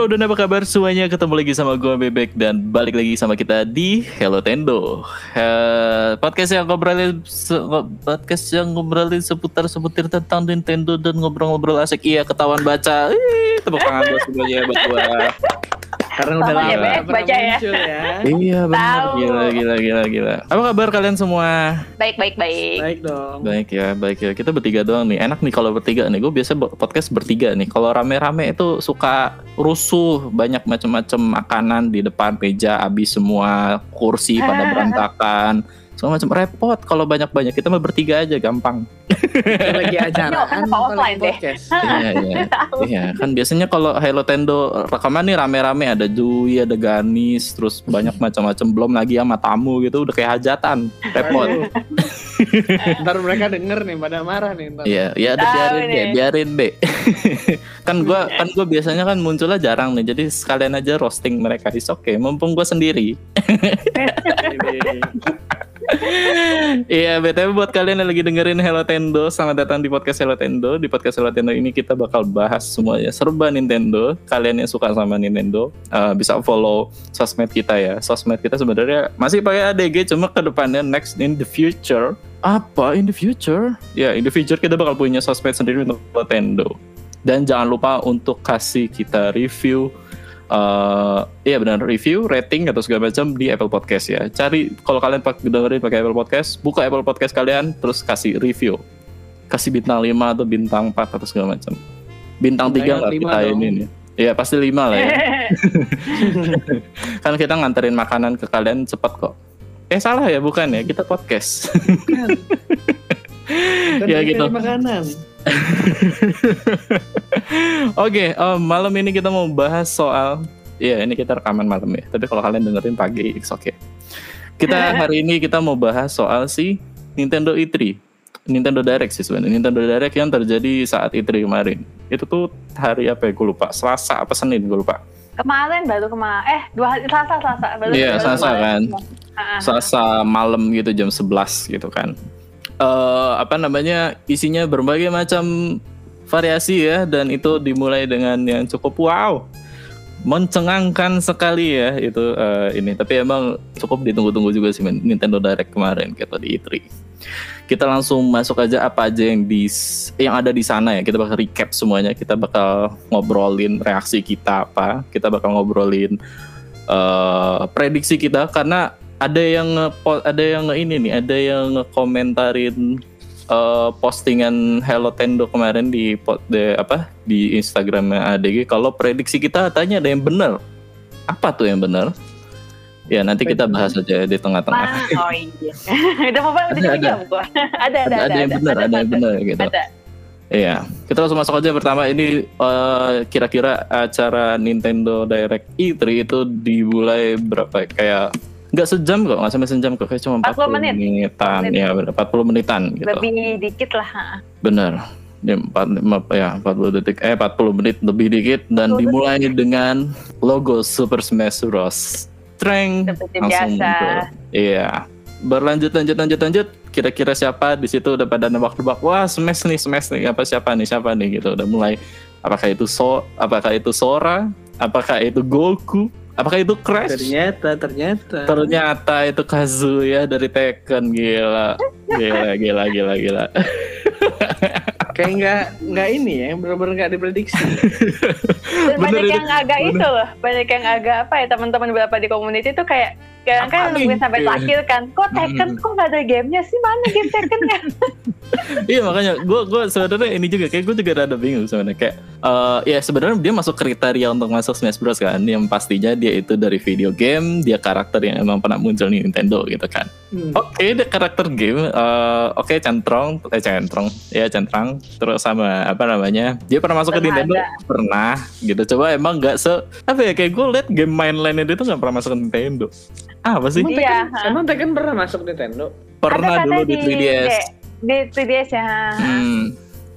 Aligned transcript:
Halo 0.00 0.16
dan 0.16 0.24
apa 0.24 0.32
kabar 0.32 0.64
semuanya? 0.64 1.12
Ketemu 1.12 1.44
lagi 1.44 1.52
sama 1.52 1.76
gue 1.76 1.92
Bebek 2.08 2.32
dan 2.32 2.72
balik 2.72 2.96
lagi 2.96 3.20
sama 3.20 3.36
kita 3.36 3.68
di 3.68 4.00
Hello 4.16 4.40
Tendo. 4.40 5.04
Uh, 5.36 6.16
podcast 6.24 6.56
yang 6.56 6.64
ngobrolin 6.64 7.20
podcast 8.00 8.48
yang 8.48 8.72
ngobrolin 8.72 9.20
seputar 9.20 9.68
seputar 9.68 10.08
tentang 10.08 10.48
Nintendo 10.48 10.96
dan 10.96 11.20
ngobrol-ngobrol 11.20 11.84
asik. 11.84 12.00
Iya, 12.00 12.24
ketahuan 12.24 12.64
baca. 12.64 13.12
Ih, 13.12 13.60
tepuk 13.60 13.76
tangan 13.76 14.08
buat 14.08 14.22
semuanya 14.24 14.64
buat 14.64 14.80
gue. 14.88 15.04
Karena 16.20 16.34
udah 16.44 16.54
lama 16.54 16.68
ya, 16.68 17.00
baca 17.02 17.36
ya. 17.36 17.56
ya. 17.58 18.02
Iya 18.40 18.60
benar, 18.68 19.00
gila 19.16 19.44
gila 19.50 19.74
gila 19.80 20.02
gila. 20.06 20.34
Apa 20.46 20.60
kabar 20.70 20.88
kalian 20.92 21.16
semua? 21.16 21.80
Baik, 21.96 22.20
baik, 22.20 22.36
baik. 22.36 22.78
Baik 22.80 22.98
dong. 23.00 23.38
Baik 23.42 23.68
ya, 23.72 23.88
baik 23.96 24.18
ya. 24.20 24.30
Kita 24.36 24.50
bertiga 24.52 24.80
doang 24.84 25.08
nih. 25.08 25.18
Enak 25.24 25.40
nih 25.40 25.52
kalau 25.52 25.72
bertiga 25.72 26.04
nih. 26.06 26.20
Gue 26.20 26.32
biasa 26.32 26.52
podcast 26.56 27.08
bertiga 27.08 27.56
nih. 27.56 27.66
Kalau 27.66 27.90
rame-rame 27.90 28.52
itu 28.52 28.78
suka 28.84 29.40
rusuh, 29.56 30.28
banyak 30.28 30.62
macam-macam 30.68 31.20
makanan 31.40 31.82
di 31.88 32.00
depan 32.04 32.36
meja, 32.36 32.76
habis 32.80 33.16
semua 33.16 33.80
kursi 33.92 34.38
pada 34.38 34.68
berantakan. 34.72 35.64
Semua 36.00 36.16
macam 36.16 36.32
repot 36.32 36.80
kalau 36.88 37.04
banyak-banyak. 37.04 37.52
Kita 37.52 37.68
mah 37.68 37.76
bertiga 37.76 38.24
aja 38.24 38.40
gampang. 38.40 38.88
Lagi 39.76 40.00
acara. 40.00 40.48
kan 40.48 40.64
offline 40.72 41.20
deh. 41.20 41.36
Iya, 41.68 42.10
iya. 42.24 42.36
Iya, 42.88 43.04
kan 43.12 43.36
biasanya 43.36 43.68
kalau 43.68 43.92
Hello 44.00 44.24
Tendo 44.24 44.72
rekaman 44.88 45.28
nih 45.28 45.36
rame-rame 45.36 45.92
ada 45.92 46.08
Dwi, 46.08 46.64
ada 46.64 46.72
Ganis, 46.72 47.52
terus 47.52 47.84
banyak 47.84 48.16
macam-macam 48.16 48.66
belum 48.72 48.92
lagi 48.96 49.20
sama 49.20 49.36
tamu 49.36 49.84
gitu 49.84 50.08
udah 50.08 50.14
kayak 50.16 50.40
hajatan. 50.40 50.88
Repot. 51.12 51.68
Ntar 53.04 53.16
mereka 53.20 53.52
denger 53.52 53.84
nih 53.84 53.96
pada 54.00 54.24
marah 54.24 54.56
nih 54.56 54.72
ntar. 54.72 54.84
Iya, 54.88 55.06
ya 55.20 55.30
udah 55.36 55.48
biarin 55.52 55.84
deh, 55.84 56.04
biarin 56.16 56.48
deh. 56.56 56.72
kan 57.88 57.96
gua 58.08 58.32
kan 58.32 58.48
gua 58.56 58.64
biasanya 58.64 59.04
kan 59.04 59.20
munculnya 59.20 59.60
jarang 59.60 59.92
nih, 59.92 60.16
jadi 60.16 60.32
sekalian 60.32 60.80
aja 60.80 60.96
roasting 60.96 61.44
mereka. 61.44 61.68
Is 61.76 61.92
oke, 61.92 62.08
mumpung 62.16 62.56
gua 62.56 62.64
sendiri. 62.64 63.20
Iya, 66.86 67.18
BTW 67.18 67.50
buat 67.54 67.70
kalian 67.74 68.02
yang 68.02 68.10
lagi 68.10 68.22
dengerin 68.22 68.58
Hello 68.62 68.82
Tendo, 68.86 69.26
selamat 69.26 69.66
datang 69.66 69.78
di 69.82 69.90
podcast 69.90 70.22
Hello 70.22 70.38
Tendo. 70.38 70.78
Di 70.78 70.86
podcast 70.86 71.18
Hello 71.18 71.34
Tendo 71.34 71.50
ini 71.50 71.74
kita 71.74 71.98
bakal 71.98 72.22
bahas 72.22 72.62
semuanya 72.62 73.10
serba 73.10 73.50
Nintendo. 73.50 74.14
Kalian 74.30 74.62
yang 74.62 74.70
suka 74.70 74.94
sama 74.94 75.18
Nintendo 75.18 75.74
eh, 75.90 76.12
bisa 76.14 76.38
follow 76.46 76.94
sosmed 77.10 77.50
kita 77.50 77.74
ya. 77.78 77.94
Sosmed 77.98 78.38
kita 78.38 78.54
sebenarnya 78.54 79.10
masih 79.18 79.42
pakai 79.42 79.74
ADG, 79.74 80.14
cuma 80.14 80.30
ke 80.30 80.40
depannya 80.42 80.82
next 80.82 81.18
in 81.18 81.34
the 81.34 81.46
future. 81.46 82.14
Apa 82.40 82.94
in 82.94 83.04
the 83.04 83.14
future? 83.14 83.74
Ya, 83.98 84.14
in 84.14 84.22
the 84.22 84.32
future 84.32 84.56
kita 84.56 84.78
bakal 84.78 84.94
punya 84.94 85.18
sosmed 85.18 85.58
sendiri 85.58 85.82
untuk 85.82 85.98
Nintendo. 86.14 86.78
Dan 87.20 87.44
jangan 87.44 87.68
lupa 87.68 88.00
untuk 88.00 88.40
kasih 88.40 88.88
kita 88.88 89.36
review 89.36 89.92
eh 90.50 91.20
iya 91.46 91.56
benar 91.62 91.78
review, 91.78 92.26
rating 92.26 92.66
atau 92.66 92.82
segala 92.82 93.06
macam 93.06 93.38
di 93.38 93.46
Apple 93.48 93.70
Podcast 93.70 94.10
ya. 94.10 94.26
Cari 94.26 94.74
kalau 94.82 94.98
kalian 94.98 95.22
pak 95.22 95.38
dengerin 95.46 95.78
pakai 95.78 96.02
Apple 96.02 96.16
Podcast, 96.16 96.58
buka 96.60 96.82
Apple 96.82 97.06
Podcast 97.06 97.30
kalian 97.30 97.70
terus 97.78 98.02
kasih 98.02 98.42
review. 98.42 98.76
Kasih 99.46 99.70
bintang 99.74 100.02
5 100.02 100.10
atau 100.10 100.46
bintang 100.46 100.84
4 100.94 101.16
atau 101.18 101.26
segala 101.26 101.54
macam. 101.54 101.74
Bintang 102.42 102.70
3 102.70 102.78
Bintang 102.78 102.98
nggak 102.98 103.12
lima 103.14 103.30
kita 103.30 103.38
ini 103.50 103.66
nih. 103.70 103.88
Iya 104.20 104.32
pasti 104.34 104.58
5 104.58 104.74
lah 104.74 104.98
ya. 104.98 105.08
kan 107.24 107.34
kita 107.38 107.54
nganterin 107.54 107.94
makanan 107.94 108.34
ke 108.34 108.46
kalian 108.50 108.84
cepat 108.84 109.12
kok. 109.16 109.34
Eh 109.90 109.98
salah 109.98 110.26
ya 110.30 110.38
bukan 110.38 110.70
ya, 110.70 110.82
kita 110.86 111.02
podcast. 111.02 111.70
Kan 112.06 112.38
Ya, 114.06 114.22
gitu. 114.22 114.46
makanan. 114.46 115.29
Oke, 118.04 118.36
em, 118.36 118.60
malam 118.60 118.92
ini 118.96 119.10
kita 119.14 119.32
mau 119.32 119.48
bahas 119.48 119.88
soal 119.88 120.44
Iya, 120.80 121.04
ini 121.04 121.12
kita 121.12 121.36
rekaman 121.36 121.68
malam 121.68 121.92
ya. 121.92 122.08
Tapi 122.08 122.24
kalau 122.24 122.40
kalian 122.40 122.64
dengerin 122.64 122.96
pagi, 122.96 123.36
it's 123.36 123.52
okay. 123.52 123.76
Kita 124.56 124.72
hari 125.04 125.20
ini 125.20 125.36
kita 125.36 125.60
mau 125.60 125.76
bahas 125.76 126.16
soal 126.16 126.48
si 126.48 126.80
Nintendo 127.12 127.52
E3. 127.52 128.00
Nintendo 128.48 128.80
Direct 128.80 129.12
sih 129.12 129.20
sebenarnya. 129.20 129.60
Nintendo 129.60 129.84
Direct 129.84 130.16
yang 130.16 130.32
terjadi 130.32 130.88
saat 130.88 131.12
E3 131.12 131.44
kemarin. 131.44 131.84
Itu 132.08 132.24
tuh 132.24 132.48
hari 132.72 133.12
apa 133.12 133.28
ya? 133.28 133.32
Gue 133.36 133.52
lupa. 133.52 133.68
Selasa 133.76 134.24
apa 134.24 134.32
Senin? 134.32 134.64
Gue 134.64 134.80
lupa. 134.80 135.04
kemarin 135.40 135.88
baru 135.88 136.12
kemarin, 136.12 136.44
eh 136.52 136.62
dua 136.76 136.92
hari 136.92 137.08
Selasa, 137.08 137.40
Selasa. 137.40 137.66
Iya, 137.96 138.12
baru 138.12 138.20
Selasa 138.20 138.48
kemarin. 138.52 138.60
kan. 138.60 138.82
Selasa 139.64 140.02
malam 140.20 140.68
gitu 140.72 140.92
jam 140.92 141.08
11 141.08 141.76
gitu 141.76 141.88
kan. 141.88 142.12
Eh 142.80 143.32
apa 143.36 143.60
namanya? 143.60 144.16
Isinya 144.24 144.64
berbagai 144.64 145.12
macam 145.12 145.76
variasi 146.24 146.86
ya 146.88 147.04
dan 147.04 147.28
itu 147.28 147.60
dimulai 147.60 148.08
dengan 148.08 148.40
yang 148.48 148.64
cukup 148.64 148.96
wow. 148.96 149.44
Mencengangkan 150.20 151.20
sekali 151.20 151.76
ya 151.76 151.96
itu 151.96 152.36
eh, 152.36 152.80
ini 152.80 152.92
tapi 152.96 153.20
emang 153.20 153.56
cukup 153.76 154.04
ditunggu-tunggu 154.04 154.52
juga 154.52 154.68
sih 154.72 154.84
Nintendo 154.84 155.40
Direct 155.40 155.72
kemarin 155.72 156.12
gitu 156.16 156.36
di 156.40 156.56
E3. 156.56 156.68
Kita 157.68 157.84
langsung 157.84 158.24
masuk 158.32 158.64
aja 158.64 158.84
apa 158.84 159.12
aja 159.12 159.28
yang 159.28 159.44
di 159.44 159.68
yang 160.16 160.40
ada 160.40 160.48
di 160.52 160.64
sana 160.64 160.96
ya. 160.96 161.02
Kita 161.04 161.20
bakal 161.20 161.36
recap 161.36 161.76
semuanya. 161.76 162.16
Kita 162.16 162.32
bakal 162.36 162.96
ngobrolin 163.12 163.80
reaksi 163.80 164.24
kita 164.24 164.68
apa. 164.68 165.04
Kita 165.12 165.28
bakal 165.28 165.52
ngobrolin 165.52 166.16
eh, 166.88 167.60
prediksi 167.76 168.16
kita 168.16 168.48
karena 168.48 168.96
ada 169.20 169.42
yang 169.44 169.68
ada 170.02 170.42
yang 170.42 170.64
ini 170.72 170.96
nih, 170.96 171.12
ada 171.20 171.36
yang 171.36 171.84
komentarin 171.92 172.98
postingan 173.98 174.80
Hello 174.80 175.10
Tendo 175.12 175.44
kemarin 175.50 175.90
di 175.90 176.14
po- 176.16 176.40
de, 176.46 176.78
apa 176.78 177.10
di 177.26 177.58
Instagram 177.58 178.14
ADG 178.14 178.64
kalau 178.64 178.94
prediksi 178.94 179.36
kita 179.42 179.68
katanya 179.68 180.00
ada 180.00 180.08
yang 180.08 180.22
benar. 180.22 180.62
Apa 181.28 181.52
tuh 181.54 181.68
yang 181.68 181.78
benar? 181.82 182.14
Ya 183.10 183.26
nanti 183.26 183.42
kita 183.42 183.66
bahas 183.66 183.90
aja 183.98 184.22
di 184.22 184.38
tengah-tengah. 184.38 185.10
Oh 185.18 185.34
iya. 185.34 185.74
udah 186.30 186.42
mau 186.46 186.54
udah 186.54 186.70
Ada, 186.70 186.90
ada. 186.94 187.02
jam 187.02 187.18
gua. 187.26 187.42
ada, 187.86 187.98
ada, 188.06 188.16
Ada, 188.16 188.24
ada 188.24 188.38
yang 188.38 188.50
benar, 188.54 188.74
ada 188.78 188.96
yang 189.02 189.10
benar 189.10 189.34
gitu. 189.42 189.62
Ada. 189.66 189.82
Iya, 190.50 190.76
kita 191.06 191.18
langsung 191.22 191.38
masuk 191.38 191.62
aja 191.62 191.70
pertama 191.70 192.02
ini 192.10 192.42
eh, 192.42 193.12
kira-kira 193.30 193.86
acara 193.86 194.58
Nintendo 194.58 195.22
Direct 195.22 195.66
E3 195.78 196.26
itu 196.26 196.38
dimulai 196.42 197.38
berapa 197.38 197.86
ya? 197.86 197.86
kayak 197.86 198.26
nggak 198.70 198.88
sejam 198.88 199.18
kok, 199.26 199.38
nggak 199.38 199.52
sampai 199.52 199.68
sejam 199.68 199.92
kok, 199.98 200.06
kayak 200.06 200.22
cuma 200.22 200.36
40, 200.42 200.54
40 200.54 200.74
menit. 200.78 200.94
menitan, 200.94 201.60
40 201.60 201.66
menit. 201.66 201.80
ya 201.80 201.88
bener, 201.94 202.10
40 202.14 202.48
menitan 202.48 202.82
gitu. 202.94 203.06
Lebih 203.10 203.30
dikit 203.58 203.90
lah. 203.94 204.08
ha. 204.14 204.26
Bener. 204.62 204.92
Ya, 205.40 205.56
4, 205.56 206.36
ya 206.36 206.48
40 206.60 206.96
detik 207.00 207.16
eh 207.24 207.32
40 207.32 207.72
menit 207.72 207.96
lebih 208.04 208.28
dikit 208.28 208.60
dan 208.68 208.92
40 208.92 209.00
dimulai 209.00 209.40
dengan 209.40 210.12
logo 210.44 210.84
Super 210.84 211.24
Smash 211.24 211.64
Bros. 211.64 212.28
Streng 212.60 213.08
Seperti 213.08 213.36
langsung 213.40 213.48
biasa. 213.48 213.72
muncul. 213.72 214.16
Iya. 214.52 214.88
Berlanjut 215.40 215.92
lanjut 215.96 216.16
lanjut 216.20 216.40
lanjut 216.44 216.66
kira-kira 216.92 217.32
siapa 217.32 217.72
di 217.72 217.88
situ 217.88 218.20
udah 218.20 218.28
pada 218.28 218.52
nebak-nebak 218.52 219.00
wah 219.00 219.24
Smash 219.24 219.64
nih 219.64 219.80
Smash 219.80 220.12
nih 220.12 220.28
apa 220.28 220.44
siapa 220.44 220.76
nih 220.76 220.84
siapa 220.84 221.16
nih 221.16 221.40
gitu 221.40 221.56
udah 221.56 221.64
mulai 221.64 221.96
apakah 222.44 222.68
itu 222.68 222.84
So 222.84 223.24
apakah 223.40 223.72
itu 223.72 223.96
Sora 223.96 224.52
apakah 224.76 225.24
itu 225.24 225.40
Goku 225.40 226.12
apakah 226.40 226.58
itu 226.64 226.74
Crash? 226.80 227.20
Ternyata, 227.20 227.76
ternyata. 227.76 228.38
ternyata 228.48 229.14
itu 229.28 229.42
Kazuya 229.44 230.24
dari 230.24 230.48
Tekken 230.48 231.12
gila. 231.12 231.76
Gila 232.10 232.58
gila 232.58 232.84
gila 232.90 233.14
gila 233.14 233.44
Kayak 235.20 235.32
nggak 235.36 235.62
nggak 235.84 236.08
ini 236.10 236.32
ya, 236.34 236.50
benar-benar 236.54 236.92
nggak 236.96 237.10
diprediksi. 237.12 237.60
Dan 238.80 238.96
Bener 238.96 239.04
banyak 239.04 239.22
ini. 239.22 239.34
yang 239.34 239.46
agak 239.46 239.80
itu 239.84 240.06
loh, 240.06 240.28
banyak 240.38 240.66
yang 240.66 240.84
agak 240.86 241.16
apa 241.24 241.34
ya 241.36 241.46
teman-teman 241.46 241.88
beberapa 241.90 242.16
di 242.16 242.26
community 242.26 242.72
tuh 242.72 242.84
kayak 242.84 243.12
kadang 243.40 243.68
kan 243.68 243.82
nungguin 243.90 244.16
sampai 244.16 244.38
Iya. 244.38 244.46
terakhir 244.46 244.78
kan, 244.84 245.02
kok 245.10 245.28
Tekken 245.30 245.68
Mm. 245.70 245.78
kok 245.78 245.90
nggak 245.90 246.08
ada 246.08 246.20
gamenya 246.22 246.62
sih 246.62 246.78
mana 246.78 247.04
game 247.06 247.30
Tekkennya? 247.30 247.78
iya 248.90 249.00
makanya 249.00 249.32
gue 249.38 249.60
gue 249.64 249.82
sebenarnya 249.86 250.30
ini 250.34 250.46
juga 250.46 250.66
kayak 250.66 250.82
gue 250.82 250.94
juga 250.96 251.12
rada 251.16 251.36
bingung 251.36 251.64
sebenarnya 251.64 251.96
kayak 251.96 252.14
eh, 252.40 252.80
ya 252.86 252.98
sebenarnya 252.98 253.38
dia 253.38 253.52
masuk 253.54 253.74
kriteria 253.74 254.28
untuk 254.28 254.50
masuk 254.50 254.74
Smash 254.74 254.98
Bros 254.98 255.16
kan 255.16 255.40
yang 255.40 255.64
pastinya 255.64 256.12
dia 256.12 256.34
itu 256.34 256.52
dari 256.54 256.76
video 256.76 257.08
game 257.10 257.60
dia 257.60 257.76
karakter 257.76 258.20
yang 258.20 258.36
emang 258.38 258.58
pernah 258.58 258.76
muncul 258.76 259.06
di 259.06 259.20
Nintendo 259.20 259.62
gitu 259.64 259.86
kan 259.86 260.06
Hmm. 260.30 260.54
oke 260.54 260.78
dia 260.78 261.02
karakter 261.04 261.50
game 261.50 261.80
eh, 261.82 262.48
oke 262.52 262.74
centrong 262.76 263.42
eh 263.48 263.58
centrong 263.58 264.06
ya 264.28 264.46
centrang 264.46 265.02
terus 265.16 265.40
sama 265.40 265.82
apa 265.82 266.04
namanya 266.04 266.54
dia 266.64 266.78
pernah 266.78 267.02
masuk 267.02 267.12
ke 267.12 267.18
Pernah 267.18 267.26
Nintendo 267.32 267.54
ada. 267.56 267.66
pernah 267.82 268.32
gitu 268.60 268.82
coba 268.94 269.04
emang 269.10 269.34
nggak 269.36 269.56
se 269.56 269.72
apa 270.04 270.20
ya 270.20 270.32
kayak 270.32 270.52
gue 270.52 270.66
liat 270.70 270.88
game 270.88 271.10
main 271.10 271.34
lainnya 271.34 271.64
dia 271.64 271.74
tuh 271.74 271.88
nggak 271.88 271.98
pernah 271.98 272.14
masuk 272.16 272.30
ke 272.32 272.38
Nintendo 272.38 272.86
apa 273.40 273.66
sih 273.68 273.80
Emang 273.80 273.92
Iya, 273.92 274.16
Tekken, 274.28 274.46
emang 274.46 274.62
Tekken 274.64 274.90
pernah 274.92 275.14
masuk 275.16 275.40
Nintendo? 275.42 275.84
pernah 276.16 276.48
Ada 276.52 276.62
dulu 276.62 276.72
katanya 276.76 276.84
di 276.84 276.96
3DS 277.00 277.54
Di 278.00 278.16
3DS 278.28 278.68
ya. 278.70 278.86
Hmm. 279.12 279.64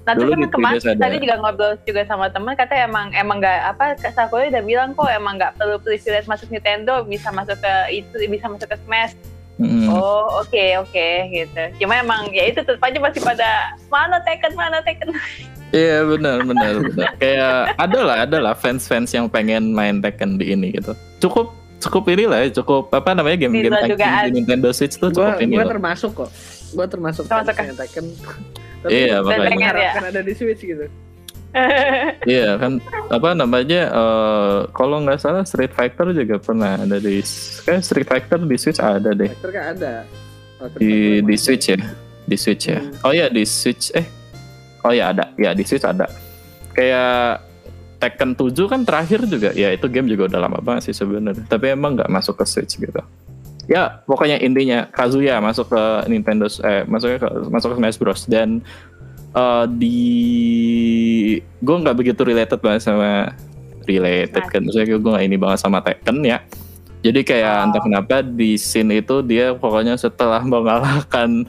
Nah 0.03 0.13
Dulu 0.13 0.23
terus 0.27 0.35
di 0.35 0.43
kan 0.43 0.51
kemarin 0.51 0.75
3DS 0.75 0.87
ada. 0.89 1.01
tadi 1.01 1.15
juga 1.19 1.35
ngobrol 1.37 1.73
juga 1.81 2.01
sama 2.03 2.25
teman 2.27 2.53
katanya 2.53 2.81
emang 2.83 3.07
emang 3.13 3.37
nggak 3.39 3.59
apa 3.71 3.85
Kak 3.97 4.11
Sakura 4.13 4.43
udah 4.45 4.59
bilang 4.61 4.91
kok 4.91 5.07
emang 5.07 5.33
nggak 5.35 5.55
perlu 5.55 5.79
privilege 5.79 6.27
masuk 6.27 6.47
Nintendo 6.47 7.03
bisa 7.03 7.31
masuk 7.31 7.55
ke 7.55 7.73
itu 7.93 8.15
bisa 8.27 8.45
masuk 8.45 8.67
ke 8.67 8.77
Smash. 8.83 9.15
Mm-mm. 9.53 9.85
Oh 9.87 10.41
oke 10.41 10.65
oke 10.81 11.07
gitu. 11.29 11.61
Cuma 11.77 12.01
emang 12.01 12.25
ya 12.33 12.49
itu 12.49 12.59
tetap 12.59 12.81
aja 12.81 12.97
masih 12.97 13.21
pada 13.21 13.49
mana 13.87 14.17
Tekken 14.21 14.53
mana 14.53 14.81
Tekken. 14.81 15.09
Iya 15.73 16.05
benar 16.05 16.45
benar 16.45 16.85
benar. 16.85 17.17
Kayak 17.17 17.73
ada 17.81 17.99
lah 18.05 18.17
ada 18.29 18.37
lah 18.37 18.53
fans-fans 18.53 19.09
yang 19.09 19.25
pengen 19.25 19.73
main 19.73 19.97
Tekken 19.97 20.37
di 20.37 20.53
ini 20.53 20.69
gitu. 20.69 20.93
Cukup 21.17 21.49
cukup 21.81 22.13
ini 22.13 22.29
lah 22.29 22.45
ya, 22.45 22.53
cukup 22.53 22.93
apa 22.93 23.17
namanya 23.17 23.41
game-game 23.41 23.73
Bisa 23.73 23.89
juga 23.89 24.05
fighting 24.05 24.21
di 24.23 24.31
Nintendo 24.37 24.69
Switch 24.69 24.95
tuh 24.95 25.09
Gua, 25.09 25.33
cukup 25.33 25.41
ini 25.41 25.57
gua 25.57 25.65
loh. 25.65 25.71
termasuk 25.73 26.11
kok. 26.13 26.29
Gua 26.71 26.85
termasuk 26.85 27.25
Termasuk 27.25 27.53
fansnya 27.57 27.75
Tekken. 27.75 28.05
Tapi 28.85 28.91
Iya, 28.93 29.15
gua 29.19 29.33
makanya. 29.33 29.49
mengharapkan 29.49 30.03
ada 30.13 30.21
di 30.21 30.33
Switch 30.33 30.61
gitu. 30.61 30.85
Iya 32.33 32.57
kan 32.57 32.81
apa 33.13 33.29
namanya 33.37 33.81
eh, 33.93 34.59
kalau 34.73 35.05
nggak 35.05 35.21
salah 35.21 35.45
Street 35.45 35.73
Fighter 35.73 36.09
juga 36.15 36.41
pernah 36.41 36.81
ada 36.81 36.97
di 36.97 37.21
kayak 37.63 37.81
Street 37.85 38.09
Fighter 38.09 38.41
di 38.41 38.57
Switch 38.57 38.81
ada 38.81 39.13
deh 39.13 39.29
Fighter 39.29 39.51
kan 39.53 39.63
ada. 39.77 39.93
Oh, 40.63 40.69
di 40.79 41.21
di 41.21 41.35
Switch 41.37 41.69
ya 41.69 41.77
di 42.23 42.37
Switch 42.39 42.71
ya. 42.71 42.79
Hmm. 42.79 43.05
Oh 43.05 43.13
ya 43.13 43.27
di 43.29 43.43
Switch 43.45 43.93
eh 43.93 44.07
oh 44.83 44.93
ya 44.93 45.13
ada 45.13 45.29
ya 45.37 45.53
di 45.53 45.63
Switch 45.63 45.85
ada 45.85 46.09
kayak 46.73 47.53
Tekken 48.03 48.35
7 48.35 48.51
kan 48.67 48.81
terakhir 48.83 49.23
juga 49.31 49.55
ya 49.55 49.71
itu 49.71 49.87
game 49.87 50.11
juga 50.11 50.27
udah 50.27 50.39
lama 50.43 50.59
banget 50.59 50.91
sih 50.91 50.95
sebenarnya 50.95 51.47
tapi 51.47 51.71
emang 51.71 51.95
nggak 51.95 52.11
masuk 52.11 52.35
ke 52.41 52.45
Switch 52.49 52.75
gitu 52.75 52.99
ya 53.71 54.03
pokoknya 54.03 54.43
intinya 54.43 54.91
Kazuya 54.91 55.39
masuk 55.39 55.71
ke 55.71 55.83
Nintendo 56.11 56.51
eh 56.67 56.83
masuk 56.83 57.15
ke 57.15 57.27
masuk 57.47 57.67
ke 57.71 57.75
Smash 57.79 57.97
Bros 57.99 58.21
dan 58.27 58.59
eh, 59.33 59.65
di 59.69 59.99
gue 61.41 61.75
nggak 61.81 61.97
begitu 61.97 62.21
related 62.23 62.59
banget 62.61 62.81
sama 62.85 63.33
related 63.85 64.43
kan. 64.47 64.61
Maksudnya 64.63 64.87
gue 64.95 65.11
nggak 65.11 65.25
ini 65.25 65.37
banget 65.37 65.59
sama 65.61 65.79
Tekken 65.83 66.23
ya. 66.23 66.39
Jadi 67.03 67.19
kayak 67.27 67.53
Oh. 67.59 67.63
entah 67.67 67.81
kenapa 67.83 68.23
di 68.23 68.55
scene 68.55 69.03
itu 69.03 69.19
dia 69.19 69.51
pokoknya 69.51 69.99
setelah 69.99 70.39
mengalahkan 70.53 71.47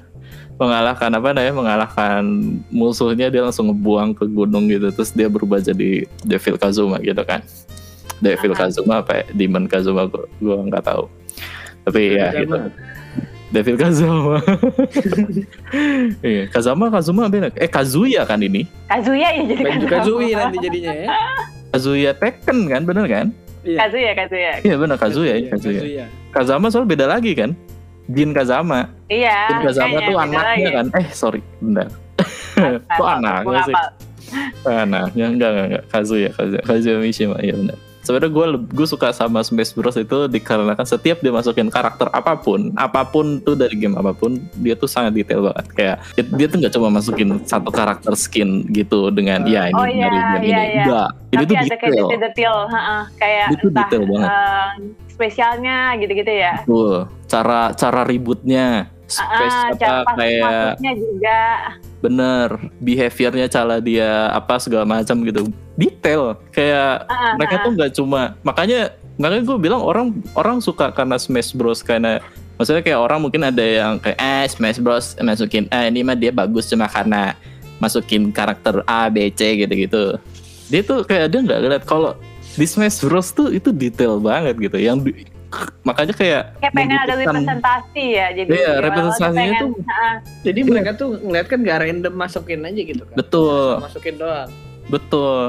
mengalahkan 0.54 1.10
apa 1.10 1.34
namanya 1.34 1.54
mengalahkan 1.54 2.22
musuhnya 2.70 3.26
dia 3.26 3.42
langsung 3.42 3.70
ngebuang 3.70 4.14
ke 4.18 4.24
gunung 4.30 4.66
gitu. 4.70 4.90
Terus 4.90 5.10
dia 5.14 5.26
berubah 5.30 5.62
jadi 5.62 6.06
Devil 6.26 6.58
Kazuma 6.58 6.98
gitu 7.02 7.22
kan. 7.22 7.42
Devil 8.22 8.54
Aha. 8.54 8.66
Kazuma 8.66 9.02
apa 9.02 9.22
ya? 9.22 9.24
Demon 9.34 9.66
Kazuma 9.66 10.06
gua, 10.06 10.26
gua 10.38 10.62
nggak 10.62 10.84
tahu. 10.86 11.04
Tapi 11.84 12.16
ya 12.16 12.32
gitu 12.32 12.54
Devil 13.54 13.76
Kazuma. 13.78 14.42
Iya 16.20 16.50
Kazama 16.50 16.90
Kazuma 16.90 17.30
beda 17.30 17.54
eh 17.54 17.70
Kazuya 17.70 18.26
kan 18.26 18.38
ini? 18.38 18.66
Kazuya 18.86 19.28
ya 19.30 19.42
jadi 19.46 19.62
Baju 19.62 19.86
Kazuya. 19.86 20.36
Nanti 20.42 20.58
jadinya 20.58 20.92
ya. 20.92 21.08
Kazuya 21.70 22.10
Tekken 22.12 22.58
kan 22.66 22.82
bener 22.82 23.06
kan? 23.06 23.26
Iya. 23.62 23.78
Kazuya, 23.80 24.10
Kazuya. 24.12 24.50
iya 24.60 24.74
bener 24.76 24.96
Kazuya 24.96 25.34
ya 25.34 25.46
Kazuya 25.50 26.04
Kazama 26.30 26.66
soal 26.68 26.84
beda 26.84 27.06
lagi 27.06 27.32
kan? 27.32 27.54
Jin 28.06 28.34
Kazama 28.34 28.90
Iya. 29.06 29.48
Jin 29.48 29.60
Kazama 29.64 29.96
tuh 30.02 30.16
anaknya 30.16 30.42
lagi. 30.44 30.64
kan? 30.72 30.86
Eh 30.98 31.06
sorry 31.10 31.40
bentar. 31.58 31.88
Kok 32.98 33.08
anaknya 33.14 33.60
sih? 33.64 33.74
anaknya 34.64 35.24
enggak 35.28 35.48
enggak 35.48 35.66
enggak. 35.70 35.84
Kazuya 35.88 36.30
Kazuya 36.30 36.62
Kazuya 36.62 36.96
Mishima. 36.98 37.38
Iya 37.38 37.54
benar 37.54 37.78
sebenarnya 38.04 38.30
gue 38.30 38.46
gue 38.68 38.86
suka 38.86 39.10
sama 39.10 39.40
Smash 39.40 39.72
Bros 39.72 39.96
itu 39.96 40.18
dikarenakan 40.26 40.84
setiap 40.84 41.18
dia 41.18 41.28
masukin 41.28 41.66
karakter 41.66 42.06
apa 42.08 42.36
pun 42.36 42.70
apa 42.74 43.02
pun 43.02 43.40
tuh 43.40 43.56
dari 43.56 43.74
game 43.74 43.96
apa 43.96 44.12
pun 44.12 44.36
dia 44.54 44.72
tuh 44.72 44.86
sangat 44.86 45.12
detail 45.14 45.40
banget 45.42 45.66
kayak 45.72 45.96
dia 46.14 46.46
tuh 46.46 46.56
nggak 46.58 46.72
cuma 46.72 46.88
masukin 46.90 47.40
satu 47.42 47.68
karakter 47.68 48.12
skin 48.14 48.68
gitu 48.68 49.08
dengan 49.08 49.42
ya 49.44 49.66
ini 49.66 49.74
Oh, 49.74 49.84
iya, 49.84 50.06
dari 50.06 50.18
game 50.20 50.36
iya, 50.38 50.38
ini 50.38 50.52
iya. 50.70 50.84
enggak 50.84 51.08
ini 51.10 51.34
Tapi 51.34 51.44
tuh 51.44 51.54
ada 51.54 51.64
kayak 51.66 51.72
detail 51.74 52.06
detail-detail, 52.06 52.56
heeh, 52.68 53.02
kayak 53.16 53.46
Itu 53.50 53.66
entah 53.66 53.80
detail 53.82 54.02
banget. 54.06 54.28
eh, 54.28 54.68
spesialnya 55.08 55.76
gitu-gitu 55.96 56.32
ya. 56.32 56.52
Betul. 56.62 56.94
cara 57.24 57.60
cara 57.72 58.02
ributnya 58.04 58.93
space 59.14 59.56
Ah, 59.80 60.02
apa 60.02 60.12
kayak 60.18 60.76
juga. 60.98 61.40
bener 62.02 62.48
behaviornya 62.78 63.46
cara 63.46 63.78
dia 63.78 64.28
apa 64.28 64.60
segala 64.60 64.84
macam 64.84 65.22
gitu 65.22 65.48
detail 65.74 66.36
kayak 66.50 67.06
Ah, 67.06 67.32
mereka 67.38 67.56
ah. 67.58 67.62
tuh 67.62 67.70
nggak 67.72 67.92
cuma 67.94 68.22
makanya 68.42 68.92
makanya 69.16 69.42
gue 69.46 69.58
bilang 69.58 69.80
orang 69.80 70.10
orang 70.34 70.58
suka 70.58 70.90
karena 70.90 71.16
Smash 71.16 71.54
Bros 71.54 71.80
karena 71.80 72.18
maksudnya 72.54 72.82
kayak 72.82 73.00
orang 73.00 73.22
mungkin 73.22 73.42
ada 73.42 73.62
yang 73.62 73.96
kayak 73.96 74.18
eh 74.18 74.46
Smash 74.46 74.78
Bros 74.78 75.14
masukin 75.18 75.64
eh 75.70 75.88
ini 75.88 76.02
mah 76.02 76.14
dia 76.14 76.30
bagus 76.30 76.66
cuma 76.66 76.86
karena 76.86 77.32
masukin 77.78 78.30
karakter 78.30 78.84
A 78.84 79.08
B 79.08 79.30
C 79.30 79.64
gitu 79.64 79.74
gitu 79.74 80.04
dia 80.68 80.80
tuh 80.82 81.02
kayak 81.02 81.30
dia 81.30 81.40
nggak 81.40 81.58
lihat 81.62 81.84
kalau 81.84 82.14
di 82.54 82.66
Smash 82.66 83.02
Bros 83.02 83.32
tuh 83.32 83.50
itu 83.50 83.70
detail 83.70 84.18
banget 84.18 84.54
gitu 84.60 84.78
yang 84.78 85.00
di- 85.00 85.26
makanya 85.82 86.12
kayak 86.12 86.42
Kayak 86.56 86.72
pengen 86.72 86.96
ada 86.96 87.14
representasi 87.14 88.04
ya. 88.10 88.26
Jadi 88.30 88.50
Iya, 88.50 88.72
representasinya 88.80 89.34
pengen- 89.36 89.62
tuh- 89.62 89.76
heeh. 89.80 90.14
Jadi 90.42 90.60
mereka 90.62 90.90
tuh 90.94 91.08
ngeliat 91.18 91.46
kan 91.46 91.58
gak 91.60 91.78
random 91.80 92.14
masukin 92.14 92.60
aja 92.62 92.80
gitu 92.82 93.02
kan. 93.02 93.14
betul 93.14 93.78
Masukin 93.78 94.14
doang. 94.16 94.48
Betul. 94.86 95.40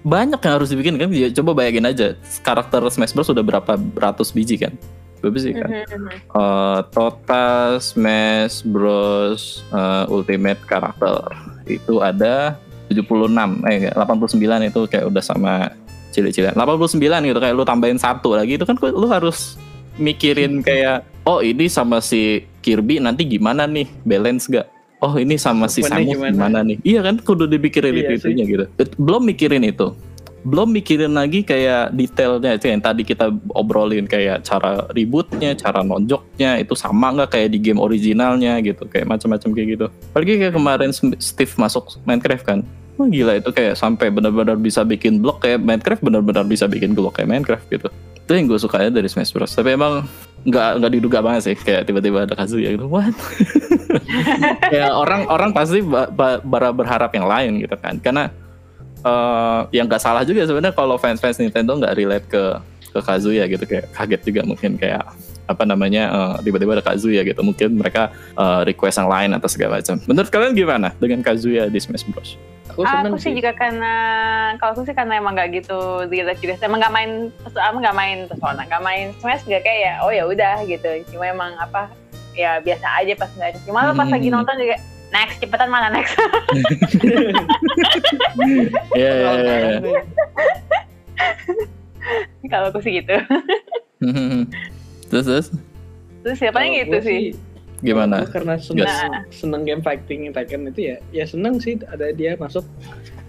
Banyak 0.00 0.38
yang 0.38 0.54
harus 0.54 0.68
dibikin 0.68 0.94
kan. 0.96 1.08
Ya, 1.10 1.28
Coba 1.30 1.52
bayangin 1.54 1.84
aja. 1.84 2.14
Karakter 2.40 2.80
Smash 2.88 3.12
Bros 3.12 3.28
udah 3.28 3.42
berapa 3.42 3.72
ratus 3.94 4.30
biji 4.30 4.56
kan? 4.56 4.72
Berapa 5.18 5.34
biji 5.34 5.50
kan? 5.52 5.68
Mhm, 5.68 5.84
mhm. 5.98 6.10
Eh, 6.30 6.80
total 6.88 7.76
Smash 7.78 8.62
Bros 8.62 9.66
eh, 9.68 10.04
Ultimate 10.08 10.62
karakter 10.62 11.26
itu 11.66 11.98
ada 11.98 12.56
76 12.88 13.60
eh 13.62 13.74
enggak, 13.76 13.94
89 13.94 14.40
itu 14.64 14.80
kayak 14.86 15.04
udah 15.04 15.20
sama 15.20 15.68
cilik-cilik. 16.14 16.56
89 16.56 17.00
gitu 17.28 17.38
kayak 17.38 17.54
lu 17.54 17.64
tambahin 17.66 17.98
satu 18.00 18.34
lagi 18.34 18.56
itu 18.56 18.64
kan 18.64 18.76
lu 18.80 19.06
harus 19.10 19.58
mikirin 19.98 20.62
kayak 20.62 21.02
oh 21.26 21.42
ini 21.42 21.66
sama 21.66 21.98
si 21.98 22.46
Kirby 22.62 23.02
nanti 23.02 23.26
gimana 23.26 23.66
nih? 23.66 23.86
Balance 24.06 24.46
gak 24.48 24.66
oh 25.02 25.14
ini 25.18 25.38
sama 25.38 25.70
si 25.70 25.82
Samus 25.82 26.14
gimana? 26.14 26.34
gimana? 26.34 26.58
nih? 26.66 26.78
Iya 26.82 27.00
kan 27.06 27.22
kudu 27.22 27.46
dipikirin 27.46 27.94
Iya 27.94 28.18
itu 28.18 28.30
itunya 28.30 28.44
gitu. 28.46 28.64
Belum 28.98 29.22
mikirin 29.26 29.62
itu. 29.66 29.94
Belum 30.46 30.70
mikirin 30.70 31.18
lagi 31.18 31.42
kayak 31.42 31.90
detailnya 31.98 32.54
itu 32.54 32.70
yang 32.70 32.78
tadi 32.78 33.02
kita 33.02 33.26
obrolin 33.52 34.06
kayak 34.06 34.46
cara 34.46 34.86
ributnya, 34.94 35.52
cara 35.58 35.82
nonjoknya 35.82 36.62
itu 36.62 36.78
sama 36.78 37.10
nggak 37.10 37.34
kayak 37.34 37.48
di 37.50 37.58
game 37.58 37.82
originalnya 37.82 38.62
gitu, 38.62 38.86
kayak 38.86 39.10
macam-macam 39.10 39.50
kayak 39.50 39.68
gitu. 39.74 39.86
Apalagi 40.14 40.32
kayak 40.38 40.54
kemarin 40.54 40.90
Steve 41.18 41.52
masuk 41.58 41.98
Minecraft 42.06 42.44
kan, 42.46 42.58
wah 42.98 43.06
gila 43.06 43.38
itu 43.38 43.50
kayak 43.54 43.78
sampai 43.78 44.10
benar-benar 44.10 44.58
bisa 44.58 44.82
bikin 44.82 45.22
blok 45.22 45.46
kayak 45.46 45.62
Minecraft 45.62 46.02
benar-benar 46.02 46.44
bisa 46.44 46.66
bikin 46.66 46.98
blok 46.98 47.16
kayak 47.16 47.30
Minecraft 47.30 47.66
gitu. 47.70 47.88
Itu 48.26 48.30
yang 48.34 48.50
gue 48.50 48.58
sukanya 48.58 48.90
dari 48.90 49.06
Smash 49.06 49.30
Bros. 49.32 49.54
Tapi 49.54 49.78
emang 49.78 50.04
nggak 50.44 50.82
nggak 50.82 50.92
diduga 50.98 51.18
banget 51.22 51.42
sih 51.48 51.56
kayak 51.56 51.86
tiba-tiba 51.86 52.26
ada 52.26 52.34
Kazuya 52.34 52.74
gitu, 52.74 52.90
what? 52.90 53.14
kayak 54.74 54.92
orang 54.92 55.30
orang 55.30 55.50
pasti 55.54 55.80
ba- 55.80 56.10
ba- 56.10 56.42
bara 56.42 56.74
berharap 56.74 57.10
yang 57.14 57.26
lain 57.26 57.62
gitu 57.62 57.74
kan, 57.78 57.98
karena 58.02 58.30
eh 58.98 59.60
yang 59.78 59.86
nggak 59.86 60.02
salah 60.02 60.26
juga 60.26 60.42
sebenarnya 60.42 60.74
kalau 60.74 60.98
fans-fans 60.98 61.38
Nintendo 61.38 61.78
nggak 61.78 61.94
relate 61.94 62.26
ke 62.26 62.42
ke 62.88 63.00
Kazuya 63.04 63.46
gitu 63.46 63.62
kayak 63.62 63.94
kaget 63.94 64.20
juga 64.26 64.40
mungkin 64.42 64.74
kayak 64.74 65.06
apa 65.48 65.62
namanya 65.64 66.10
eh, 66.12 66.34
tiba-tiba 66.44 66.76
ada 66.76 66.84
Kazuya 66.84 67.22
gitu 67.22 67.40
mungkin 67.46 67.78
mereka 67.78 68.10
eh, 68.34 68.60
request 68.66 68.98
yang 69.00 69.08
lain 69.10 69.30
atau 69.38 69.48
segala 69.48 69.78
macam. 69.78 69.96
Menurut 70.04 70.28
kalian 70.28 70.52
gimana 70.58 70.88
dengan 70.98 71.22
Kazuya 71.22 71.70
di 71.70 71.78
Smash 71.78 72.04
Bros? 72.10 72.34
Aku 72.68 72.84
Aku 72.84 73.16
sih 73.16 73.32
sih. 73.32 73.36
juga 73.40 73.52
karena 73.52 73.94
kalau 74.56 74.72
aku 74.72 74.82
sih 74.84 74.92
karena 74.92 75.16
emang 75.16 75.32
gak 75.34 75.50
gitu 75.52 76.04
relate 76.04 76.38
juga. 76.38 76.54
Emang 76.60 76.78
gak 76.78 76.92
main, 76.92 77.10
emang 77.48 77.82
gak 77.82 77.96
main 77.96 78.18
Persona, 78.26 78.62
gak 78.64 78.82
main 78.82 79.06
Smash 79.18 79.44
gak 79.44 79.62
kayak 79.62 79.80
ya, 79.80 79.92
oh 80.04 80.10
ya 80.10 80.24
udah 80.24 80.62
gitu. 80.62 81.02
Cuma 81.10 81.26
emang 81.26 81.56
apa 81.56 81.88
ya 82.32 82.60
biasa 82.60 82.86
aja 83.02 83.12
pas 83.14 83.30
nggak 83.34 83.58
Cuma 83.66 83.90
pas 83.90 84.06
Hmm. 84.06 84.14
lagi 84.14 84.28
nonton 84.30 84.54
juga 84.56 84.76
next 85.10 85.40
cepetan 85.40 85.68
mana 85.68 85.88
next. 85.90 86.14
Iya. 88.94 89.80
kalau 92.48 92.72
aku 92.72 92.80
sih 92.80 93.02
gitu. 93.02 93.16
terus 95.10 95.24
terus 95.26 95.46
Terus 96.22 96.36
siapa 96.38 96.60
yang 96.62 96.86
gitu 96.86 96.96
sih? 97.02 97.20
Gimana? 97.80 98.20
Gua 98.20 98.32
karena 98.32 98.54
seneng, 98.56 98.84
Nah. 98.84 99.22
seneng 99.28 99.62
game 99.62 99.80
fighting 99.80 100.30
Tekken 100.30 100.66
itu 100.66 100.80
ya, 100.84 100.96
ya 101.10 101.24
seneng 101.24 101.56
sih 101.56 101.78
ada 101.84 102.10
dia 102.10 102.34
masuk. 102.34 102.66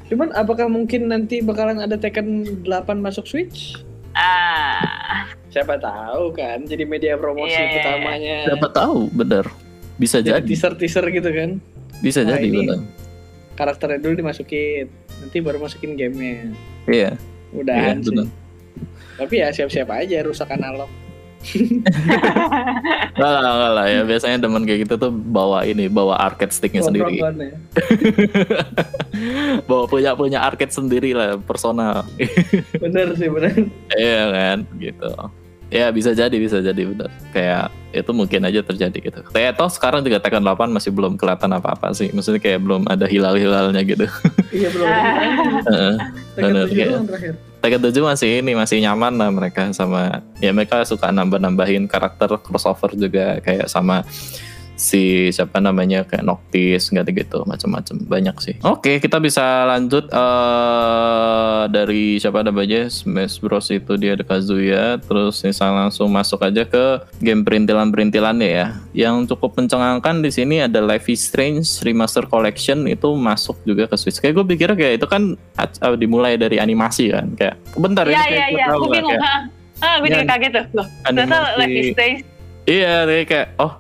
Cuman 0.05 0.33
apakah 0.33 0.65
mungkin 0.65 1.05
nanti 1.05 1.39
bakalan 1.39 1.77
ada 1.77 1.93
Tekken 1.93 2.27
8 2.63 2.97
masuk 2.97 3.25
Switch? 3.25 3.77
Ah, 4.11 5.29
Siapa 5.47 5.75
tahu 5.75 6.29
kan, 6.31 6.61
jadi 6.63 6.83
media 6.83 7.13
promosi 7.15 7.49
Iya, 7.49 7.59
iya, 7.59 7.67
iya. 7.67 7.79
utamanya. 7.79 8.37
Siapa 8.45 8.67
tahu 8.69 8.99
bener 9.09 9.45
bisa 9.95 10.17
Jadi 10.17 10.29
jadi 10.31 10.45
teaser-teaser 10.45 11.05
gitu 11.09 11.29
kan. 11.29 11.49
bisa 11.99 12.21
Wah, 12.21 12.29
jadi 12.31 12.45
ini- 12.45 12.57
bener. 12.63 12.79
Karakternya 13.51 13.99
dulu 13.99 14.13
dimasukin, 14.15 14.87
nanti 15.19 15.37
baru 15.37 15.57
masukin 15.57 15.93
gamenya. 15.93 16.53
Iya 16.85 17.11
iya 17.11 17.11
Mudahan 17.51 17.97
sih. 17.97 18.07
bener. 18.07 18.27
Tapi 19.15 19.35
ya 19.35 19.51
siap-siap 19.51 19.89
aja 19.89 20.17
rusak 20.21 20.47
analog. 20.49 20.87
Nggak 21.39 23.31
lah, 23.31 23.41
nggak 23.41 23.71
lah 23.73 23.85
ya 23.87 24.01
biasanya 24.03 24.37
teman 24.39 24.63
kayak 24.63 24.79
gitu 24.83 24.95
tuh 24.95 25.11
bawa 25.11 25.63
ini 25.63 25.87
bawa 25.87 26.19
arcade 26.19 26.51
sticknya 26.51 26.83
sendiri. 26.83 27.19
Kontrolnya. 27.19 27.55
bawa 29.69 29.83
punya 29.85 30.11
punya 30.13 30.39
arcade 30.41 30.71
sendiri 30.71 31.11
lah 31.11 31.35
personal 31.37 32.03
Bener 32.83 33.11
sih 33.15 33.27
bener. 33.27 33.55
iya 33.93 34.23
kan 34.29 34.57
gitu 34.77 35.09
ya 35.69 35.91
bisa 35.91 36.11
jadi 36.11 36.33
bisa 36.33 36.59
jadi 36.59 36.81
bener 36.81 37.09
kayak 37.29 37.69
itu 37.89 38.11
mungkin 38.13 38.45
aja 38.45 38.61
terjadi 38.61 38.97
gitu. 39.01 39.19
Kayak 39.33 39.57
toh 39.57 39.65
sekarang 39.65 40.05
juga 40.05 40.21
Tekken 40.21 40.45
8 40.45 40.69
masih 40.69 40.93
belum 40.93 41.17
kelihatan 41.17 41.49
apa-apa 41.49 41.89
sih. 41.97 42.13
Maksudnya 42.13 42.37
kayak 42.37 42.61
belum 42.61 42.85
ada 42.85 43.09
hilal-hilalnya 43.09 43.81
gitu. 43.81 44.05
Iya 44.53 44.69
belum. 44.69 44.89
Tekken 46.37 46.53
Bener, 46.53 46.65
7 46.69 46.77
kayak- 46.77 46.89
doang 46.93 47.07
terakhir. 47.09 47.33
Tekken 47.59 47.91
7 47.91 47.91
masih 47.99 48.39
ini 48.39 48.55
masih 48.55 48.79
nyaman 48.79 49.19
lah 49.19 49.29
mereka 49.35 49.67
sama 49.75 50.23
ya 50.39 50.55
mereka 50.55 50.87
suka 50.87 51.11
nambah-nambahin 51.11 51.91
karakter 51.91 52.39
crossover 52.39 52.95
juga 52.95 53.43
kayak 53.43 53.67
sama 53.67 54.07
si 54.79 55.27
siapa 55.35 55.59
namanya 55.59 56.07
kayak 56.07 56.23
Noctis 56.23 56.87
gitu 56.87 57.03
gitu 57.11 57.43
macam-macam 57.43 57.95
banyak 58.07 58.35
sih. 58.39 58.55
Oke, 58.63 59.03
kita 59.03 59.19
bisa 59.19 59.67
lanjut 59.67 60.07
eh 60.09 61.61
dari 61.67 62.15
siapa 62.15 62.39
namanya 62.39 62.87
Smash 62.87 63.43
Bros 63.43 63.67
itu 63.69 63.99
dia 63.99 64.15
ada 64.15 64.23
Kazuya 64.23 64.95
terus 65.03 65.43
misalnya 65.43 65.87
langsung 65.87 66.07
masuk 66.07 66.39
aja 66.41 66.63
ke 66.63 67.03
game 67.19 67.43
perintilan-perintilannya 67.43 68.49
ya. 68.49 68.67
Yang 68.95 69.35
cukup 69.35 69.59
mencengangkan 69.59 70.23
di 70.23 70.31
sini 70.31 70.63
ada 70.63 70.79
Life 70.79 71.11
is 71.11 71.27
Strange 71.27 71.67
Remaster 71.83 72.23
Collection 72.23 72.87
itu 72.87 73.11
masuk 73.19 73.59
juga 73.67 73.83
ke 73.85 73.99
Switch. 73.99 74.23
Kayak 74.23 74.39
gue 74.39 74.45
pikir 74.55 74.69
kayak 74.79 75.03
itu 75.03 75.07
kan 75.11 75.35
uh, 75.59 75.95
dimulai 75.99 76.39
dari 76.39 76.55
animasi 76.55 77.11
kan 77.11 77.35
kayak 77.35 77.59
bentar 77.75 78.07
Iya 78.07 78.15
ini 78.15 78.15
iya 78.15 78.23
kayak 78.31 78.49
iya, 78.55 78.65
tahu 78.65 78.79
gue 78.79 78.87
nggak, 78.87 78.95
bingung. 78.95 79.19
kayak 79.19 79.41
Ah, 79.79 79.87
ah 79.87 79.95
gue 79.99 80.07
juga 80.07 80.23
Iya. 80.23 80.31
kaget 80.31 80.51
tuh. 80.51 80.65
Loh, 80.75 80.87
ternyata 81.03 81.37
Life 81.59 81.75
is 81.75 81.87
Strange. 81.91 82.19
Iya, 82.69 82.95
kayak 83.25 83.47
oh 83.57 83.71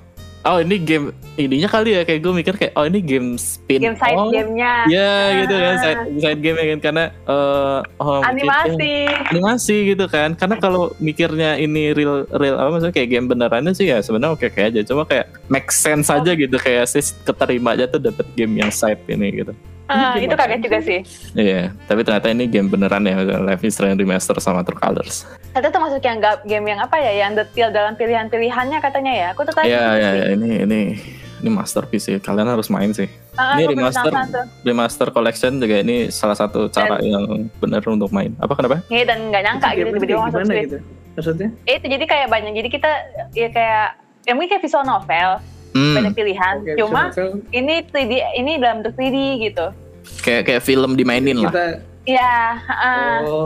oh 0.41 0.57
ini 0.57 0.75
game 0.77 1.05
ininya 1.35 1.67
kali 1.67 1.93
ya 1.93 2.01
kayak 2.01 2.19
gue 2.19 2.33
mikir 2.33 2.53
kayak 2.53 2.73
oh 2.73 2.83
ini 2.83 2.99
game 2.99 3.35
spin 3.35 3.79
game 3.81 3.95
side 3.95 4.15
off. 4.15 4.31
gamenya. 4.31 4.73
Ya 4.87 5.11
gitu 5.37 5.51
kan 5.53 5.75
side, 5.77 6.01
side 6.17 6.39
game 6.39 6.55
kan 6.55 6.79
karena 6.81 7.03
eh 7.23 7.79
oh, 7.97 8.19
mungkin- 8.19 8.47
Animasi. 8.47 8.93
animasi 9.29 9.75
gitu 9.89 10.05
kan 10.05 10.33
karena 10.33 10.55
kalau 10.55 10.95
mikirnya 10.97 11.55
ini 11.55 11.91
real 11.91 12.23
real 12.31 12.55
apa 12.55 12.71
maksudnya 12.71 12.95
kayak 12.95 13.09
game 13.09 13.27
benerannya 13.27 13.71
sih 13.71 13.87
ya 13.87 13.99
sebenarnya 13.99 14.33
oke 14.33 14.45
oke 14.47 14.59
aja 14.59 14.79
cuma 14.81 15.03
kayak 15.03 15.27
make 15.47 15.69
sense 15.69 16.07
Oh. 16.07 16.17
aja 16.17 16.31
gitu 16.33 16.55
kayak 16.55 16.87
sih 16.87 17.03
keterima 17.21 17.73
aja 17.73 17.85
tuh 17.85 17.99
dapet 17.99 18.25
game 18.33 18.57
yang 18.57 18.71
side 18.71 18.99
ini 19.05 19.31
gitu 19.35 19.53
Ah, 19.89 20.13
Ini 20.13 20.23
itu 20.23 20.35
kaget 20.35 20.61
juga 20.61 20.77
sih. 20.79 20.99
iya 21.33 21.73
tapi 21.83 22.01
ternyata 22.01 22.29
ini 22.29 22.45
game 22.45 22.69
beneran 22.69 23.01
ya 23.01 23.17
Life 23.39 23.63
is 23.63 23.73
Strange 23.73 23.97
Remaster 23.97 24.37
sama 24.37 24.61
True 24.61 24.77
Colors 24.77 25.25
Itu 25.49 25.65
termasuk 25.65 25.97
yang 25.99 26.17
ga- 26.17 26.43
game 26.43 26.61
yang 26.67 26.79
apa 26.79 26.95
ya, 26.95 27.11
yang 27.17 27.33
detail 27.33 27.69
dalam 27.69 27.93
pilihan-pilihannya 27.95 28.77
katanya 28.77 29.11
ya. 29.11 29.27
Aku 29.31 29.41
tertarik. 29.41 29.65
iya 29.65 29.81
juga 29.81 29.97
iya 29.97 30.05
sih. 30.05 30.13
iya, 30.15 30.25
ini 30.31 30.49
ini 30.61 30.79
ini 31.39 31.49
masterpiece 31.49 32.05
sih 32.05 32.15
kalian 32.17 32.45
harus 32.47 32.67
main 32.67 32.91
sih 32.91 33.09
Ah, 33.33 33.55
Ini 33.55 33.71
remaster. 33.71 34.11
tuh. 34.11 34.45
Remaster 34.61 35.07
Collection 35.09 35.57
juga 35.57 35.79
ini 35.79 36.07
salah 36.09 36.35
satu 36.35 36.67
cara 36.67 36.99
yang 36.99 37.23
benar 37.55 37.79
untuk 37.83 38.11
main 38.11 38.35
apa 38.35 38.51
kenapa 38.51 38.83
Iya 38.87 39.07
dan 39.07 39.31
nggak 39.31 39.41
nyangka 39.41 39.67
Itu 39.69 39.77
gitu 39.79 39.89
tiba-tiba 39.97 40.19
masuk 40.21 40.41
Switch. 40.43 40.63
gitu? 40.65 40.77
Maksudnya? 41.15 41.47
Eh, 41.63 41.75
itu 41.75 41.87
jadi 41.89 42.05
kayak 42.05 42.27
banyak. 42.27 42.51
Jadi 42.53 42.69
kita 42.69 42.91
ya 43.33 43.47
kayak 43.49 43.87
ya 44.21 44.31
mungkin 44.31 44.49
kayak 44.49 44.61
visual 44.61 44.83
novel, 44.83 45.39
hmm, 45.71 45.95
banyak 45.95 46.13
pilihan. 46.13 46.55
Oke, 46.59 46.73
Cuma 46.77 47.01
ini 47.51 47.75
3D, 47.83 48.11
ini 48.35 48.51
dalam 48.57 48.81
bentuk 48.81 48.95
3D 48.95 49.17
gitu. 49.41 49.65
kayak 50.19 50.41
kayak 50.43 50.63
film 50.63 50.97
dimainin 50.97 51.37
lah 51.37 51.51
kita 51.51 51.65
Iya, 52.07 52.33
heeh. 52.57 53.15
oh. 53.21 53.45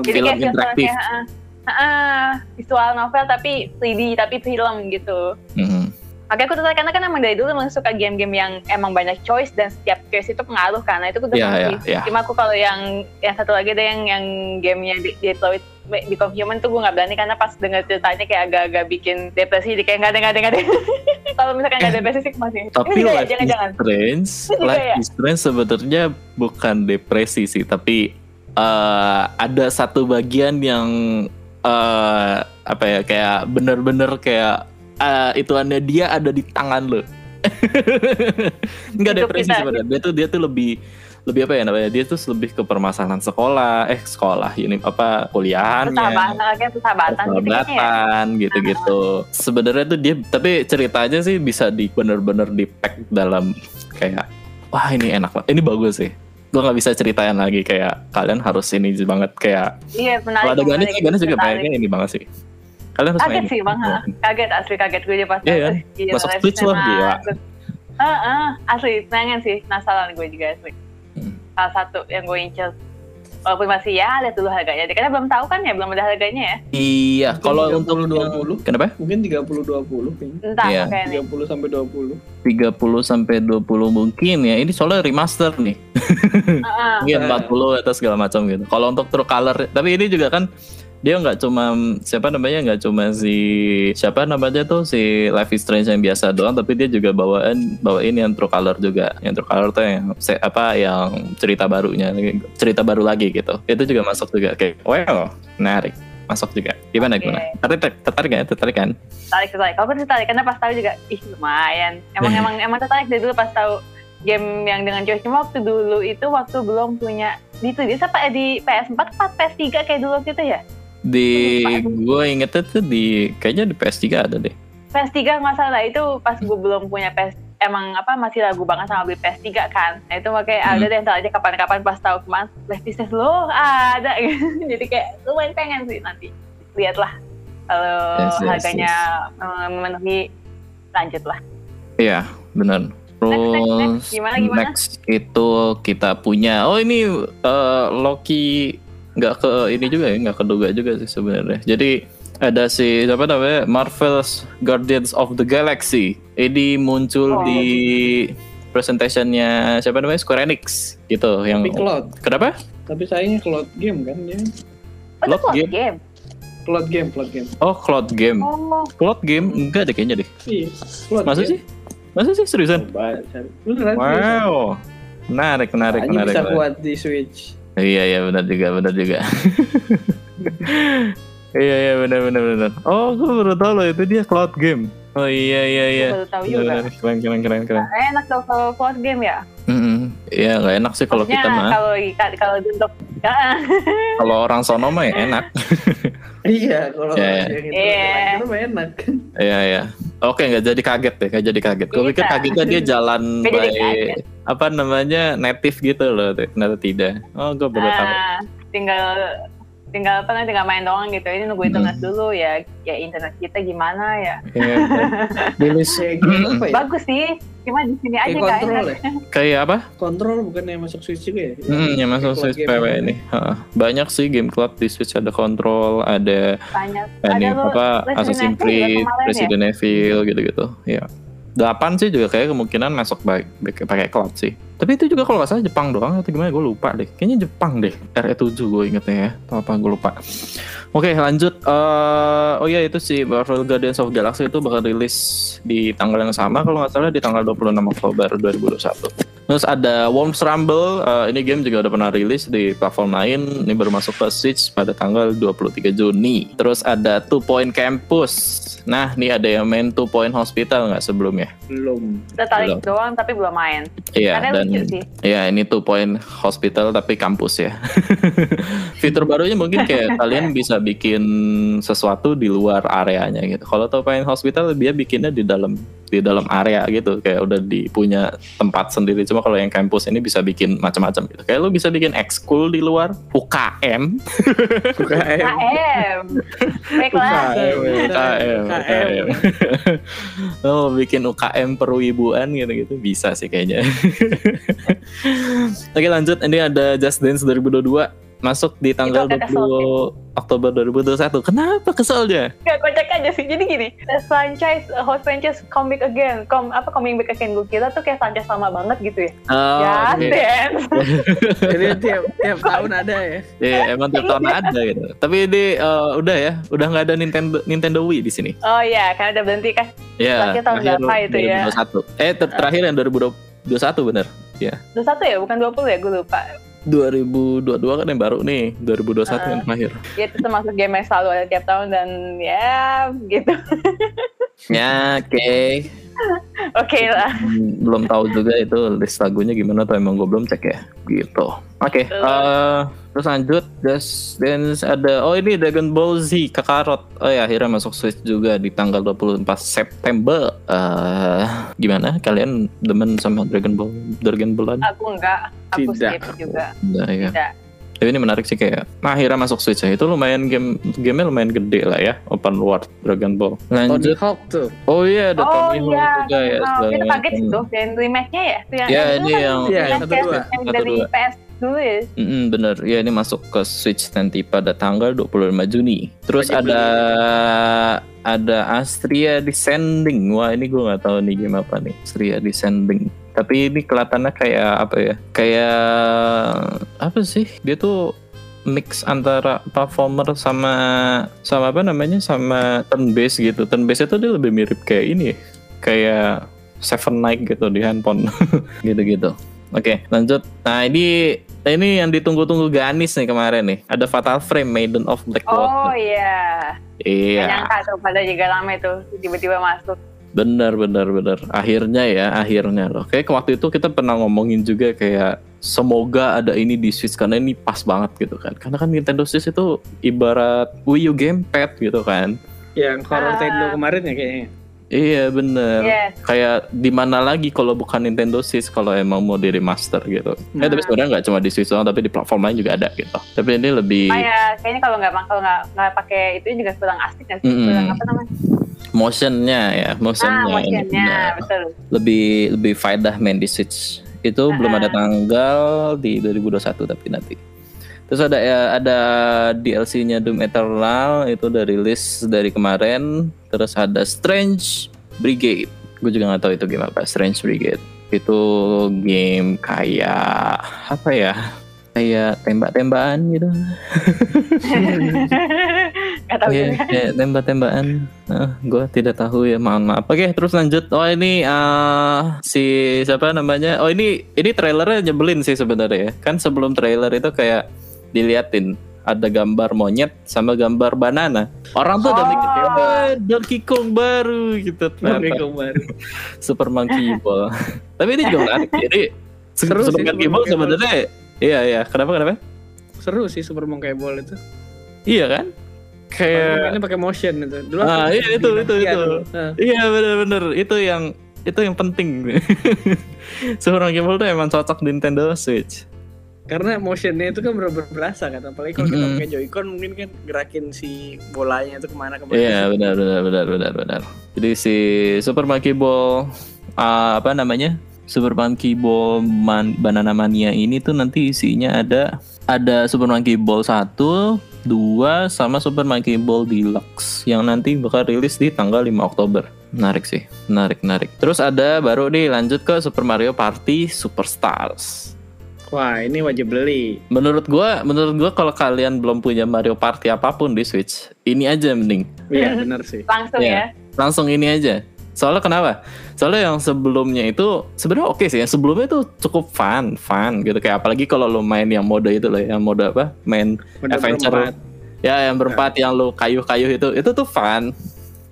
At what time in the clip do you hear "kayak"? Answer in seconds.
0.88-0.96, 18.22-18.42, 19.84-19.98, 33.02-33.50, 34.22-34.69, 53.96-54.28, 57.62-58.10, 59.38-59.78, 104.52-104.84, 119.86-120.02, 134.84-135.06, 215.92-216.16, 218.30-218.38, 219.28-219.58, 232.32-232.56, 269.84-270.14, 277.22-277.46, 281.46-281.62, 308.00-308.22, 358.56-358.88, 384.34-384.72, 385.36-385.80, 394.84-395.06, 395.80-396.32, 413.02-413.28, 414.94-415.42, 426.20-426.66, 459.62-460.58, 461.94-462.42, 466.86-467.10, 477.34-477.66, 496.10-496.74, 550.58-550.82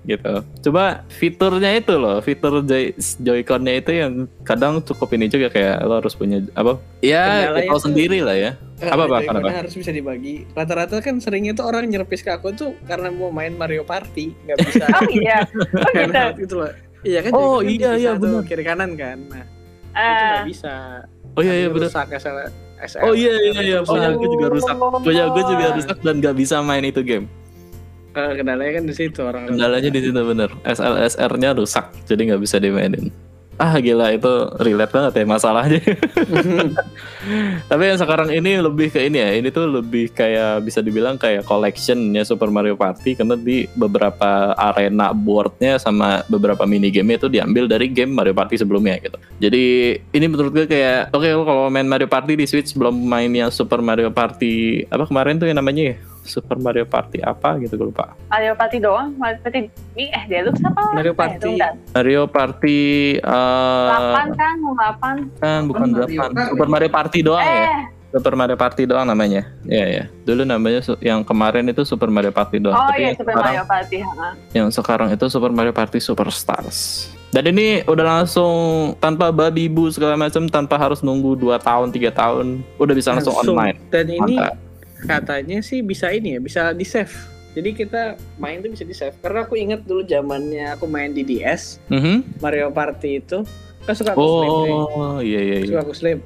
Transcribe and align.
gitu. 0.09 0.33
Coba 0.65 1.05
fiturnya 1.07 1.69
itu 1.71 1.93
loh, 1.93 2.17
fitur 2.19 2.59
Joy 2.61 2.91
Joy-Con-nya 2.97 3.73
itu 3.77 3.91
yang 3.93 4.11
kadang 4.41 4.81
cukup 4.81 5.13
ini 5.13 5.25
juga 5.25 5.47
kayak 5.47 5.85
lo 5.85 6.01
harus 6.01 6.13
punya 6.13 6.41
apa? 6.51 6.81
Ya, 6.99 7.53
tahu 7.53 7.69
tuh- 7.71 7.85
sendiri 7.85 8.19
lah 8.19 8.33
ya. 8.33 8.51
Eh, 8.79 8.87
Apa, 8.87 9.05
Pak? 9.05 9.19
Kenapa? 9.23 9.51
harus 9.53 9.75
bisa 9.75 9.91
dibagi. 9.91 10.49
Rata-rata 10.51 10.97
kan 10.99 11.19
seringnya 11.19 11.53
tuh 11.53 11.63
orang 11.63 11.85
nyerpis 11.85 12.19
ke 12.19 12.31
aku 12.31 12.49
tuh 12.51 12.73
karena 12.83 13.07
mau 13.07 13.29
main 13.29 13.53
Mario 13.53 13.83
Party 13.83 14.33
nggak 14.43 14.57
bisa. 14.57 14.85
Oh 14.97 15.07
iya. 15.11 15.37
Oh 15.77 15.91
gitu. 15.93 16.23
Gitu 16.39 16.55
loh. 16.57 16.71
Iya 16.99 17.19
kan? 17.21 17.31
Oh, 17.31 17.59
kan 17.59 17.69
iya, 17.69 17.89
iya, 17.95 18.11
tuh 18.13 18.39
bener. 18.39 18.43
Kiri 18.43 18.63
kanan 18.63 18.91
kan. 18.95 19.17
Nah 19.29 19.43
itu 19.43 19.93
Ah. 19.93 20.25
nggak 20.33 20.47
bisa. 20.47 20.73
Oh 21.35 21.41
iya 21.41 21.53
iya 21.55 21.67
benar. 21.69 21.87
Rusak 21.87 22.07
SL. 22.11 22.37
Oh 23.03 23.11
iya 23.11 23.35
iya 23.35 23.59
iya, 23.59 23.77
punya 23.83 24.15
gue 24.15 24.29
juga 24.31 24.47
rusak. 24.49 24.75
Punya 25.03 25.23
gue 25.27 25.43
juga 25.43 25.65
rusak 25.75 25.97
dan 25.99 26.15
gak 26.19 26.31
bisa 26.33 26.55
main 26.59 26.79
itu 26.81 27.03
game. 27.03 27.27
Eh, 28.09 28.31
kendalanya 28.41 28.81
kan 28.81 28.85
di 28.89 28.95
situ 28.97 29.19
orang. 29.21 29.43
Kendalanya 29.45 29.89
di 29.93 30.01
situ 30.01 30.19
bener. 30.19 30.49
SLSR-nya 30.65 31.53
rusak, 31.53 31.93
jadi 32.09 32.33
nggak 32.33 32.41
bisa 32.41 32.57
dimainin. 32.57 33.13
Ah 33.59 33.75
gila 33.75 34.15
itu 34.15 34.31
relate 34.63 34.87
banget 34.87 35.13
ya 35.19 35.25
masalahnya. 35.27 35.83
Tapi 37.69 37.83
yang 37.91 37.99
sekarang 37.99 38.31
ini 38.31 38.55
lebih 38.55 38.87
ke 38.87 39.03
ini 39.03 39.19
ya, 39.19 39.35
ini 39.35 39.51
tuh 39.51 39.67
lebih 39.67 40.15
kayak 40.15 40.63
bisa 40.63 40.79
dibilang 40.79 41.19
kayak 41.19 41.43
collectionnya 41.43 42.23
Super 42.23 42.47
Mario 42.47 42.79
Party 42.79 43.19
karena 43.19 43.35
di 43.35 43.67
beberapa 43.75 44.55
arena 44.55 45.11
boardnya 45.11 45.75
sama 45.75 46.23
beberapa 46.31 46.63
mini 46.63 46.87
game 46.87 47.19
itu 47.19 47.27
diambil 47.27 47.67
dari 47.67 47.91
game 47.91 48.15
Mario 48.15 48.31
Party 48.31 48.55
sebelumnya 48.55 48.95
gitu. 49.03 49.19
Jadi 49.43 49.91
ini 50.15 50.25
menurut 50.31 50.55
gue 50.55 50.63
kayak 50.63 51.11
oke 51.11 51.27
lo 51.27 51.43
kalau 51.43 51.67
main 51.67 51.83
Mario 51.83 52.07
Party 52.07 52.39
di 52.39 52.47
Switch 52.47 52.71
belum 52.79 52.95
main 52.95 53.27
yang 53.35 53.51
Super 53.51 53.83
Mario 53.83 54.07
Party 54.07 54.87
apa 54.87 55.03
kemarin 55.03 55.35
tuh 55.35 55.51
yang 55.51 55.59
namanya 55.59 55.91
ya? 55.91 55.95
Super 56.29 56.55
Mario 56.57 56.85
Party 56.85 57.19
apa 57.19 57.57
gitu 57.57 57.73
gue 57.73 57.87
lupa. 57.87 58.13
Mario 58.27 58.53
Party 58.53 58.77
doang. 58.77 59.11
Mario 59.13 59.39
Party 59.39 59.59
ini 59.91 60.05
eh 60.07 60.23
Deluxe 60.25 60.61
apa? 60.61 60.81
Mario 60.91 61.11
Eh, 61.11 61.17
Party. 61.17 61.41
tunggu, 61.41 61.67
Mario 61.91 62.23
Party 62.25 62.79
eh 63.15 63.87
Delapan 63.89 64.27
kan, 64.31 64.55
delapan. 64.55 65.15
kan 65.37 65.59
bukan 65.65 65.87
Mario 65.89 66.05
delapan 66.07 66.29
Kart. 66.31 66.47
Super 66.47 66.67
Mario 66.67 66.89
Party 66.89 67.19
doang 67.21 67.41
ya 67.43 67.65
Eh, 67.67 67.81
Super 68.09 68.33
Mario 68.33 68.55
Party 68.55 68.83
doang 68.83 69.05
namanya 69.05 69.41
Iya 69.63 69.85
ya 69.87 70.03
dulu 70.23 70.41
namanya 70.43 70.81
yang 70.99 71.21
kemarin 71.21 71.65
itu 71.65 71.81
Super 71.83 72.07
Mario 72.07 72.29
Party 72.29 72.57
doang 72.57 72.73
oh 72.75 72.87
Tapi 72.87 73.01
iya 73.03 73.11
Super 73.11 73.25
sekarang, 73.27 73.45
Mario 73.51 73.65
Party. 73.65 73.97
ha. 73.99 74.29
yang 74.51 74.67
sekarang 74.69 75.09
itu 75.09 75.25
Super 75.27 75.51
Mario 75.51 75.69
Party 75.71 75.99
Superstars 75.99 76.77
dan 77.29 77.45
ini 77.45 77.85
udah 77.85 78.01
langsung 78.17 78.53
tanpa 78.97 79.29
babi 79.29 79.65
bu 79.65 79.85
segala 79.87 80.17
macam 80.17 80.45
tanpa 80.45 80.75
harus 80.75 80.99
nunggu 80.99 81.37
2 81.37 81.57
tahun 81.59 81.87
tiga 81.89 82.09
tahun 82.09 82.65
udah 82.75 82.93
bisa 82.95 83.13
langsung, 83.13 83.37
online 83.37 83.77
Dan 83.87 84.05
ini 84.07 84.33
Mantap. 84.35 84.57
Katanya 85.01 85.59
sih 85.59 85.79
bisa 85.79 86.09
ini 86.09 86.35
ya, 86.35 86.39
bisa 86.39 86.61
di 86.69 86.83
save. 86.83 87.11
Jadi 87.49 87.73
kita 87.73 88.03
main 88.35 88.59
tuh 88.59 88.69
bisa 88.69 88.83
di 88.83 88.93
save. 88.93 89.17
Karena 89.17 89.41
aku 89.41 89.55
inget 89.55 89.81
dulu 89.81 90.03
zamannya 90.03 90.71
aku 90.71 90.85
main 90.85 91.09
di 91.09 91.23
DS 91.23 91.81
Mhm. 91.87 92.37
Mario 92.37 92.69
Party 92.69 93.17
itu 93.17 93.41
kan 93.81 93.93
suka 93.93 94.11
aku 94.11 94.21
slip 94.21 94.45
nih. 94.45 94.71
oh 94.71 95.17
iya 95.19 95.39
iya 95.41 95.55
iya 95.57 95.67
Suka 95.67 95.81
aku 95.81 95.93
slip. 95.93 96.19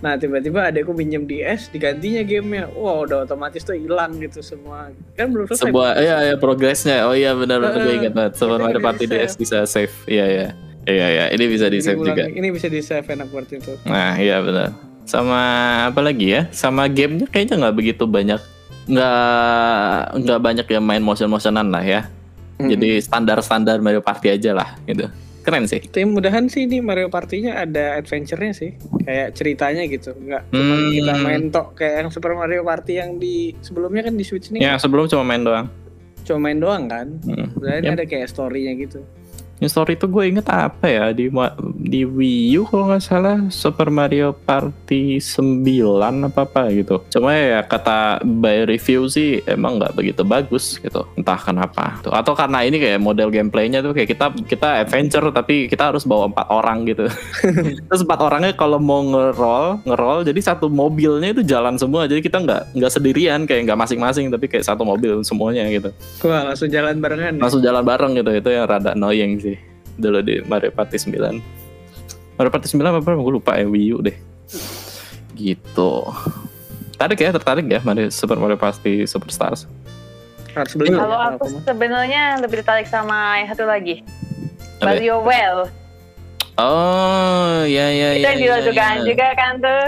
Nah 0.00 0.16
tiba-tiba 0.16 0.64
adekku 0.64 0.90
pinjem 0.90 1.28
DS 1.28 1.68
digantinya 1.68 2.22
gamenya. 2.22 2.64
Wah 2.72 3.04
udah 3.04 3.28
otomatis 3.28 3.60
tuh 3.60 3.76
hilang 3.76 4.16
gitu 4.16 4.40
semua. 4.40 4.88
Kan 5.12 5.28
belum 5.28 5.44
selesai. 5.46 5.68
sebuah 5.68 5.90
iya 5.96 6.16
iya 6.24 6.34
progresnya 6.34 7.04
oh 7.04 7.12
iya 7.12 7.36
benar 7.36 7.60
benar 7.60 7.76
gue 7.76 7.92
Eh, 7.92 7.98
ingat 8.00 8.12
banget 8.12 8.32
kita 8.34 8.46
Mario 8.48 8.80
Party 8.80 9.04
di-save. 9.04 9.20
DS 9.20 9.32
bisa 9.36 9.58
save 9.64 9.92
iya 10.06 10.24
iya 10.26 10.46
iya 10.88 11.06
iya 11.10 11.24
ini 11.28 11.44
bisa 11.46 11.68
di 11.68 11.78
save 11.78 12.00
juga 12.00 12.24
Ini 12.24 12.48
bisa 12.48 12.66
di 12.66 12.80
save 12.80 13.04
enak 13.06 13.28
buat 13.28 13.46
itu. 13.46 13.76
Nah, 13.84 14.16
iya 14.16 14.40
benar. 14.40 14.72
Sama 15.10 15.42
apa 15.90 16.00
lagi 16.00 16.30
ya? 16.30 16.46
Sama 16.54 16.86
gamenya 16.86 17.26
kayaknya 17.26 17.58
nggak 17.58 17.74
begitu 17.74 18.06
banyak, 18.06 18.38
nggak 18.86 19.18
nggak 20.16 20.40
banyak 20.40 20.66
yang 20.68 20.84
main 20.84 21.02
motion 21.02 21.26
motionan 21.26 21.66
lah 21.68 21.82
ya. 21.82 22.06
Jadi 22.60 23.00
standar 23.00 23.40
standar 23.40 23.80
Mario 23.80 23.98
Party 24.00 24.30
aja 24.30 24.52
lah 24.52 24.78
gitu. 24.84 25.10
Keren 25.40 25.64
sih. 25.64 25.80
Tim 25.80 26.12
mudahan 26.12 26.46
sih 26.46 26.68
ini 26.68 26.78
Mario 26.78 27.08
Party-nya 27.08 27.56
ada 27.58 27.96
adventure-nya 27.96 28.52
sih. 28.52 28.76
Kayak 29.00 29.32
ceritanya 29.32 29.88
gitu. 29.88 30.12
Enggak 30.12 30.44
cuma 30.46 30.74
Hmm. 30.76 30.92
kita 30.92 31.12
main 31.18 31.42
tok 31.48 31.68
kayak 31.74 31.94
yang 31.96 32.08
Super 32.12 32.36
Mario 32.36 32.60
Party 32.60 33.00
yang 33.00 33.16
di 33.16 33.56
sebelumnya 33.58 34.04
kan 34.04 34.14
di 34.14 34.22
Switch 34.22 34.52
ini 34.52 34.60
Ya 34.60 34.76
sebelum 34.76 35.08
cuma 35.08 35.24
main 35.24 35.40
doang. 35.40 35.66
cuma 36.20 36.46
main 36.46 36.60
doang 36.60 36.84
kan. 36.86 37.08
Hmm. 37.24 37.48
Ya. 37.58 37.90
ada 37.90 38.04
kayak 38.04 38.28
story-nya 38.28 38.76
gitu. 38.78 39.00
Yang 39.60 39.70
story 39.76 39.92
itu 40.00 40.06
gue 40.08 40.24
inget 40.24 40.46
apa 40.48 40.86
ya 40.88 41.12
di 41.12 41.28
di 41.78 42.02
Wii 42.08 42.58
U 42.60 42.62
kalau 42.64 42.90
nggak 42.90 43.04
salah 43.04 43.38
Super 43.52 43.92
Mario 43.92 44.32
Party 44.32 45.20
9 45.20 46.26
apa 46.26 46.48
apa 46.48 46.72
gitu. 46.72 47.04
Cuma 47.12 47.36
ya 47.36 47.60
kata 47.62 48.24
by 48.24 48.64
review 48.64 49.06
sih 49.06 49.44
emang 49.44 49.76
nggak 49.76 49.92
begitu 49.94 50.24
bagus 50.24 50.80
gitu. 50.80 51.04
Entah 51.14 51.36
kenapa. 51.36 52.00
Tuh. 52.00 52.12
Atau 52.16 52.32
karena 52.32 52.64
ini 52.64 52.80
kayak 52.80 53.04
model 53.04 53.28
gameplaynya 53.28 53.84
tuh 53.84 53.92
kayak 53.92 54.08
kita 54.10 54.26
kita 54.48 54.68
adventure 54.82 55.28
tapi 55.30 55.68
kita 55.68 55.92
harus 55.92 56.08
bawa 56.08 56.32
empat 56.32 56.46
orang 56.48 56.88
gitu. 56.88 57.04
Terus 57.88 58.02
empat 58.02 58.20
orangnya 58.24 58.52
kalau 58.56 58.80
mau 58.80 59.04
ngerol 59.04 59.84
ngerol 59.84 60.18
jadi 60.24 60.40
satu 60.40 60.66
mobilnya 60.72 61.34
itu 61.36 61.42
jalan 61.44 61.76
semua 61.76 62.06
jadi 62.06 62.20
kita 62.22 62.40
nggak 62.40 62.62
nggak 62.76 62.92
sendirian 62.92 63.40
kayak 63.44 63.68
nggak 63.68 63.78
masing-masing 63.78 64.32
tapi 64.32 64.46
kayak 64.48 64.64
satu 64.64 64.82
mobil 64.86 65.20
semuanya 65.26 65.66
gitu 65.68 65.90
Wah, 66.24 66.52
langsung 66.52 66.70
jalan 66.70 66.96
barengan. 66.98 67.36
ya. 67.36 67.40
langsung 67.42 67.62
jalan 67.62 67.82
bareng 67.84 68.12
gitu 68.16 68.30
itu 68.32 68.48
yang 68.50 68.64
rada 68.66 68.94
annoying 68.94 69.38
sih 69.42 69.49
dulu 70.00 70.18
di 70.20 70.40
Mario 70.42 70.72
Party 70.72 70.96
9 70.96 71.16
Mario 72.34 72.50
Party 72.50 72.66
9 72.66 72.80
apa 72.80 73.04
gue 73.04 73.32
lupa 73.32 73.52
ya 73.54 73.68
Wii 73.68 73.88
U 73.92 74.00
deh 74.00 74.16
gitu 75.34 76.08
tertarik 76.92 77.18
ya 77.18 77.30
tertarik 77.32 77.66
ya 77.66 77.80
Mario 77.80 78.08
Super 78.08 78.36
Mario 78.36 78.56
Party 78.56 79.04
Superstars 79.04 79.68
Harus 80.50 80.74
beli. 80.74 80.90
ya, 80.90 80.98
Kalau 80.98 81.14
aku 81.14 81.46
sebenarnya 81.62 82.22
lebih 82.42 82.58
tertarik 82.58 82.90
sama 82.90 83.38
yang 83.38 83.54
satu 83.54 83.70
lagi. 83.70 84.02
Apa 84.82 84.98
ya? 84.98 84.98
Mario 84.98 85.16
Well. 85.22 85.58
oh 86.58 87.62
ya 87.64 87.86
ya 87.86 88.08
Itu 88.18 88.26
ya 88.26 88.30
yang 88.34 88.38
ya, 88.42 88.58
juga 88.66 88.82
ya. 88.82 89.02
juga 89.06 89.26
kan 89.38 89.52
tuh. 89.62 89.84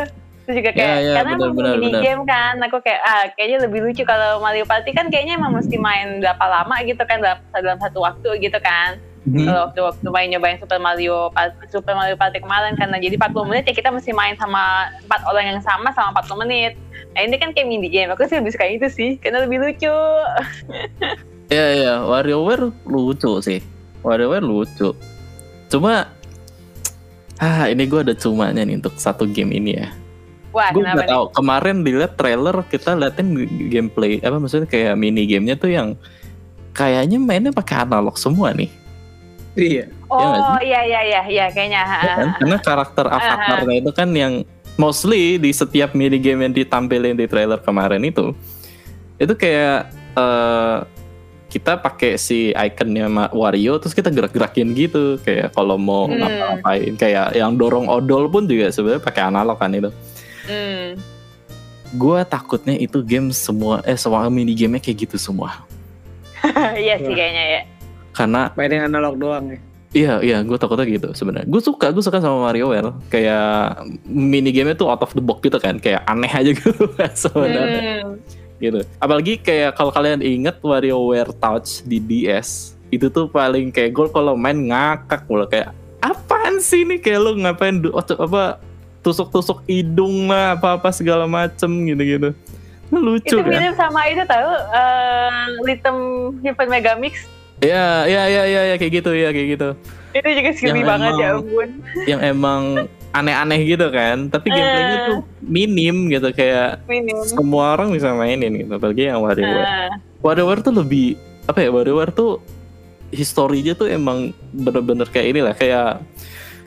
Itu 0.46 0.51
juga 0.62 0.70
kayak 0.70 0.87
Ya, 0.87 0.94
ya, 1.03 1.12
karena 1.18 1.33
benar, 1.35 1.42
emang 1.51 1.55
benar, 1.59 1.75
mini 1.75 1.87
benar. 1.90 2.03
game 2.07 2.22
kan, 2.22 2.55
aku 2.62 2.79
kayak 2.79 3.01
ah 3.03 3.25
kayaknya 3.35 3.59
lebih 3.66 3.79
lucu 3.83 4.03
kalau 4.03 4.38
Mario 4.38 4.62
Party 4.62 4.90
kan 4.94 5.11
kayaknya 5.11 5.35
emang 5.35 5.51
mesti 5.51 5.77
main 5.77 6.22
berapa 6.22 6.44
lama 6.46 6.75
gitu 6.87 7.03
kan 7.03 7.18
dalam, 7.18 7.38
dalam 7.51 7.79
satu 7.83 7.98
waktu 7.98 8.29
gitu 8.38 8.59
kan. 8.62 9.03
Hmm. 9.22 9.46
Kalau 9.46 9.70
waktu 9.70 9.80
waktu 9.87 10.08
main 10.11 10.28
nyobain 10.35 10.58
Super 10.58 10.82
Mario 10.82 11.30
Super 11.70 11.94
Mario 11.94 12.18
Party 12.18 12.42
kemarin 12.42 12.74
karena 12.74 12.98
jadi 12.98 13.14
40 13.14 13.50
menit 13.54 13.64
ya 13.70 13.74
kita 13.78 13.94
mesti 13.94 14.11
main 14.11 14.35
sama 14.35 14.90
empat 15.06 15.22
orang 15.30 15.44
yang 15.46 15.61
sama 15.62 15.94
sama 15.94 16.11
40 16.18 16.42
menit. 16.42 16.74
Nah 17.14 17.22
ini 17.22 17.38
kan 17.38 17.54
kayak 17.54 17.70
mini 17.70 17.87
game, 17.87 18.11
aku 18.11 18.26
sih 18.26 18.42
lebih 18.42 18.50
suka 18.50 18.66
itu 18.66 18.88
sih 18.90 19.11
karena 19.22 19.46
lebih 19.46 19.62
lucu. 19.62 19.94
Iya 21.52 21.68
iya, 21.76 21.94
WarioWare 22.08 22.72
lucu 22.88 23.44
sih. 23.44 23.61
WarioWare 24.00 24.40
lucu. 24.40 24.96
Cuma 25.68 26.08
ah 27.37 27.68
ini 27.68 27.85
gue 27.85 28.00
ada 28.00 28.16
cumanya 28.16 28.64
nih 28.64 28.80
untuk 28.80 28.96
satu 28.96 29.28
game 29.28 29.61
ini 29.61 29.76
ya. 29.76 29.92
Wah 30.56 30.72
gue 30.72 30.80
nggak 30.80 31.12
tahu 31.12 31.28
kemarin 31.37 31.85
dilihat 31.85 32.16
trailer 32.16 32.56
kita 32.72 32.96
liatin 32.96 33.37
gameplay 33.68 34.16
apa 34.24 34.40
maksudnya 34.40 34.64
kayak 34.64 34.96
mini 34.96 35.28
gamenya 35.28 35.61
tuh 35.61 35.68
yang 35.68 35.92
kayaknya 36.72 37.20
mainnya 37.20 37.52
pakai 37.52 37.85
analog 37.85 38.16
semua 38.16 38.56
nih 38.56 38.72
Iya. 39.52 39.84
Ya 39.86 39.96
Oh 40.08 40.56
iya 40.58 40.80
iya 40.82 41.00
iya 41.02 41.20
iya 41.24 41.46
kayaknya. 41.48 41.82
ya 41.82 42.14
kan? 42.14 42.28
karena 42.36 42.56
karakter 42.58 43.04
avatarnya 43.06 43.76
itu 43.78 43.90
kan 43.90 44.08
yang 44.10 44.44
mostly 44.74 45.36
di 45.36 45.50
setiap 45.50 45.92
mini 45.92 46.16
game 46.16 46.40
yang 46.42 46.54
ditampilin 46.54 47.12
di 47.14 47.24
trailer 47.24 47.56
kemarin 47.58 48.00
itu 48.00 48.32
itu 49.16 49.32
kayak 49.32 49.88
eh 50.12 50.76
kita 51.48 51.76
pakai 51.76 52.16
si 52.16 52.48
ikonnya 52.50 53.04
Wario 53.30 53.76
terus 53.76 53.92
kita 53.92 54.08
gerak-gerakin 54.08 54.72
gitu 54.72 55.20
kayak 55.20 55.52
kalau 55.52 55.76
mau 55.76 56.08
Hmm. 56.08 56.16
ngapa-ngapain 56.16 56.92
kayak 56.96 57.26
yang 57.34 57.52
dorong 57.54 57.84
odol 57.86 58.24
pun 58.26 58.44
juga 58.44 58.68
sebenarnya 58.68 59.04
pakai 59.04 59.22
analog 59.26 59.56
kan 59.56 59.68
itu 59.70 59.92
Hmm. 60.42 60.96
gue 61.92 62.18
takutnya 62.24 62.72
itu 62.74 63.00
game 63.00 63.28
semua 63.30 63.84
eh 63.84 63.94
semua 63.94 64.24
mini 64.26 64.52
gamenya 64.52 64.80
kayak 64.80 65.04
gitu 65.04 65.16
semua 65.18 65.60
Iya 66.74 66.96
sih 66.98 67.12
kayaknya 67.12 67.44
ya. 67.46 67.60
Karena 68.12 68.53
Mainin 68.53 68.85
analog 68.85 69.16
doang 69.16 69.44
ya. 69.48 69.59
Iya 69.92 70.14
iya 70.20 70.38
gue 70.40 70.57
takutnya 70.57 70.88
gitu 70.88 71.12
sebenarnya. 71.12 71.44
Gue 71.44 71.61
suka 71.61 71.92
gue 71.92 72.01
suka 72.01 72.16
sama 72.16 72.48
WarioWare 72.48 72.96
kayak 73.09 73.85
mini 74.05 74.48
game 74.48 74.72
tuh 74.72 74.88
out 74.88 75.01
of 75.01 75.12
the 75.12 75.20
box 75.20 75.40
gitu 75.42 75.57
kan 75.57 75.77
kayak 75.77 76.01
aneh 76.07 76.29
aja 76.29 76.51
gitu 76.51 76.72
sebenarnya 77.18 77.81
Hmm. 78.03 78.16
gitu. 78.57 78.81
Apalagi 78.96 79.37
kayak 79.37 79.75
kalau 79.75 79.92
kalian 79.92 80.20
inget 80.20 80.57
WarioWare 80.59 81.33
Touch 81.35 81.85
di 81.85 82.01
DS 82.01 82.72
itu 82.88 83.09
tuh 83.09 83.29
paling 83.29 83.68
kayak 83.68 83.92
gue 83.92 84.07
kalau 84.09 84.33
main 84.33 84.57
ngakak 84.57 85.25
mulu 85.25 85.44
kayak 85.44 85.72
apaan 86.01 86.57
sih 86.57 86.85
ini 86.85 86.96
kayak 86.96 87.20
lu 87.20 87.37
ngapain 87.37 87.77
apa 88.16 88.61
tusuk-tusuk 89.01 89.61
hidung 89.66 90.29
lah 90.29 90.55
apa-apa 90.55 90.88
segala 90.88 91.27
macem 91.27 91.68
gitu-gitu. 91.85 92.33
Lucu 92.88 93.35
Itu 93.35 93.40
kan? 93.40 93.48
mirip 93.51 93.75
sama 93.75 94.05
itu 94.05 94.20
tahu 94.22 94.51
eh 94.70 95.31
Little 95.64 96.01
Hyper 96.40 96.68
Megamix. 96.68 97.25
Iya 97.62 98.11
iya 98.11 98.22
iya 98.27 98.42
iya 98.44 98.62
ya, 98.70 98.77
kayak 98.77 98.92
gitu 99.01 99.11
ya 99.14 99.31
kayak 99.31 99.48
gitu. 99.55 99.68
Itu 100.12 100.29
juga 100.29 100.51
skill 100.53 100.77
banget 100.83 101.12
ya 101.16 101.31
ampun. 101.38 101.68
yang 102.05 102.20
emang 102.20 102.62
aneh-aneh 103.12 103.61
gitu 103.68 103.87
kan 103.92 104.33
tapi 104.33 104.48
gameplaynya 104.48 104.96
Eh. 104.96 105.05
tuh 105.12 105.18
minim 105.44 106.09
gitu 106.09 106.33
kayak 106.33 106.81
Minim. 106.88 107.12
semua 107.29 107.77
orang 107.77 107.92
bisa 107.92 108.09
mainin 108.16 108.57
gitu 108.57 108.72
apalagi 108.72 109.12
yang 109.12 109.20
WarioWare 109.20 109.68
Nah, 109.68 109.92
WarioWare 110.25 110.64
tuh 110.64 110.72
lebih 110.72 111.20
apa 111.44 111.61
ya 111.61 111.68
WarioWare 111.68 112.12
tuh 112.12 112.40
historinya 113.12 113.77
tuh 113.77 113.92
emang 113.92 114.33
bener-bener 114.57 115.05
kayak 115.12 115.29
inilah 115.37 115.53
kayak 115.53 116.01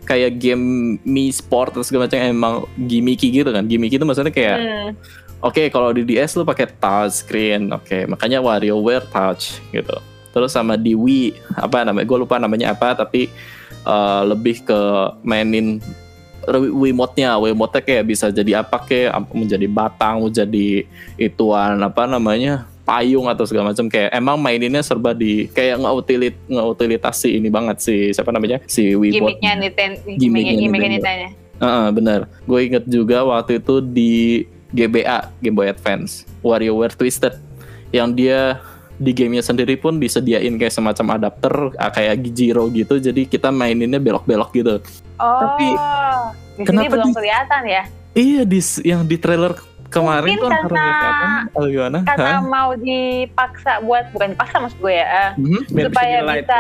kayak 0.06 0.38
game 0.38 0.98
Mi 1.02 1.34
Sport 1.34 1.74
atau 1.74 1.82
segala 1.82 2.06
macam 2.06 2.22
emang 2.22 2.56
gimmicky 2.86 3.34
gitu 3.34 3.50
kan 3.50 3.66
gimmicky 3.66 3.98
itu 3.98 4.06
maksudnya 4.06 4.30
kayak 4.30 4.58
hmm. 4.62 4.90
oke 5.42 5.66
kalau 5.74 5.90
di 5.90 6.06
DS 6.06 6.38
lu 6.38 6.46
pakai 6.46 6.70
touch 6.78 7.26
screen 7.26 7.74
oke 7.74 8.06
makanya 8.06 8.38
WarioWare 8.38 9.10
touch 9.10 9.58
gitu 9.74 9.98
terus 10.36 10.52
sama 10.52 10.76
di 10.76 10.92
Wii 10.92 11.56
apa 11.56 11.88
namanya 11.88 12.04
gue 12.04 12.18
lupa 12.20 12.36
namanya 12.36 12.76
apa 12.76 12.92
tapi 12.92 13.32
eh, 13.88 14.22
lebih 14.28 14.68
ke 14.68 14.80
mainin 15.24 15.80
Wiimote-nya 16.52 17.40
Wiimote-nya 17.40 17.82
kayak 17.82 18.04
bisa 18.06 18.28
jadi 18.30 18.60
apa 18.60 18.84
kayak 18.84 19.16
menjadi 19.32 19.66
batang 19.72 20.28
menjadi 20.28 20.84
ituan 21.16 21.80
apa 21.80 22.04
namanya 22.06 22.68
payung 22.86 23.26
atau 23.32 23.50
segala 23.50 23.74
macam 23.74 23.90
kayak 23.90 24.14
emang 24.14 24.38
maininnya 24.38 24.86
serba 24.86 25.16
di 25.16 25.50
kayak 25.50 25.82
ngeutilit 25.82 26.36
ngeutilitasi 26.46 27.40
ini 27.42 27.50
banget 27.50 27.82
sih 27.82 28.14
siapa 28.14 28.30
namanya 28.30 28.62
si 28.70 28.94
Wiimote 28.94 29.40
Gimmicknya 29.40 29.52
Nintendo. 29.58 29.98
Gimmicknya 30.20 30.54
Nintendo. 31.02 31.28
Heeh, 31.56 31.88
bener. 31.96 32.28
Gue 32.44 32.68
inget 32.68 32.84
juga 32.84 33.24
waktu 33.24 33.64
itu 33.64 33.80
di 33.80 34.44
GBA, 34.76 35.32
Game 35.40 35.56
Boy 35.56 35.72
Advance, 35.72 36.28
WarioWare 36.44 37.00
Twisted, 37.00 37.40
yang 37.96 38.12
dia 38.12 38.60
di 38.98 39.12
gamenya 39.12 39.44
sendiri 39.44 39.76
pun 39.76 39.96
disediain 39.96 40.56
kayak 40.56 40.72
semacam 40.72 41.06
adapter 41.14 41.54
ah, 41.76 41.90
kayak 41.90 42.20
Gijiro 42.22 42.68
gitu, 42.70 42.98
jadi 42.98 43.22
kita 43.24 43.50
maininnya 43.50 43.98
belok-belok 43.98 44.50
gitu. 44.52 44.76
Oh. 45.16 45.40
Tapi, 45.42 45.68
di 45.68 45.78
sini 46.56 46.66
kenapa 46.66 46.92
belum 46.94 47.08
di- 47.08 47.16
kelihatan 47.16 47.62
ya. 47.66 47.84
Iya 48.12 48.42
di 48.44 48.60
yang 48.82 49.02
di 49.04 49.16
trailer 49.16 49.54
kemarin 49.86 50.28
Mungkin 50.30 50.40
tuh 50.40 50.50
karena- 50.50 50.68
kelihatan 50.70 51.30
atau 51.50 51.68
gimana? 51.68 51.98
Karena 52.06 52.32
Hah? 52.32 52.42
mau 52.42 52.70
dipaksa 52.74 53.72
buat 53.82 54.06
bukan 54.10 54.28
dipaksa 54.32 54.56
maksud 54.58 54.80
gue 54.80 54.94
ya. 54.94 55.06
eh, 55.06 55.30
Mhm. 55.38 55.60
Biar 55.70 55.86
Supaya 55.86 56.16
bisa. 56.16 56.26
kayaknya. 56.26 56.60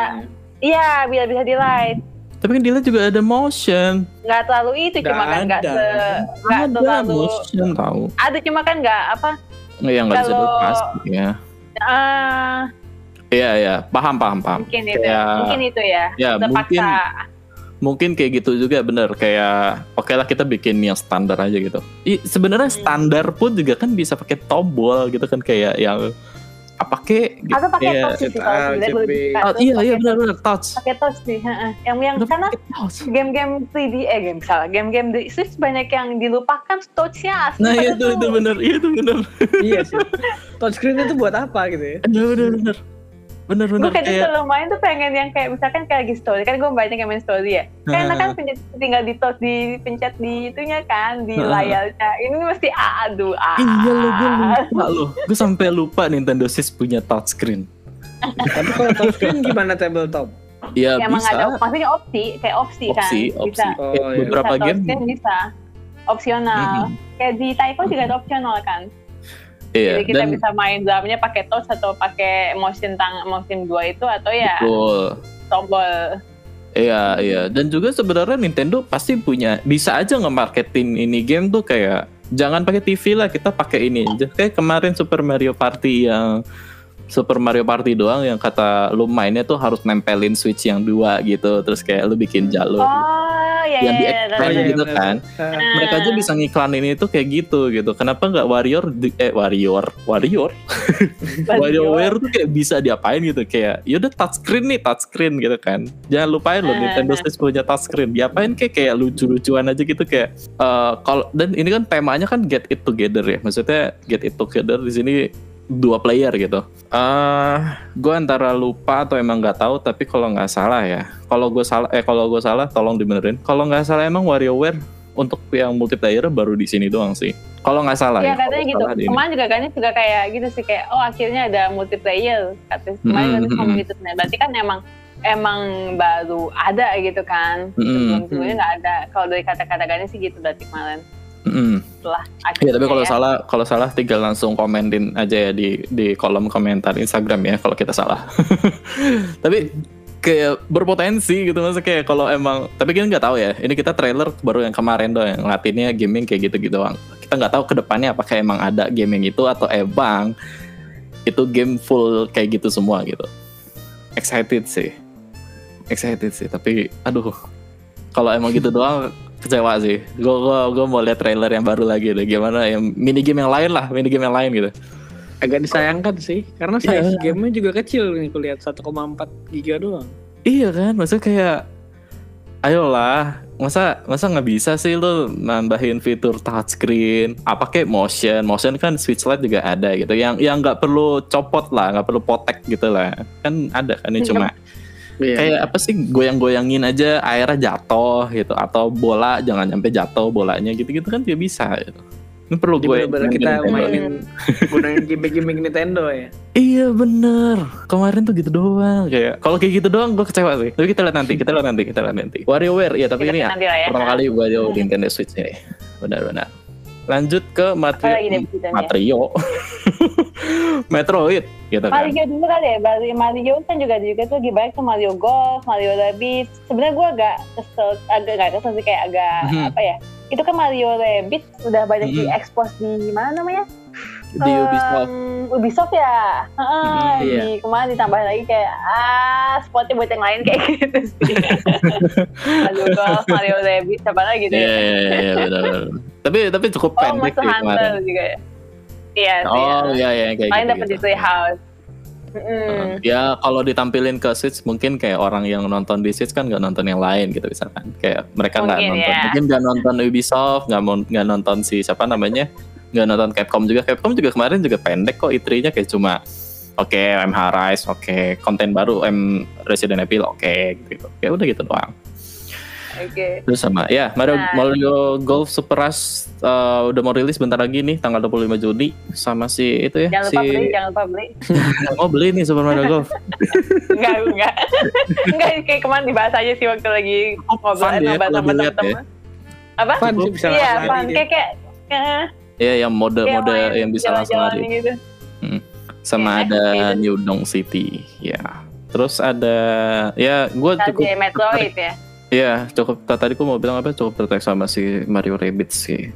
Iya, 0.57 0.87
biar 1.05 1.25
bisa 1.25 1.43
di 1.43 1.55
light. 1.55 1.99
Tapi 2.35 2.51
kan 2.51 2.61
dia 2.61 2.77
juga 2.79 2.99
ada 3.05 3.21
motion. 3.21 3.91
Nggak 4.21 4.41
terlalu 4.45 4.71
itu 4.85 4.97
cuma 5.01 5.15
Nggak 5.15 5.27
kan 5.27 5.41
nggak 5.41 5.61
ada. 5.61 5.71
se 5.71 5.85
nggak 6.37 6.59
ada 6.61 6.77
terlalu 6.77 7.15
motion 7.17 7.67
tahu. 7.73 8.01
ada 8.17 8.37
cuma 8.39 8.59
kan 8.61 8.75
nggak 8.77 9.03
apa 9.11 9.29
Nggak 9.75 9.93
yang 9.93 10.05
nggak 10.05 10.17
bisa 10.17 10.31
dilepas 10.31 10.77
ya. 11.05 11.29
Eh 11.77 12.61
Iya 13.27 13.51
iya, 13.57 13.75
paham 13.83 14.15
paham 14.15 14.39
paham. 14.39 14.61
mungkin 14.63 14.83
itu 14.85 15.01
Kayak- 15.01 15.37
mungkin 15.41 15.59
itu 15.65 15.81
ya. 15.81 16.05
Ya 16.15 16.31
mungkin 16.37 16.83
mungkin 17.77 18.09
kayak 18.15 18.31
gitu 18.39 18.55
juga 18.55 18.79
bener 18.79 19.11
kayak 19.11 19.83
oke 19.93 20.07
lah 20.09 20.23
kita 20.23 20.41
bikin 20.41 20.79
yang 20.79 20.95
standar 20.95 21.35
aja 21.35 21.53
gitu. 21.53 21.83
Sebenarnya 22.23 22.69
Hmm. 22.69 22.77
standar 22.77 23.25
pun 23.31 23.51
juga 23.51 23.75
kan 23.75 23.91
bisa 23.91 24.15
pakai 24.15 24.39
tombol 24.39 25.09
gitu 25.09 25.25
kan 25.25 25.37
kayak 25.39 25.75
yang 25.75 26.13
apa 26.75 26.97
kek 27.01 27.39
gitu. 27.39 27.51
Atau 27.51 27.67
pakai 27.69 27.87
Kayak- 27.87 28.03
touch 28.05 28.17
sih 28.17 28.29
kita 28.29 28.43
kalau 28.43 28.59
sebenarnya 28.59 29.41
Oh, 29.41 29.53
iya 29.57 29.75
iya 29.81 29.95
benar 29.95 30.15
benar 30.17 30.37
touch. 30.39 30.67
pakai 30.75 30.93
touch 30.95 31.17
sih 31.21 31.39
heeh. 31.39 31.71
yang 31.81 31.97
yang 31.99 32.15
Udah 32.17 32.27
karena 32.27 32.47
touch. 32.51 32.97
game-game 33.05 33.53
3D 33.69 33.95
eh 34.05 34.19
game 34.21 34.39
salah 34.39 34.67
game-game 34.67 35.09
di 35.09 35.21
Switch 35.27 35.55
banyak 35.55 35.87
yang 35.87 36.17
dilupakan 36.17 36.77
touch-nya 36.91 37.33
asli 37.49 37.61
Nah 37.61 37.73
pada 37.73 37.87
itu 37.89 38.05
itu 38.11 38.27
benar 38.29 38.55
iya 38.57 38.75
itu 38.75 38.89
benar. 38.93 39.17
iya 39.61 39.79
sih. 39.81 39.95
Touchscreen 40.55 40.99
itu 40.99 41.13
buat 41.13 41.31
apa 41.33 41.67
gitu 41.69 41.85
ya? 41.85 41.97
Benar 42.01 42.25
benar 42.29 42.49
benar. 42.53 42.77
Benar 43.45 43.69
gue 43.69 43.77
kayak 43.77 44.25
kalau 44.25 44.41
main 44.43 44.65
tuh 44.65 44.79
pengen 44.79 45.13
yang 45.13 45.29
kayak 45.29 45.53
misalkan 45.53 45.85
kayak 45.85 46.01
lagi 46.01 46.15
story 46.15 46.41
kan 46.41 46.57
gue 46.57 46.65
banyak 46.65 46.97
yang 46.97 47.05
main 47.05 47.21
story 47.21 47.55
ya 47.55 47.63
kan 47.85 48.03
Heeh. 48.03 48.17
kan 48.17 48.29
pencet, 48.33 48.57
tinggal 48.75 49.01
di 49.01 49.13
touch 49.15 49.37
di 49.37 49.55
pencet 49.79 50.17
di 50.17 50.49
itunya 50.49 50.81
kan 50.83 51.23
di 51.23 51.35
Heeh. 51.35 51.45
layarnya 51.45 52.09
ini 52.19 52.35
mesti 52.39 52.73
aduh 52.73 53.37
ah 53.37 53.53
Iya 53.55 53.91
lo 53.91 54.09
gue 54.09 54.29
lupa 54.33 54.83
lo. 54.87 55.05
Gue 55.23 55.37
sampai 55.37 55.67
lupa 55.69 56.03
Nintendo 56.07 56.45
Switch 56.45 56.71
punya 56.71 56.99
touchscreen. 56.99 57.69
Tapi 58.55 58.69
kalau 58.71 58.91
touchscreen 58.95 59.39
gimana 59.39 59.73
tabletop? 59.73 60.25
Ya 60.73 60.97
emang 60.97 61.21
bisa. 61.21 61.29
ada 61.31 61.53
maksudnya 61.53 61.89
opsi 61.91 62.41
kayak 62.41 62.57
opsi, 62.57 62.85
kan 62.89 63.05
Opsi, 63.05 63.21
opsi. 63.31 63.49
bisa 63.53 63.65
Oh, 63.77 63.93
Kayak 63.93 64.01
iya. 64.01 64.17
beberapa 64.19 64.53
bisa 64.55 64.65
game. 64.65 64.81
bisa 65.05 65.35
opsional 66.05 66.61
Mhm. 66.81 66.89
kayak 67.15 67.33
di 67.37 67.47
Taiko 67.53 67.81
juga 67.85 68.01
ada 68.03 68.15
opsional 68.17 68.57
kan 68.61 68.81
Iya, 69.75 69.99
jadi 69.99 70.03
kita 70.07 70.19
dan 70.23 70.27
bisa 70.31 70.49
main 70.55 70.79
dramanya 70.87 71.19
pakai 71.19 71.51
touch 71.51 71.67
atau 71.67 71.91
pakai 71.99 72.55
motion 72.55 72.95
tang 72.95 73.27
motion 73.27 73.67
dua 73.67 73.91
itu 73.91 74.07
atau 74.07 74.31
ya 74.31 74.55
betul. 74.63 75.19
tombol 75.51 76.23
Iya, 76.75 77.23
iya. 77.23 77.41
Dan 77.47 77.71
juga 77.71 77.87
sebenarnya 77.95 78.35
Nintendo 78.35 78.83
pasti 78.83 79.15
punya 79.15 79.63
bisa 79.63 79.95
aja 79.95 80.19
nge-marketin 80.19 80.99
ini 80.99 81.23
game 81.23 81.47
tuh 81.47 81.63
kayak 81.63 82.11
jangan 82.35 82.67
pakai 82.67 82.83
TV 82.83 83.15
lah, 83.15 83.31
kita 83.31 83.47
pakai 83.55 83.87
ini 83.87 84.03
aja. 84.03 84.27
Kayak 84.27 84.59
kemarin 84.59 84.91
Super 84.91 85.23
Mario 85.23 85.55
Party 85.55 86.11
yang 86.11 86.43
Super 87.05 87.37
Mario 87.37 87.61
Party 87.61 87.93
doang 87.93 88.21
yang 88.21 88.35
kata 88.35 88.89
lu 88.91 89.05
mainnya 89.05 89.41
tuh 89.41 89.55
harus 89.55 89.81
nempelin 89.81 90.33
Switch 90.33 90.65
yang 90.65 90.81
dua 90.81 91.21
gitu, 91.21 91.61
terus 91.61 91.79
kayak 91.79 92.05
lu 92.05 92.15
bikin 92.15 92.49
jalur 92.49 92.81
oh 92.81 93.61
ya 93.65 93.81
yang 93.81 93.95
ya, 93.95 93.99
di 93.99 94.05
ya, 94.05 94.11
expand 94.29 94.45
ya, 94.47 94.55
ya. 94.55 94.65
gitu 94.67 94.83
benar. 94.83 94.95
kan. 94.95 95.15
Ah, 95.35 95.73
Mereka 95.75 95.93
aja 95.95 96.09
bisa 96.13 96.31
ngiklanin 96.31 96.85
itu 96.87 97.05
kayak 97.05 97.27
gitu 97.27 97.59
gitu. 97.69 97.91
Kenapa 97.91 98.23
nggak 98.25 98.45
Warrior 98.45 98.85
di- 98.89 99.15
eh 99.17 99.29
Warrior 99.29 99.85
Warrior 100.05 100.51
WarioWare 101.61 102.15
tuh 102.17 102.29
kayak 102.29 102.49
bisa 102.49 102.79
diapain 102.79 103.21
gitu 103.21 103.41
kayak 103.43 103.81
yaudah 103.83 104.09
touchscreen 104.09 104.65
nih 104.65 104.79
touchscreen 104.79 105.37
gitu 105.37 105.57
kan 105.57 105.85
jangan 106.07 106.29
lupain 106.31 106.61
loh 106.61 106.73
Eh. 106.73 106.79
Nintendo 106.81 107.13
Switch 107.15 107.35
punya 107.35 107.61
touchscreen 107.61 108.11
diapain 108.11 108.53
kayak 108.53 108.73
kayak 108.73 108.93
lucu-lucuan 108.95 109.65
aja 109.65 109.81
gitu 109.81 110.03
kayak 110.03 110.29
eh, 110.35 110.93
kalau 111.01 111.27
dan 111.31 111.53
ini 111.53 111.69
kan 111.69 111.83
temanya 111.83 112.25
kan 112.25 112.43
get 112.45 112.65
it 112.67 112.81
together 112.81 113.23
ya 113.23 113.39
maksudnya 113.39 113.81
get 114.05 114.21
it 114.21 114.35
together 114.35 114.77
di 114.77 114.91
sini 114.91 115.13
dua 115.65 115.97
player 115.97 116.29
gitu. 116.31 116.61
eh 116.87 117.57
gue 117.91 118.13
antara 118.13 118.53
lupa 118.53 119.03
atau 119.03 119.17
emang 119.17 119.41
nggak 119.41 119.57
tahu 119.57 119.81
tapi 119.81 120.05
kalau 120.05 120.29
nggak 120.29 120.47
salah 120.47 120.85
ya 120.85 121.09
kalau 121.25 121.49
gue 121.49 121.65
salah 121.65 121.89
eh 121.89 121.99
kalau 121.99 122.29
gue 122.29 122.39
salah 122.39 122.69
tolong 122.69 122.95
dibenerin 122.95 123.35
kalau 123.41 123.65
nggak 123.65 123.83
salah 123.83 124.05
emang 124.05 124.23
WarioWare 124.23 124.77
untuk 125.11 125.41
yang 125.49 125.73
multiplayer 125.73 126.27
baru 126.29 126.53
di 126.53 126.63
sini 126.63 126.85
doang 126.85 127.11
sih 127.11 127.33
kalau 127.65 127.81
nggak 127.81 127.97
salah 127.97 128.21
Iya 128.21 128.31
ya 128.31 128.35
katanya 128.37 128.65
gitu. 128.69 128.83
Kemarin 129.09 129.29
juga 129.33 129.45
kan 129.49 129.59
juga 129.73 129.89
kayak 129.91 130.23
gitu 130.31 130.47
sih 130.53 130.63
kayak 130.63 130.85
oh 130.87 131.01
akhirnya 131.01 131.41
ada 131.49 131.61
multiplayer 131.73 132.53
katanya. 132.69 132.97
Kemarin 133.01 133.27
Hmm, 133.41 133.57
hmm, 133.57 133.75
gitu. 133.81 133.93
Nah, 134.05 134.13
berarti 134.13 134.35
kan 134.37 134.49
emang 134.53 134.79
emang 135.25 135.59
baru 135.97 136.53
ada 136.53 136.93
gitu 137.01 137.25
kan. 137.25 137.73
Hmm, 137.73 137.81
Sebelum 137.81 138.21
sebelumnya 138.29 138.55
nggak 138.61 138.73
ada. 138.79 138.95
Kalau 139.09 139.25
dari 139.25 139.41
kata-kata 139.41 139.83
Gani 139.83 140.05
sih 140.05 140.21
gitu 140.21 140.37
berarti 140.37 140.61
kemarin 140.69 141.01
Setelah 141.45 142.23
Iya 142.25 142.45
akhirnya. 142.45 142.73
tapi 142.73 142.85
kalau 142.89 143.03
ya. 143.05 143.09
salah 143.09 143.33
kalau 143.45 143.65
salah 143.65 143.89
tinggal 143.93 144.19
langsung 144.21 144.53
komentin 144.57 145.13
aja 145.13 145.49
ya 145.49 145.51
di 145.53 145.81
di 145.89 146.17
kolom 146.17 146.49
komentar 146.49 146.97
Instagram 146.97 147.41
ya 147.45 147.55
kalau 147.61 147.75
kita 147.77 147.93
salah. 147.93 148.25
tapi 149.43 149.69
kayak 150.25 150.65
berpotensi 150.65 151.53
gitu 151.53 151.61
maksudnya 151.61 151.85
kayak 151.85 152.03
kalau 152.09 152.25
emang 152.25 152.65
tapi 152.81 152.97
kita 152.97 153.05
nggak 153.05 153.25
tahu 153.29 153.37
ya 153.37 153.53
ini 153.61 153.77
kita 153.77 153.93
trailer 153.93 154.33
baru 154.41 154.65
yang 154.65 154.73
kemarin 154.73 155.13
doang 155.13 155.29
yang 155.29 155.41
ngeliatinnya 155.45 155.93
gaming 155.93 156.25
kayak 156.25 156.49
gitu 156.49 156.57
gitu 156.65 156.81
doang 156.81 156.97
kita 157.21 157.37
nggak 157.37 157.53
tahu 157.53 157.63
ke 157.69 157.73
depannya 157.77 158.09
apakah 158.09 158.33
emang 158.33 158.57
ada 158.57 158.89
gaming 158.89 159.29
itu 159.29 159.45
atau 159.45 159.69
emang 159.69 160.33
itu 161.29 161.45
game 161.45 161.77
full 161.77 162.25
kayak 162.33 162.57
gitu 162.57 162.73
semua 162.73 163.05
gitu 163.05 163.21
excited 164.17 164.65
sih 164.65 164.89
excited 165.93 166.33
sih 166.33 166.49
tapi 166.49 166.89
aduh 167.05 167.29
kalau 168.09 168.33
emang 168.33 168.49
gitu 168.49 168.73
doang 168.73 169.13
kecewa 169.45 169.77
sih. 169.77 170.01
Gue 170.17 170.35
gue 170.41 170.59
gue 170.73 170.85
mau 170.89 171.01
lihat 171.05 171.21
trailer 171.21 171.53
yang 171.53 171.61
baru 171.61 171.85
lagi 171.85 172.11
deh. 172.11 172.25
Gimana 172.25 172.65
yang 172.65 172.81
mini 172.97 173.21
game 173.21 173.45
yang 173.45 173.53
lain 173.53 173.69
lah 173.69 173.85
mini 173.93 174.09
game 174.09 174.25
yang 174.25 174.33
lain 174.35 174.49
gitu. 174.51 174.69
Agak 175.39 175.61
disayangkan 175.61 176.15
sih 176.17 176.41
karena 176.57 176.81
Iya. 176.81 177.05
size 177.05 177.21
gamenya 177.21 177.51
juga 177.61 177.71
kecil 177.77 178.17
nih 178.17 178.33
kulihat 178.33 178.59
1,4 178.65 179.29
giga 179.53 179.77
doang. 179.77 180.07
Iya 180.45 180.69
kan, 180.69 180.93
maksudnya 180.93 181.23
kayak 181.25 181.59
ayolah, 182.61 183.45
masa 183.61 184.01
masa 184.05 184.25
nggak 184.29 184.47
bisa 184.47 184.73
sih 184.77 184.97
lu 184.97 185.29
nambahin 185.29 185.97
fitur 186.01 186.37
touchscreen, 186.41 187.37
apa 187.45 187.69
kayak 187.69 187.89
motion, 187.89 188.41
motion 188.45 188.73
kan 188.77 188.97
Switch 188.97 189.25
Lite 189.25 189.41
juga 189.45 189.61
ada 189.61 189.93
gitu, 189.93 190.13
yang 190.17 190.37
yang 190.41 190.61
nggak 190.61 190.81
perlu 190.81 191.21
copot 191.29 191.69
lah, 191.73 191.93
nggak 191.97 192.05
perlu 192.09 192.21
potek 192.21 192.61
gitu 192.65 192.89
lah, 192.89 193.13
kan 193.45 193.69
ada 193.73 193.97
kan 194.01 194.09
ini 194.13 194.25
cuma 194.25 194.49
Iya. 195.15 195.35
kayak 195.39 195.59
apa 195.71 195.77
sih 195.79 195.93
goyang-goyangin 196.11 196.83
aja 196.83 197.23
airnya 197.23 197.71
jatuh 197.71 198.27
gitu, 198.31 198.51
atau 198.51 198.91
bola 198.91 199.39
jangan 199.39 199.71
sampai 199.71 199.91
jatuh 199.91 200.27
bolanya 200.27 200.75
gitu-gitu 200.75 201.07
kan 201.07 201.23
juga 201.23 201.37
bisa. 201.39 201.71
Gitu. 201.79 202.01
Ini 202.45 202.61
perlu 202.61 202.77
gue 202.77 203.09
kita 203.09 203.25
Nintendo. 203.25 203.73
mainin 203.73 204.21
gunain 204.71 205.01
gimmick-gimmick 205.01 205.57
Nintendo 205.65 206.13
ya. 206.13 206.29
Iya 206.53 206.93
bener 206.93 207.57
Kemarin 207.89 208.23
tuh 208.23 208.31
gitu 208.31 208.47
doang 208.47 209.11
Kayak 209.11 209.43
Kalau 209.43 209.59
kayak 209.59 209.81
gitu 209.81 209.89
doang 209.91 210.15
gue 210.15 210.23
kecewa 210.23 210.55
sih 210.55 210.71
Tapi 210.71 210.87
kita 210.87 211.03
lihat 211.03 211.17
nanti 211.19 211.35
Kita 211.35 211.51
lihat 211.51 211.67
nanti 211.67 211.83
Kita 211.83 211.99
lihat 211.99 212.15
nanti 212.15 212.39
WarioWare 212.47 212.95
Iya 212.95 213.11
tapi 213.11 213.27
Kita 213.27 213.35
ini 213.35 213.39
ya 213.43 213.49
ya. 213.59 213.87
Pertama 213.91 214.07
kali 214.15 214.23
gue 214.31 214.45
jauh 214.55 214.71
Nintendo 214.71 215.11
Switch 215.11 215.35
ya 215.35 215.51
Benar-benar 215.99 216.47
Lanjut 217.05 217.43
ke 217.53 217.67
beritanya? 218.49 218.75
Mario 218.81 219.19
Metroid 220.93 221.45
Gitu 221.73 221.81
kan 221.81 221.91
Mario 221.91 222.23
dulu 222.29 222.45
kali 222.45 222.67
ya, 222.67 222.77
Mario, 222.77 223.13
Mario 223.17 223.53
kan 223.65 223.75
juga 223.81 223.97
juga 223.97 224.21
tuh 224.29 224.37
lagi 224.37 224.51
banyak 224.53 224.71
tuh 224.77 224.85
Mario 224.85 225.11
Golf, 225.17 225.65
Mario 225.65 225.97
Rabbids. 225.97 226.53
Sebenarnya 226.69 226.93
gue 226.93 227.07
agak 227.17 227.35
kesel, 227.57 227.89
agak 228.13 228.33
nggak 228.37 228.51
kesel 228.53 228.71
sih 228.77 228.85
kayak 228.85 229.01
agak 229.09 229.39
Mhm. 229.49 229.65
apa 229.73 229.81
ya? 229.81 229.95
Itu 230.29 230.41
kan 230.45 230.55
Mario 230.55 230.89
Rabbids 230.93 231.47
udah 231.65 231.83
banyak 231.89 232.09
Mhm. 232.13 232.17
diekspos 232.21 232.69
di 232.77 233.09
mana 233.09 233.41
namanya? 233.41 233.65
Di 234.33 234.51
Ubisoft 234.51 235.05
Em, 235.05 235.13
Ubisoft 235.47 235.93
ya. 235.93 236.43
Mhm, 236.57 237.15
iya. 237.21 237.39
Di 237.39 237.49
kemarin 237.59 237.87
ditambah 237.91 238.19
lagi 238.19 238.43
kayak 238.43 238.73
ah 238.83 239.55
spotnya 239.61 239.93
buat 239.93 240.09
yang 240.09 240.23
lain 240.23 240.39
kayak 240.41 240.61
gitu 240.75 240.99
sih. 241.05 241.35
Mario 242.43 242.85
Golf, 242.91 243.23
Mario 243.27 243.57
Rabbids, 243.59 244.03
apa 244.03 244.21
lagi 244.21 244.39
gitu 244.45 244.55
Iya 244.55 244.67
ya? 244.67 244.79
iya 244.79 244.97
iya 245.15 245.33
benar 245.39 245.61
benar. 245.61 245.83
Tapi 246.21 246.39
tapi 246.49 246.65
cukup 246.73 246.91
Oh, 246.91 246.99
pendek 246.99 247.35
Monster 247.37 247.43
sih 247.45 247.59
kemarin 247.61 248.03
juga 248.03 248.23
ya. 248.23 248.37
Iya 249.15 249.35
sih. 249.39 249.63
Oh 249.63 249.83
iya 249.93 250.09
iya 250.11 250.27
kayak 250.33 250.51
Paling 250.51 250.65
gitu, 250.65 250.73
dapat 250.75 250.85
di 250.85 250.91
gitu. 250.91 251.03
Treehouse. 251.03 251.61
Mm-mm. 252.35 252.99
Ya 252.99 253.39
kalau 253.39 253.63
ditampilin 253.63 254.19
ke 254.19 254.27
Switch 254.35 254.59
mungkin 254.67 254.99
kayak 254.99 255.15
orang 255.15 255.47
yang 255.47 255.63
nonton 255.71 256.03
di 256.03 256.11
Switch 256.11 256.35
kan 256.35 256.51
nggak 256.51 256.59
nonton 256.59 256.83
yang 256.83 256.99
lain 256.99 257.31
gitu 257.31 257.47
misalkan 257.47 257.95
kayak 258.03 258.27
mereka 258.35 258.59
nggak 258.59 258.79
nonton 258.83 258.99
ya. 259.07 259.19
mungkin 259.23 259.43
nggak 259.47 259.61
nonton 259.63 259.93
Ubisoft 260.03 260.67
nggak 260.67 260.81
nggak 261.15 261.25
nonton 261.31 261.57
si 261.63 261.79
siapa 261.79 262.03
namanya 262.03 262.51
nggak 262.95 263.05
nonton 263.05 263.29
Capcom 263.31 263.63
juga 263.63 263.83
Capcom 263.83 264.11
juga 264.11 264.31
kemarin 264.31 264.59
juga 264.59 264.77
pendek 264.77 265.15
kok 265.17 265.29
E3-nya 265.29 265.69
kayak 265.69 265.87
cuma 265.87 266.23
oke 266.75 266.95
MH 267.21 267.39
Rise 267.51 267.83
oke 267.85 268.17
konten 268.39 268.71
baru 268.71 269.03
M 269.03 269.43
Resident 269.63 269.99
Evil 269.99 270.23
oke 270.25 270.55
gitu 270.85 271.11
kayak 271.19 271.31
udah 271.31 271.45
gitu 271.45 271.61
doang 271.61 271.91
Oke. 272.95 273.43
terus 273.43 273.59
sama 273.59 273.83
ya 273.85 274.15
Mario 274.15 274.39
Nah. 274.39 274.55
Mario 274.55 274.95
Golf 275.19 275.51
Super 275.51 275.75
Rush 275.81 276.31
uh, 276.39 276.87
udah 276.87 277.01
mau 277.03 277.11
rilis 277.11 277.35
bentar 277.35 277.59
lagi 277.59 277.83
nih 277.83 277.99
tanggal 277.99 278.23
25 278.23 278.55
Juni 278.57 278.95
sama 279.11 279.51
si 279.51 279.83
itu 279.83 279.99
ya 279.99 280.15
Jangan 280.15 280.31
si 280.31 280.35
lupa 280.37 280.47
beli, 280.47 280.67
jangan 280.71 280.87
lupa 280.87 281.03
beli. 281.05 281.25
mau 281.99 282.07
beli 282.07 282.27
nih 282.31 282.43
Super 282.45 282.63
Mario 282.63 282.83
Golf 282.87 283.11
Enggak, 283.91 284.15
enggak. 284.25 284.53
enggak, 285.27 285.49
kayak 285.67 285.81
kemarin 285.83 286.05
dibahas 286.07 286.33
aja 286.33 286.51
sih 286.55 286.65
waktu 286.65 286.87
lagi 286.87 287.17
ngobrol 287.37 287.75
ya, 287.75 287.77
sama 287.77 287.99
dilihat 287.99 288.31
teman-teman. 288.31 289.03
Apa? 289.75 289.93
Fun 289.99 290.13
sih 290.17 290.31
bisa 290.31 290.47
Iya, 290.47 290.71
fun. 290.85 291.05
Kayak 291.09 291.27
kayak 291.27 291.49
eh, 292.57 292.65
ya 292.65 292.73
yang 292.81 292.91
mode-mode 292.91 293.45
main 293.45 293.71
yang 293.75 293.89
bisa 293.89 294.09
langsung 294.09 294.35
jalan-jalan 294.35 294.61
lari 294.61 294.75
gitu. 294.75 294.91
sama 296.01 296.29
Iya, 296.31 296.43
ada 296.45 296.61
gitu. 296.61 296.99
New 296.99 297.15
Dong 297.19 297.43
City 297.43 297.87
ya 298.19 298.63
terus 298.87 299.17
ada 299.17 299.57
ya 300.13 300.47
gue 300.47 300.71
cukup 300.87 301.01
Tadi 301.01 301.17
Metroid 301.17 301.73
ya. 301.73 301.93
ya 302.29 302.51
cukup 302.71 302.95
tadi 303.05 303.33
gue 303.33 303.43
mau 303.43 303.57
bilang 303.57 303.75
apa 303.75 303.91
cukup 303.91 304.15
tertarik 304.15 304.39
sama 304.39 304.65
si 304.65 304.81
Mario 305.05 305.35
Rabbids 305.35 305.75
sih 305.75 306.13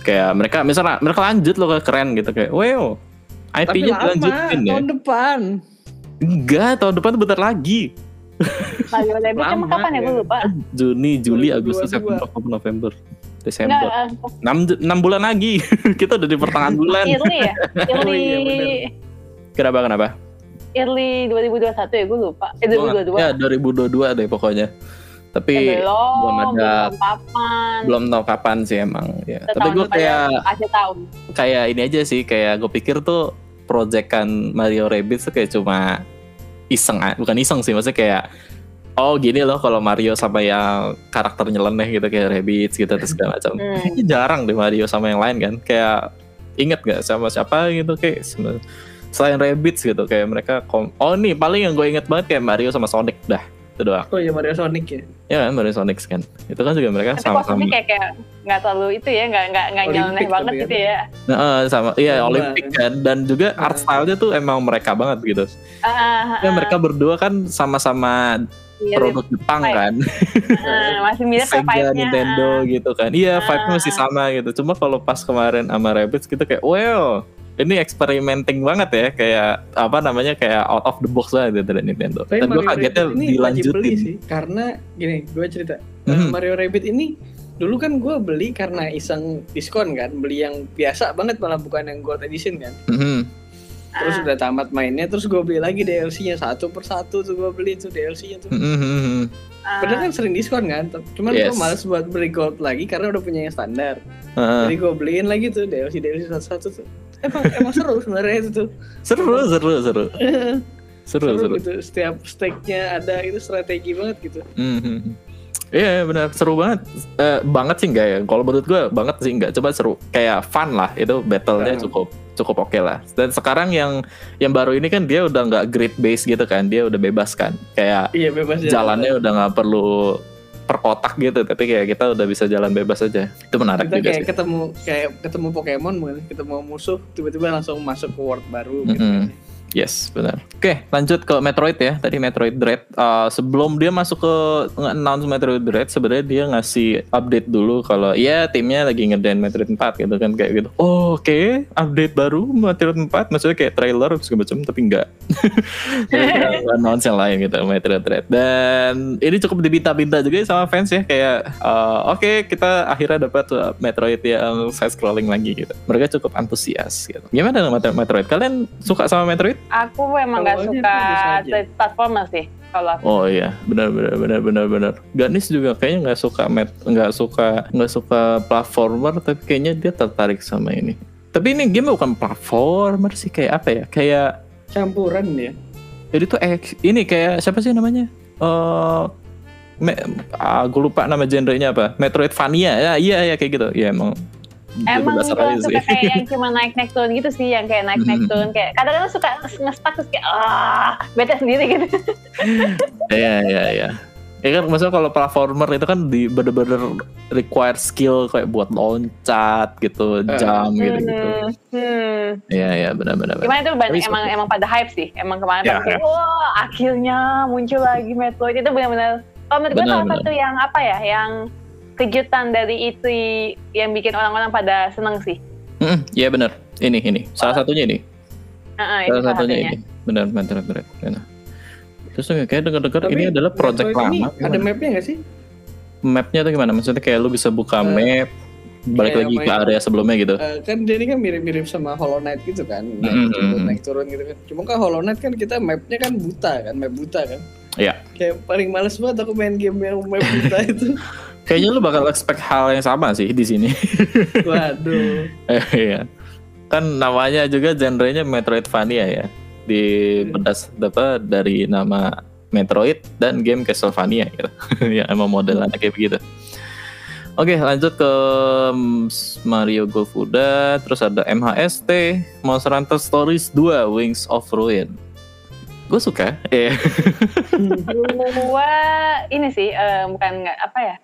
kayak 0.00 0.30
mereka 0.32 0.62
misalnya 0.62 0.96
mereka 0.98 1.20
lanjut 1.22 1.56
loh 1.56 1.74
keren 1.78 2.14
gitu 2.14 2.30
kayak 2.30 2.50
wow 2.50 2.94
Tapi 3.50 3.82
IP-nya 3.82 3.92
lama, 3.92 4.02
dilanjutin 4.06 4.58
ya 4.60 4.70
tahun 4.70 4.86
depan. 4.88 5.38
enggak 6.20 6.72
tahun 6.78 6.94
depan 6.96 7.10
tuh 7.10 7.20
bentar 7.20 7.40
lagi 7.40 7.82
Mario 8.86 9.12
Rabbids 9.16 9.26
emang 9.34 9.48
Lama, 9.60 9.66
kapan 9.68 9.90
ya? 9.90 10.00
Gue 10.00 10.14
lupa. 10.20 10.38
Juni 10.70 11.12
Juli 11.18 11.48
2022. 11.48 11.58
Agustus 11.58 11.88
September 11.90 12.22
Oktober 12.22 12.48
November 12.50 12.90
Desember 13.40 13.82
eh, 13.82 14.08
6, 14.38 14.78
6 14.78 14.86
bulan 15.00 15.22
lagi 15.22 15.58
kita 16.00 16.14
udah 16.14 16.28
di 16.28 16.36
pertengahan 16.36 16.74
bulan 16.74 17.04
early 17.04 17.38
ya? 17.38 17.52
Oh, 17.90 17.96
Early, 17.98 18.18
iya, 18.18 18.36
bener. 18.38 18.66
kenapa 19.52 19.78
kenapa 19.82 20.06
early 20.72 21.26
2021 21.26 21.76
ya? 21.90 22.04
Gue 22.04 22.18
lupa. 22.20 22.48
Eh, 22.56 22.66
Gua 22.68 22.94
nggak- 22.94 23.06
2022. 23.10 23.18
ya 23.18 23.28
2022 23.32 24.16
deh 24.16 24.26
pokoknya 24.26 24.66
tapi 25.30 25.54
Eh, 25.54 25.78
belum, 25.78 26.14
belum 26.18 26.36
ada 26.42 26.70
belum 26.90 26.98
kapan. 26.98 27.78
belum 27.86 28.02
tahu 28.08 28.22
kapan 28.24 28.56
sih 28.62 28.78
emang 28.78 29.06
ya 29.24 29.38
tapi 29.44 29.54
Setahun 29.54 29.72
gue 29.72 29.84
depan 29.84 29.94
kayak 29.94 30.10
ya, 30.26 30.40
Akhir 30.44 30.68
tahun. 30.68 30.96
kayak 31.32 31.64
ini 31.68 31.80
aja 31.80 32.00
sih 32.02 32.20
kayak 32.22 32.54
gue 32.58 32.70
pikir 32.72 32.96
tuh 33.00 33.30
proyekan 33.64 34.26
Mario 34.50 34.86
Rabbids 34.86 35.22
tuh 35.22 35.32
kayak 35.32 35.48
cuma 35.48 36.02
iseng 36.66 36.98
bukan 37.14 37.36
iseng 37.36 37.62
sih 37.62 37.70
maksudnya 37.70 37.94
kayak 37.96 38.22
oh 39.00 39.16
gini 39.16 39.40
loh 39.40 39.56
kalau 39.56 39.80
Mario 39.80 40.12
sama 40.12 40.40
yang 40.40 40.92
karakter 41.08 41.48
nyeleneh 41.48 41.88
gitu 41.90 42.06
kayak 42.06 42.28
Rabbids 42.30 42.76
gitu 42.76 42.90
terus 42.90 43.10
segala 43.10 43.40
macam 43.40 43.56
Hmm. 43.56 43.96
Jarang 44.04 44.44
deh 44.44 44.52
Mario 44.52 44.84
sama 44.84 45.08
yang 45.08 45.18
lain 45.18 45.36
kan 45.38 45.54
kayak 45.58 46.12
inget 46.54 46.80
gak 46.82 47.00
sama 47.00 47.32
siapa 47.32 47.72
gitu 47.72 47.96
kayak 47.96 48.20
se- 48.20 48.60
selain 49.10 49.40
Rabbids 49.40 49.80
gitu 49.80 50.04
kayak 50.04 50.26
mereka 50.28 50.54
kom 50.62 50.92
oh 50.96 51.16
nih 51.16 51.32
paling 51.32 51.64
yang 51.64 51.74
gue 51.74 51.86
inget 51.88 52.04
banget 52.04 52.36
kayak 52.36 52.44
Mario 52.44 52.68
sama 52.68 52.84
Sonic 52.84 53.16
dah 53.24 53.40
itu 53.74 53.88
doang 53.88 54.04
Oh 54.12 54.20
iya 54.20 54.28
Mario 54.28 54.52
Sonic 54.52 54.84
ya. 54.86 55.00
ya 55.26 55.36
kan 55.48 55.56
Mario 55.56 55.72
Sonic 55.72 55.96
kan 56.04 56.20
itu 56.46 56.60
kan 56.60 56.72
juga 56.76 56.88
mereka 56.92 57.16
Tapi 57.16 57.24
sama-sama 57.24 57.56
kostumnya 57.56 57.72
kayak 57.72 57.86
kayak 57.88 58.10
nggak 58.40 58.60
terlalu 58.60 58.88
itu 58.96 59.08
ya, 59.12 59.24
nggak 59.28 59.44
nggak 59.52 59.66
nggak 59.68 59.86
Olimpik 59.86 60.00
nyeleneh 60.00 60.26
banget 60.28 60.52
gitu 60.58 60.74
ya. 60.74 60.84
ya. 60.88 61.00
Nah, 61.28 61.36
eh, 61.36 61.60
sama 61.68 61.90
iya 61.96 62.14
Olimpik 62.20 62.64
kan? 62.68 62.76
kan 62.76 62.92
dan 63.00 63.18
juga 63.24 63.48
art 63.54 63.76
style-nya 63.76 64.16
tuh 64.16 64.30
emang 64.32 64.58
mereka 64.60 64.96
banget 64.96 65.18
gitu. 65.24 65.44
Ah, 65.80 65.88
ah, 65.88 66.24
Ya 66.40 66.48
ah, 66.48 66.52
mereka 66.52 66.76
berdua 66.76 67.14
kan 67.16 67.44
sama-sama 67.46 68.44
mirip. 68.80 68.98
produk 68.98 69.24
Jepang 69.28 69.60
ya? 69.62 69.72
kan, 69.72 69.94
Ah, 70.58 70.98
masih 71.06 71.24
mirip 71.24 71.44
ke 71.44 71.52
Sega, 71.52 71.64
vibe-nya. 71.64 71.92
Nintendo 71.94 72.48
gitu 72.64 72.90
kan. 72.92 73.10
Iya, 73.10 73.34
Ah. 73.34 73.42
vibe-nya 73.42 73.72
masih 73.72 73.92
sama 73.92 74.22
gitu. 74.30 74.50
Cuma 74.56 74.72
kalau 74.72 74.98
pas 74.98 75.20
kemarin 75.20 75.66
sama 75.66 75.88
Rabbids 75.92 76.24
gitu 76.24 76.40
kayak, 76.40 76.60
well, 76.60 77.22
ini 77.56 77.76
experimenting 77.76 78.60
banget 78.60 78.88
ya, 78.90 79.06
kayak 79.10 79.50
apa 79.74 79.98
namanya 79.98 80.32
kayak 80.32 80.64
out 80.64 80.80
of 80.82 80.96
the 80.98 81.08
box 81.08 81.30
lah 81.30 81.48
gitu 81.48 81.60
dari 81.62 81.84
Nintendo. 81.84 82.24
Tapi 82.24 82.40
Dan 82.40 82.48
gue 82.50 82.64
kagetnya 82.64 83.02
Rabbit 83.04 83.12
ini 83.12 83.20
beli 83.20 83.34
dilanjutin. 83.34 83.96
sih. 83.96 84.14
Karena 84.24 84.64
gini, 84.94 85.16
gue 85.24 85.46
cerita. 85.46 85.76
Mhm. 86.04 86.32
Mario 86.32 86.56
Rabbit 86.56 86.84
ini 86.84 87.20
dulu 87.56 87.76
kan 87.76 88.00
gue 88.00 88.16
beli 88.16 88.50
karena 88.50 88.88
iseng 88.88 89.44
diskon 89.50 89.92
kan, 89.92 90.08
beli 90.14 90.40
yang 90.40 90.64
biasa 90.70 91.12
banget 91.12 91.36
malah 91.36 91.60
bukan 91.60 91.84
yang 91.84 92.00
gold 92.00 92.24
edition 92.24 92.56
kan. 92.56 92.72
Mhm. 92.88 93.28
Terus 93.90 94.16
Ah. 94.16 94.22
udah 94.22 94.36
tamat 94.36 94.68
mainnya, 94.70 95.04
terus 95.04 95.26
gue 95.26 95.40
beli 95.40 95.58
lagi 95.58 95.82
DLC-nya 95.82 96.38
satu 96.38 96.66
persatu 96.66 97.20
tuh 97.20 97.34
gue 97.34 97.50
beli 97.50 97.74
tuh 97.74 97.90
DLC-nya 97.90 98.38
tuh. 98.38 98.48
Mhm. 98.48 99.26
Ah. 99.60 99.82
Padahal 99.82 100.06
kan 100.06 100.12
sering 100.12 100.30
diskon 100.30 100.64
kan, 100.64 100.86
cuman 101.12 101.32
Yes. 101.32 101.50
gue 101.50 101.56
males 101.58 101.82
buat 101.82 102.06
beli 102.06 102.28
gold 102.28 102.58
lagi 102.58 102.86
karena 102.86 103.10
udah 103.10 103.18
punya 103.18 103.44
yang 103.44 103.52
standar. 103.52 103.98
Heeh. 104.32 104.62
Jadi 104.64 104.74
gue 104.76 104.92
beliin 104.94 105.26
lagi 105.26 105.50
tuh 105.50 105.66
DLC 105.66 105.98
DLC 105.98 106.30
satu-satu 106.30 106.68
tuh. 106.72 106.86
Emang 107.20 107.42
emang 107.52 107.72
seru 107.74 107.98
sebenarnya 107.98 108.36
itu 108.38 108.50
tuh. 108.54 108.68
Seru, 109.02 109.26
seru, 109.44 109.70
seru, 109.82 110.04
seru, 111.10 111.26
seru, 111.26 111.28
seru. 111.36 111.54
gitu. 111.58 111.72
Setiap 111.82 112.14
stake-nya 112.22 112.96
ada 112.96 113.20
itu 113.20 113.36
strategi 113.36 113.90
banget 113.92 114.16
gitu. 114.22 114.40
Mhm. 114.54 115.18
Iya 115.70 116.02
benar. 116.02 116.34
Seru 116.34 116.58
banget. 116.58 116.82
Eh, 117.14 117.38
banget 117.46 117.76
sih 117.78 117.88
enggak 117.88 118.06
ya? 118.06 118.18
Kalau 118.26 118.42
menurut 118.42 118.66
gue 118.66 118.82
banget 118.90 119.16
sih 119.22 119.30
enggak 119.30 119.54
coba 119.54 119.68
seru. 119.70 119.94
Kayak 120.10 120.42
fun 120.44 120.74
lah. 120.74 120.90
Itu 120.98 121.22
battle-nya 121.22 121.78
Fun. 121.78 121.82
cukup 121.86 122.06
cukup 122.34 122.56
oke 122.66 122.78
lah. 122.80 122.98
Dan 123.14 123.30
sekarang 123.30 123.70
yang 123.70 124.02
yang 124.38 124.50
baru 124.50 124.74
ini 124.74 124.90
kan 124.90 125.06
dia 125.06 125.22
udah 125.22 125.42
nggak 125.46 125.64
grid 125.70 125.94
base 125.94 126.26
gitu 126.26 126.42
kan. 126.42 126.66
Dia 126.66 126.90
udah 126.90 126.98
bebas 126.98 127.38
kan? 127.38 127.54
Kayak 127.72 128.10
Iya 128.10 128.34
bebas 128.34 128.58
jalan. 128.60 128.72
jalannya 128.98 129.10
udah 129.22 129.30
nggak 129.30 129.52
perlu 129.54 130.18
per 130.66 130.76
kotak 130.78 131.14
gitu. 131.16 131.40
Tapi 131.42 131.62
kayak 131.62 131.86
kita 131.86 132.04
udah 132.14 132.26
bisa 132.26 132.44
jalan 132.50 132.70
bebas 132.70 132.98
aja. 133.00 133.30
Itu 133.30 133.54
menarik 133.54 133.86
kita 133.86 133.96
juga 133.98 134.10
kayak 134.10 134.18
sih. 134.18 134.26
ketemu 134.26 134.60
kayak 134.82 135.08
ketemu 135.22 135.46
Pokemon 135.54 135.94
mungkin 135.98 136.16
ketemu 136.26 136.54
musuh 136.66 136.98
tiba-tiba 137.14 137.46
langsung 137.54 137.78
masuk 137.78 138.10
ke 138.10 138.20
world 138.20 138.46
baru 138.50 138.82
gitu 138.90 138.98
Mm-mm. 138.98 139.30
kan. 139.30 139.49
Yes, 139.70 140.10
benar. 140.10 140.42
Oke, 140.60 140.84
lanjut 140.90 141.22
ke 141.22 141.34
Metroid 141.38 141.78
ya. 141.78 141.96
Tadi 141.96 142.18
Metroid 142.18 142.54
Dread. 142.58 142.84
Uh, 142.92 143.30
sebelum 143.30 143.78
dia 143.78 143.94
masuk 143.94 144.20
ke 144.20 144.34
announce 144.76 145.24
Metroid 145.24 145.62
Dread, 145.62 145.88
sebenarnya 145.88 146.24
dia 146.26 146.42
ngasih 146.50 147.06
update 147.08 147.48
dulu 147.48 147.80
kalau 147.86 148.12
ya 148.12 148.50
timnya 148.50 148.84
lagi 148.84 149.06
ngedain 149.08 149.38
Metroid 149.38 149.70
4 149.70 149.78
gitu 150.02 150.14
kan 150.18 150.30
kayak 150.34 150.50
gitu. 150.60 150.68
Oh, 150.76 151.16
oke, 151.16 151.24
okay. 151.24 151.64
update 151.78 152.12
baru 152.18 152.50
Metroid 152.50 152.98
4 152.98 153.32
maksudnya 153.32 153.56
kayak 153.56 153.74
trailer 153.78 154.10
segala 154.20 154.42
macam 154.42 154.58
tapi 154.66 154.80
enggak. 154.82 155.06
announce 156.76 157.06
yang 157.06 157.16
lain 157.16 157.36
gitu 157.46 157.56
Metroid 157.62 158.02
Dread. 158.02 158.24
Dan 158.26 159.22
ini 159.22 159.36
cukup 159.38 159.62
dibinta-binta 159.62 160.18
juga 160.20 160.42
sama 160.42 160.66
fans 160.66 160.90
ya 160.90 161.06
kayak 161.06 161.62
uh, 161.62 162.10
oke, 162.10 162.20
okay, 162.20 162.36
kita 162.44 162.90
akhirnya 162.90 163.30
dapat 163.30 163.46
Metroid 163.78 164.20
yang 164.26 164.74
side 164.74 164.92
scrolling 164.98 165.30
lagi 165.30 165.54
gitu. 165.54 165.72
Mereka 165.86 166.18
cukup 166.18 166.34
antusias 166.34 167.06
gitu. 167.06 167.22
Gimana 167.30 167.62
dengan 167.62 167.78
Metroid? 167.78 168.26
Kalian 168.26 168.66
suka 168.82 169.06
sama 169.06 169.24
Metroid? 169.30 169.59
Aku 169.68 170.16
emang 170.16 170.42
gak 170.42 170.64
suka 170.64 170.96
platformer 171.76 172.24
sih 172.32 172.46
kalau 172.70 172.90
aku. 172.96 173.02
Oh 173.04 173.24
iya, 173.26 173.52
benar 173.66 173.90
benar 173.90 174.14
benar 174.16 174.40
benar 174.40 174.64
benar. 174.70 174.92
Ganis 175.12 175.50
juga 175.50 175.74
kayaknya 175.74 176.10
nggak 176.10 176.20
suka 176.22 176.46
met, 176.46 176.70
nggak 176.86 177.10
suka 177.10 177.66
nggak 177.74 177.90
suka 177.90 178.20
platformer, 178.46 179.14
tapi 179.18 179.42
kayaknya 179.44 179.72
dia 179.74 179.92
tertarik 179.92 180.40
sama 180.40 180.70
ini. 180.72 180.94
Tapi 181.30 181.54
ini 181.54 181.70
game 181.70 181.94
bukan 181.94 182.14
platformer 182.14 183.14
sih, 183.14 183.30
kayak 183.30 183.62
apa 183.62 183.68
ya? 183.70 183.84
Kayak 183.86 184.30
campuran 184.70 185.26
ya. 185.38 185.52
Jadi 186.10 186.24
tuh 186.26 186.38
eh, 186.42 186.58
ini 186.82 187.06
kayak 187.06 187.42
siapa 187.42 187.62
sih 187.62 187.70
namanya? 187.70 188.06
Eh 188.38 188.46
uh, 188.46 189.06
me, 189.78 189.94
ah, 190.34 190.66
gue 190.66 190.82
lupa 190.82 191.06
nama 191.06 191.26
genrenya 191.26 191.70
apa? 191.70 191.94
Metroidvania 191.98 192.72
ya, 192.78 192.92
iya 192.98 193.18
iya 193.30 193.34
kayak 193.38 193.50
gitu. 193.54 193.68
Ya 193.78 193.94
emang 193.94 194.14
Emang 194.88 195.20
suka 195.24 195.58
kayak 195.84 196.02
yang 196.08 196.24
cuma 196.24 196.48
naik-naik 196.54 196.90
turun 196.94 197.12
gitu 197.12 197.28
sih, 197.28 197.52
yang 197.52 197.68
kayak 197.68 197.84
naik-naik 197.84 198.24
hmm. 198.24 198.30
turun 198.30 198.48
kayak 198.54 198.72
kadang-kadang 198.78 199.12
suka 199.12 199.28
ngestak 199.60 199.92
terus 199.98 200.08
kayak 200.08 200.24
ah 200.24 200.96
bete 201.18 201.34
sendiri 201.36 201.64
gitu. 201.76 201.86
Iya 203.10 203.34
iya 203.42 203.64
iya. 203.74 203.88
Ya 204.40 204.50
kan 204.56 204.72
maksudnya 204.72 204.94
kalau 204.96 205.10
platformer 205.12 205.68
itu 205.68 205.84
kan 205.84 206.08
di 206.08 206.24
bener-bener 206.24 206.80
require 207.28 207.76
skill 207.76 208.24
kayak 208.32 208.48
buat 208.48 208.72
loncat 208.72 209.76
gitu, 209.84 210.24
eh. 210.24 210.38
jam 210.40 210.72
gitu 210.72 210.96
gitu. 211.04 211.28
Hmm. 211.76 212.40
Iya 212.48 212.70
iya 212.72 212.90
benar-benar. 212.96 213.36
Gimana 213.36 213.60
tuh 213.60 213.76
banyak 213.76 214.00
emang 214.00 214.24
emang 214.32 214.48
pada 214.48 214.64
hype 214.64 214.88
sih. 214.96 215.12
Emang 215.12 215.44
kemarin 215.44 215.68
ya, 215.68 215.84
kayak 215.84 216.00
ya. 216.00 216.06
wah 216.06 216.48
akhirnya 216.64 217.18
muncul 217.52 217.84
lagi 217.84 218.12
Metroid 218.16 218.56
itu 218.56 218.70
benar-benar. 218.72 219.20
Kalau 219.50 219.58
menurut 219.60 219.76
gue 219.76 219.86
salah 219.90 220.06
satu 220.08 220.30
yang 220.30 220.54
apa 220.56 220.78
ya, 220.78 220.98
yang 221.02 221.30
kejutan 222.00 222.56
dari 222.56 222.96
itu 222.96 223.08
yang 223.76 223.92
bikin 223.92 224.16
orang-orang 224.16 224.48
pada 224.48 224.88
seneng 224.96 225.20
sih. 225.20 225.36
Iya 225.80 225.84
mm, 225.84 225.98
yeah, 226.16 226.30
benar. 226.32 226.50
Ini 226.80 226.98
ini 227.04 227.20
salah 227.36 227.60
satunya 227.60 227.84
ini. 227.84 228.00
Uh, 228.80 228.82
uh, 228.82 229.00
salah 229.04 229.36
satunya, 229.36 229.36
satunya 229.36 229.56
ini. 229.60 229.76
Benar 230.08 230.24
benar 230.32 230.64
benar. 230.64 230.84
benar. 231.04 231.22
Terus 232.16 232.26
kayak 232.48 232.62
dengar-dengar 232.66 233.02
ini 233.12 233.24
adalah 233.28 233.52
project 233.52 233.92
lama. 233.92 234.32
Ada 234.40 234.58
mapnya 234.58 234.88
nggak 234.96 235.04
sih? 235.04 235.16
Mapnya 236.00 236.40
tuh 236.42 236.52
gimana? 236.56 236.72
Maksudnya 236.72 237.02
kayak 237.04 237.18
lu 237.20 237.28
bisa 237.28 237.52
buka 237.52 237.84
uh, 237.84 237.86
map, 237.86 238.28
balik 238.88 239.14
lagi 239.20 239.36
ke 239.36 239.52
area 239.52 239.78
sebelumnya 239.78 240.16
gitu. 240.16 240.34
Uh, 240.40 240.58
kan 240.64 240.88
jadi 240.88 241.04
kan 241.14 241.18
mirip-mirip 241.20 241.68
sama 241.68 241.92
Hollow 242.00 242.18
Knight 242.24 242.40
gitu 242.48 242.64
kan, 242.64 242.82
naik 242.82 243.12
mm 243.12 243.20
-hmm. 243.28 243.32
turun 243.32 243.60
naik 243.68 243.80
turun 243.84 244.04
gitu 244.08 244.22
kan. 244.24 244.36
Cuma 244.48 244.60
kan 244.64 244.76
Hollow 244.80 245.00
Knight 245.04 245.20
kan 245.20 245.32
kita 245.36 245.60
mapnya 245.60 245.98
kan 246.00 246.12
buta 246.16 246.52
kan, 246.64 246.74
map 246.80 246.92
buta 246.96 247.20
kan. 247.28 247.40
Iya. 247.78 247.94
Kayak 248.16 248.34
paling 248.48 248.68
males 248.72 248.96
banget 248.98 249.16
aku 249.22 249.32
main 249.36 249.54
game 249.60 249.78
yang 249.78 250.00
map 250.08 250.24
buta 250.24 250.58
itu. 250.72 250.88
Kayaknya 251.50 251.70
lu 251.74 251.82
bakal 251.82 252.06
expect 252.06 252.38
hal 252.46 252.70
yang 252.70 252.78
sama 252.78 253.10
sih 253.10 253.34
di 253.34 253.42
sini. 253.42 253.74
Waduh. 254.46 255.26
Iya. 255.74 256.06
kan 256.70 256.86
namanya 256.86 257.50
juga 257.50 257.74
genrenya 257.74 258.22
Metroidvania 258.22 259.06
ya. 259.10 259.24
Di 259.66 259.82
bedas 260.30 260.70
apa 260.78 261.18
dari 261.18 261.66
nama 261.66 262.22
Metroid 262.54 263.02
dan 263.18 263.42
game 263.42 263.66
Castlevania 263.66 264.30
gitu. 264.30 264.46
ya 265.02 265.10
emang 265.10 265.26
modelannya 265.26 265.74
kayak 265.74 265.98
begitu. 265.98 266.18
Oke 267.34 267.58
lanjut 267.58 267.98
ke 267.98 268.12
Mario 269.42 269.88
Golf 269.88 270.12
udah 270.12 270.82
Terus 270.82 271.00
ada 271.00 271.22
MHST 271.24 271.88
Monster 272.42 272.74
Hunter 272.74 272.98
Stories 273.00 273.48
2 273.54 273.86
Wings 273.86 274.26
of 274.28 274.44
Ruin 274.50 274.92
Gue 275.88 276.02
suka 276.02 276.36
yeah. 276.52 276.74
Gue 278.34 278.74
ini 279.32 279.48
sih 279.56 279.72
uh, 279.72 280.10
Bukan 280.10 280.32
nggak 280.42 280.58
apa 280.58 280.78
ya 280.84 280.96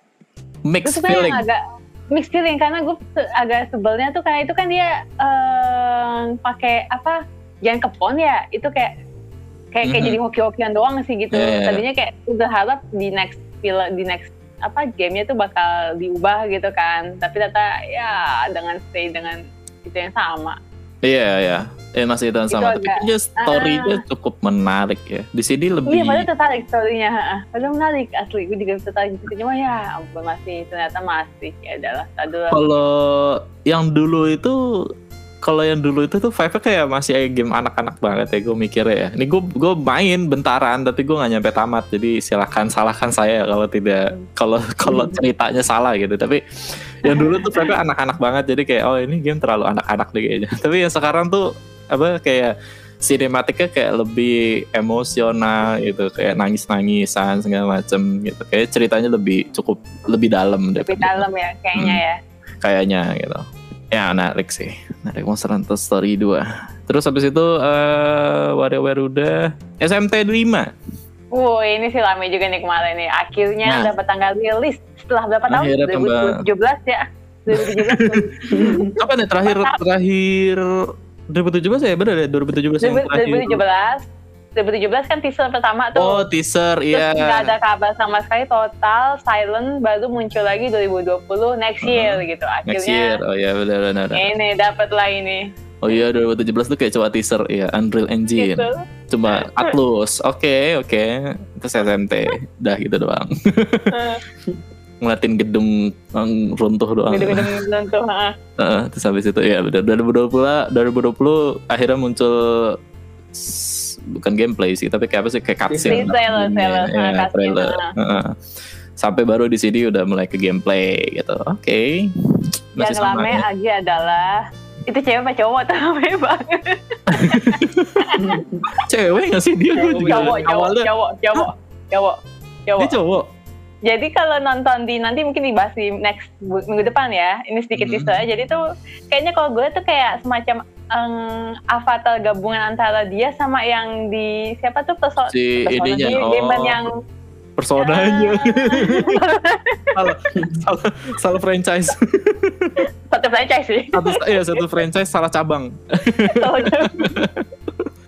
mixed 0.67 0.99
feeling 0.99 1.31
agak 1.33 1.61
mixed 2.11 2.31
feeling 2.31 2.59
karena 2.59 2.83
gue 2.83 2.95
agak 3.35 3.71
sebelnya 3.71 4.11
tuh 4.11 4.23
karena 4.23 4.43
itu 4.43 4.53
kan 4.55 4.67
dia 4.67 5.03
uh, 5.19 6.35
pakai 6.39 6.87
apa 6.91 7.27
jangan 7.63 7.89
kepon 7.89 8.15
ya 8.19 8.47
itu 8.51 8.67
kayak 8.71 9.01
kayak, 9.71 9.91
kayak 9.91 9.91
mm-hmm. 9.91 10.07
jadi 10.07 10.17
hoki-hokian 10.19 10.71
doang 10.71 10.95
sih 11.03 11.15
gitu 11.19 11.35
yeah. 11.35 11.67
tadinya 11.67 11.93
kayak 11.95 12.13
udah 12.29 12.47
harap 12.47 12.79
di 12.95 13.11
next 13.11 13.39
film 13.59 13.99
di 13.99 14.03
next 14.07 14.31
apa 14.57 14.89
gamenya 14.89 15.29
tuh 15.29 15.37
bakal 15.37 15.93
diubah 16.01 16.49
gitu 16.49 16.69
kan 16.73 17.13
tapi 17.21 17.37
ternyata 17.37 17.85
ya 17.85 18.11
dengan 18.49 18.81
stay 18.89 19.13
dengan 19.13 19.45
itu 19.85 19.93
yang 19.93 20.13
sama 20.17 20.57
iya 21.01 21.17
yeah, 21.17 21.35
iya 21.37 21.49
yeah. 21.49 21.63
Eh 21.97 22.05
masih 22.05 22.29
itu 22.29 22.37
sama, 22.45 22.77
tapi 22.77 22.85
dia 23.09 23.17
story-nya 23.17 23.97
uh, 23.97 24.05
cukup 24.05 24.37
menarik 24.45 25.01
ya. 25.09 25.25
Di 25.33 25.41
sini 25.41 25.73
lebih. 25.73 25.97
Iya, 25.97 26.05
padahal 26.05 26.29
tertarik 26.29 26.61
story-nya. 26.69 27.41
Padahal 27.49 27.73
menarik 27.73 28.13
asli. 28.13 28.45
Gue 28.45 28.53
juga 28.61 28.77
tertarik 28.77 29.17
gitu. 29.17 29.33
Cuma 29.41 29.57
ya 29.57 29.97
ampun 29.97 30.21
masih 30.21 30.69
ternyata 30.69 31.01
masih 31.01 31.57
ya 31.65 32.05
adalah. 32.21 32.53
Kalau 32.53 33.41
yang 33.65 33.89
dulu 33.97 34.29
itu 34.29 34.85
kalau 35.47 35.63
yang 35.63 35.79
dulu 35.79 36.03
itu 36.03 36.19
tuh 36.19 36.27
Five 36.27 36.51
kayak 36.59 36.91
masih 36.91 37.31
game 37.31 37.55
anak-anak 37.55 38.03
banget 38.03 38.27
ya 38.35 38.39
gue 38.43 38.55
mikirnya 38.59 38.95
ya. 38.99 39.07
Ini 39.15 39.31
gue 39.31 39.41
gue 39.55 39.73
main 39.79 40.27
bentaran 40.27 40.83
tapi 40.83 41.07
gue 41.07 41.15
nggak 41.15 41.31
nyampe 41.39 41.51
tamat. 41.55 41.87
Jadi 41.87 42.19
silahkan 42.19 42.67
salahkan 42.67 43.15
saya 43.15 43.47
kalau 43.47 43.67
tidak 43.71 44.19
kalau 44.35 44.59
kalau 44.75 45.07
hmm. 45.07 45.15
ceritanya 45.15 45.63
salah 45.63 45.95
gitu. 45.95 46.19
Tapi 46.19 46.43
yang 47.07 47.15
dulu 47.15 47.39
tuh 47.39 47.55
Five 47.55 47.71
anak-anak 47.71 48.19
banget. 48.19 48.43
Jadi 48.51 48.61
kayak 48.67 48.83
oh 48.83 48.99
ini 48.99 49.23
game 49.23 49.39
terlalu 49.39 49.71
anak-anak 49.71 50.07
deh 50.11 50.19
kayaknya. 50.27 50.49
Tapi 50.67 50.75
yang 50.83 50.91
sekarang 50.91 51.31
tuh 51.31 51.55
apa 51.87 52.19
kayak 52.19 52.59
sinematiknya 52.99 53.71
kayak 53.71 53.93
lebih 54.03 54.67
emosional 54.75 55.79
gitu 55.79 56.11
kayak 56.11 56.35
nangis 56.35 56.67
nangisan 56.67 57.39
segala 57.39 57.79
macem 57.79 58.25
gitu 58.25 58.41
kayak 58.51 58.67
ceritanya 58.73 59.09
lebih 59.15 59.47
cukup 59.53 59.79
lebih 60.09 60.33
dalam 60.33 60.73
lebih 60.73 60.97
dalam 60.97 61.29
ya 61.31 61.53
kayaknya 61.61 61.93
hmm, 61.93 62.03
ya 62.03 62.15
kayaknya 62.57 63.01
gitu 63.21 63.39
ya 63.87 64.11
menarik 64.11 64.49
sih. 64.51 64.75
Menarik. 65.03 65.23
Monster 65.23 65.51
Hunter 65.51 65.77
Story 65.79 66.19
2 66.19 66.77
terus 66.87 67.03
habis 67.03 67.27
itu 67.27 67.45
uh, 67.59 68.55
WarioWare 68.55 69.01
udah 69.11 69.37
SMT 69.83 70.23
5 70.23 71.27
Wow 71.27 71.59
ini 71.59 71.91
sih 71.91 71.99
lama 71.99 72.23
juga 72.31 72.47
nih 72.47 72.63
kemarin 72.63 72.95
nih. 72.95 73.09
Akhirnya 73.11 73.67
nah, 73.67 73.91
dapat 73.91 74.05
tanggal 74.07 74.31
rilis. 74.39 74.79
Setelah 74.95 75.27
berapa 75.27 75.47
tahun? 75.51 75.65
2017 76.47 76.87
ya? 76.87 77.01
2017 77.43 78.95
kapan 79.03 79.17
ya? 79.19 79.27
Terakhir 79.27 79.57
terakhir 79.75 80.57
2017 81.27 81.83
ya? 81.83 81.95
Benar 81.99 82.15
ya? 82.15 82.27
2017 82.31 82.79
yang 82.79 82.95
2017 83.03 84.16
2017 84.57 85.05
kan 85.05 85.19
teaser 85.21 85.47
pertama 85.53 85.93
tuh. 85.93 86.01
Oh, 86.01 86.21
teaser, 86.25 86.81
iya. 86.81 87.13
Terus 87.13 87.29
gak 87.29 87.41
ada 87.45 87.57
kabar 87.61 87.91
sama 87.93 88.17
sekali 88.25 88.49
total 88.49 89.21
silent 89.21 89.85
baru 89.85 90.09
muncul 90.09 90.41
lagi 90.41 90.73
2020 90.73 91.29
next 91.61 91.83
year 91.85 92.17
uh 92.17 92.21
-huh. 92.21 92.31
gitu. 92.33 92.45
Akhirnya 92.49 92.73
Next 92.73 92.87
year. 92.89 93.15
Oh 93.21 93.35
iya 93.37 93.53
benar 93.53 93.79
benar. 93.93 94.07
Ini 94.09 94.57
dapat 94.57 94.89
lah 94.89 95.07
ini. 95.13 95.39
Oh 95.77 95.93
iya 95.93 96.09
2017 96.09 96.73
tuh 96.73 96.77
kayak 96.77 96.93
coba 96.97 97.07
teaser 97.13 97.41
ya 97.53 97.69
Unreal 97.77 98.09
Engine. 98.09 98.57
Gitu. 98.57 98.69
Cuma 99.13 99.45
Atlus. 99.61 100.17
Oke, 100.25 100.41
okay, 100.41 100.65
oke. 100.81 100.89
Okay. 100.89 101.09
Terus 101.61 101.73
SMT. 101.77 102.13
Udah 102.57 102.75
gitu 102.83 102.95
doang. 102.97 103.29
ngeliatin 104.97 105.37
gedung 105.37 105.93
runtuh 106.57 106.89
doang. 106.97 107.13
Gedung-gedung 107.13 107.69
runtuh, 107.69 108.03
uh, 108.09 108.89
terus 108.89 109.05
habis 109.05 109.29
itu 109.29 109.41
ya 109.45 109.61
benar 109.61 109.85
2020 109.85 110.73
2020 110.73 111.69
akhirnya 111.69 111.97
muncul 112.01 112.33
bukan 114.07 114.33
gameplay 114.33 114.71
sih 114.73 114.87
tapi 114.87 115.05
kayak 115.05 115.27
apa 115.27 115.29
sih 115.35 115.41
kayak 115.43 115.59
cutscene. 115.59 116.07
Trailer, 116.07 116.47
trailer, 116.53 116.85
ya, 116.91 117.25
trailer. 117.31 117.69
Uh. 117.93 118.31
Sampai 118.97 119.29
baru 119.29 119.45
di 119.45 119.61
sini 119.61 119.85
udah 119.85 120.07
mulai 120.09 120.25
ke 120.25 120.41
gameplay 120.41 120.97
gitu. 121.13 121.37
Oke. 121.45 121.61
Okay. 121.61 121.89
Yang 122.73 122.97
rame 122.97 123.37
lagi 123.37 123.67
adalah 123.69 124.49
itu 124.87 124.99
cewek 125.03 125.21
apa 125.21 125.31
cowok 125.35 125.61
tuh 125.67 125.75
rame 125.83 126.09
banget. 126.17 126.79
cewek 128.89 129.23
gak 129.35 129.43
sih 129.43 129.53
dia? 129.53 129.75
Cowok, 129.77 129.99
cowok, 130.01 130.37
cowok, 130.41 130.69
cowok, 130.81 131.11
cowok, 131.21 131.51
cowok, 131.91 132.15
cowok. 132.65 132.81
Dia 132.81 132.89
cowok 132.89 133.23
jadi 133.77 134.09
kalau 134.09 134.41
nonton 134.41 134.89
di 134.89 134.97
nanti 134.97 135.21
mungkin 135.21 135.53
dibahas 135.53 135.69
di 135.77 135.93
next 135.93 136.33
minggu 136.41 136.89
depan 136.89 137.13
ya. 137.13 137.45
Ini 137.45 137.61
sedikit 137.61 137.93
mm 137.93 138.01
-hmm. 138.01 138.25
Jadi 138.25 138.43
tuh 138.49 138.73
kayaknya 139.09 139.31
kalau 139.37 139.53
gue 139.53 139.65
tuh 139.69 139.83
kayak 139.85 140.25
semacam 140.25 140.65
um, 140.91 141.55
avatar 141.67 142.19
gabungan 142.19 142.75
antara 142.75 143.07
dia 143.07 143.31
sama 143.35 143.63
yang 143.63 144.11
di 144.11 144.55
siapa 144.59 144.83
tuh 144.83 144.95
perso 144.99 145.27
si 145.31 145.63
ininya 145.67 146.07
di, 146.07 146.15
oh. 146.15 146.63
yang 146.63 146.85
personanya 147.57 148.37
uh, 148.37 148.37
salah, 149.97 150.15
salah 150.61 150.83
salah 151.17 151.39
franchise 151.41 151.89
satu 153.11 153.27
franchise 153.33 153.65
sih 153.65 153.81
satu 153.89 154.09
iya 154.29 154.41
satu 154.45 154.65
franchise 154.69 155.09
salah 155.09 155.31
cabang 155.31 155.73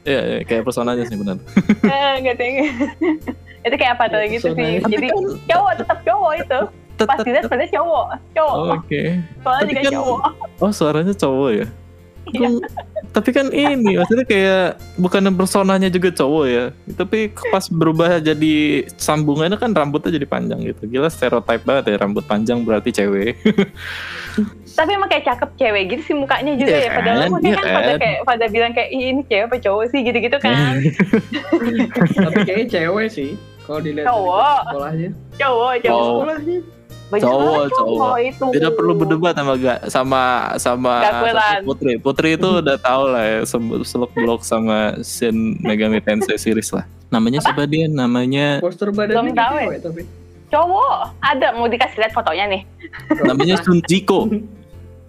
Iya, 0.07 0.21
iya, 0.25 0.39
kayak 0.41 0.65
personanya 0.65 1.05
sih 1.05 1.13
benar. 1.19 1.38
Eh, 1.86 2.13
nggak 2.23 2.36
tahu. 2.39 2.49
itu 3.61 3.75
kayak 3.75 3.93
apa 3.99 4.09
tuh 4.09 4.19
Ya, 4.25 4.27
gitu 4.32 4.47
sih. 4.57 4.82
Jadi 4.82 5.07
kan 5.11 5.21
cowok 5.45 5.71
tetap 5.75 5.97
cowok 6.01 6.34
itu. 6.39 6.59
Pas 6.97 6.97
tetap 6.97 7.17
dilihat 7.21 7.43
sebenarnya 7.45 7.71
cowok, 7.77 8.07
cowok. 8.34 8.55
Oke. 8.80 9.03
Soalnya 9.45 9.63
juga 9.69 9.82
kan- 9.84 9.93
cowok. 9.93 10.21
Oh, 10.65 10.71
suaranya 10.73 11.13
cowok 11.13 11.49
ya? 11.51 11.67
Iya. 12.32 12.49
Gua- 12.51 12.69
tapi 13.09 13.30
kan 13.32 13.49
ini 13.49 13.97
maksudnya 13.97 14.21
kayak 14.21 14.65
bukan 14.95 15.34
personanya 15.34 15.89
juga 15.89 16.13
cowok 16.13 16.45
ya 16.45 16.65
tapi 16.93 17.19
pas 17.49 17.65
berubah 17.65 18.21
jadi 18.21 18.55
sambungannya 18.95 19.57
kan 19.57 19.73
rambutnya 19.73 20.13
jadi 20.13 20.23
panjang 20.23 20.61
gitu 20.63 20.86
gila 20.86 21.09
stereotype 21.09 21.63
banget 21.63 21.89
ya 21.89 21.95
rambut 21.97 22.21
panjang 22.23 22.61
berarti 22.61 22.93
cewek 22.93 23.34
Tapi 24.69 24.95
emang 24.95 25.11
kayak 25.11 25.27
cakep 25.27 25.49
cewek 25.57 25.84
gitu 25.91 26.01
sih 26.05 26.15
mukanya 26.15 26.55
juga 26.55 26.71
Iya 26.71 26.80
ya. 26.80 26.91
Padahal 26.93 27.17
kan, 27.19 27.30
makanya 27.30 27.43
iya 27.43 27.57
kan 27.57 27.67
pada 27.67 27.89
kan. 27.89 27.99
kayak 27.99 28.19
pada 28.23 28.45
bilang 28.47 28.71
kayak 28.71 28.89
Ih, 28.89 29.03
ini 29.11 29.21
cewek 29.27 29.43
apa 29.43 29.57
cowok 29.59 29.84
sih 29.91 29.99
gitu-gitu 30.07 30.38
kan. 30.39 30.55
Tapi 32.15 32.38
kayaknya 32.47 32.67
cewek 32.69 33.07
sih. 33.11 33.30
Kalau 33.59 33.80
dilihat 33.84 34.07
dari 34.07 34.15
Cowok. 34.15 34.59
sekolahnya. 34.63 35.09
cowok, 35.36 35.73
cowok. 35.75 35.84
Cowok. 35.84 36.07
Sekolahnya. 36.07 36.57
Banyak 37.10 37.26
Cowok, 37.26 37.64
cowok. 37.74 38.16
itu. 38.22 38.45
tidak 38.53 38.72
perlu 38.78 38.93
berdebat 38.93 39.34
sama 39.34 39.53
gak 39.57 39.80
sama 39.89 40.24
sama, 40.62 40.93
sama. 41.01 41.45
Putri 41.66 41.97
Putri 41.97 42.30
itu 42.38 42.49
udah 42.62 42.78
tahu 42.78 43.03
lah 43.10 43.24
ya 43.26 43.38
seluk 43.82 44.14
beluk 44.14 44.45
sama 44.45 44.93
Shin 45.01 45.57
Megami 45.57 45.97
Tensei 45.99 46.38
series 46.38 46.70
lah 46.70 46.86
namanya 47.10 47.41
siapa 47.41 47.66
dia 47.66 47.89
namanya 47.89 48.62
Poster 48.62 48.93
badannya 48.93 49.34
Belum 49.34 49.34
tahu 49.34 49.55
ya. 49.57 49.80
tapi. 49.82 50.01
Cowok. 50.49 50.97
Ada 51.22 51.47
mau 51.53 51.66
dikasih 51.66 51.97
lihat 52.01 52.14
fotonya 52.14 52.45
nih. 52.49 52.62
namanya 53.30 53.57
Sunjiko 53.62 54.30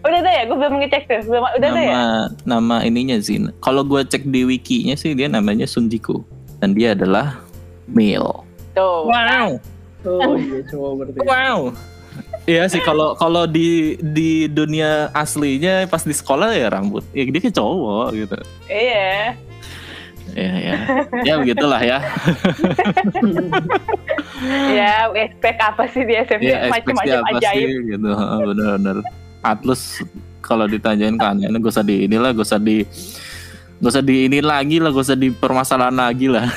Udah 0.01 0.17
ada 0.25 0.33
ya? 0.33 0.49
Gue 0.49 0.57
belum 0.57 0.81
ngecek 0.81 1.03
tuh. 1.05 1.21
Belum 1.29 1.45
udah 1.45 1.69
ada 1.69 1.81
ya? 1.85 1.93
nama 1.93 2.09
nama 2.49 2.77
ininya 2.81 3.21
Zin 3.21 3.53
kalau 3.61 3.85
gue 3.85 4.01
cek 4.01 4.25
di 4.25 4.49
wikinya 4.49 4.97
sih 4.97 5.13
dia 5.13 5.29
namanya 5.29 5.69
Sunjiko 5.69 6.25
dan 6.65 6.73
dia 6.73 6.97
adalah 6.97 7.45
male 7.85 8.41
Tuh. 8.73 9.05
wow 9.05 9.61
Oh 10.03 10.35
iya 10.35 10.61
cowok 10.67 10.91
berarti. 10.97 11.19
wow 11.23 11.61
Iya 12.43 12.67
sih 12.67 12.81
kalau 12.81 13.15
kalau 13.15 13.45
di 13.45 13.95
di 13.97 14.45
dunia 14.47 15.13
aslinya 15.13 15.87
pas 15.87 16.03
di 16.03 16.11
sekolah 16.11 16.51
ya 16.51 16.67
rambut 16.69 17.07
ya 17.11 17.23
dia 17.25 17.39
kayak 17.39 17.55
cowok 17.55 18.09
gitu 18.15 18.37
Iya. 18.67 19.37
ya 20.31 20.53
ya 20.55 20.77
ya 21.23 21.35
begitulah 21.37 21.79
ya 21.79 21.99
Ya, 24.71 25.13
expect 25.13 25.61
apa 25.61 25.85
sih 25.87 26.03
di 26.03 26.17
SMP? 26.17 26.49
ya 26.49 26.67
Macam-macam 26.67 27.19
apa 27.21 27.31
ajaib. 27.37 27.61
sih 27.61 27.77
gitu 27.91 28.09
Heeh, 28.09 28.39
bener-bener 28.43 28.97
Atlus 29.41 30.01
kalau 30.41 30.65
ditanyain 30.65 31.15
ke 31.15 31.25
aneh 31.25 31.47
gak 31.51 31.71
usah 31.71 31.85
di 31.85 32.09
inilah 32.09 32.33
gak 32.33 32.47
usah 32.47 32.59
di 32.59 32.83
gak 33.79 33.91
usah 33.91 34.03
di 34.03 34.27
ini 34.27 34.41
lagi 34.41 34.77
lah 34.77 34.91
gak 34.91 35.05
usah 35.05 35.15
di 35.15 35.29
permasalahan 35.31 35.95
lagi 35.95 36.27
lah 36.27 36.49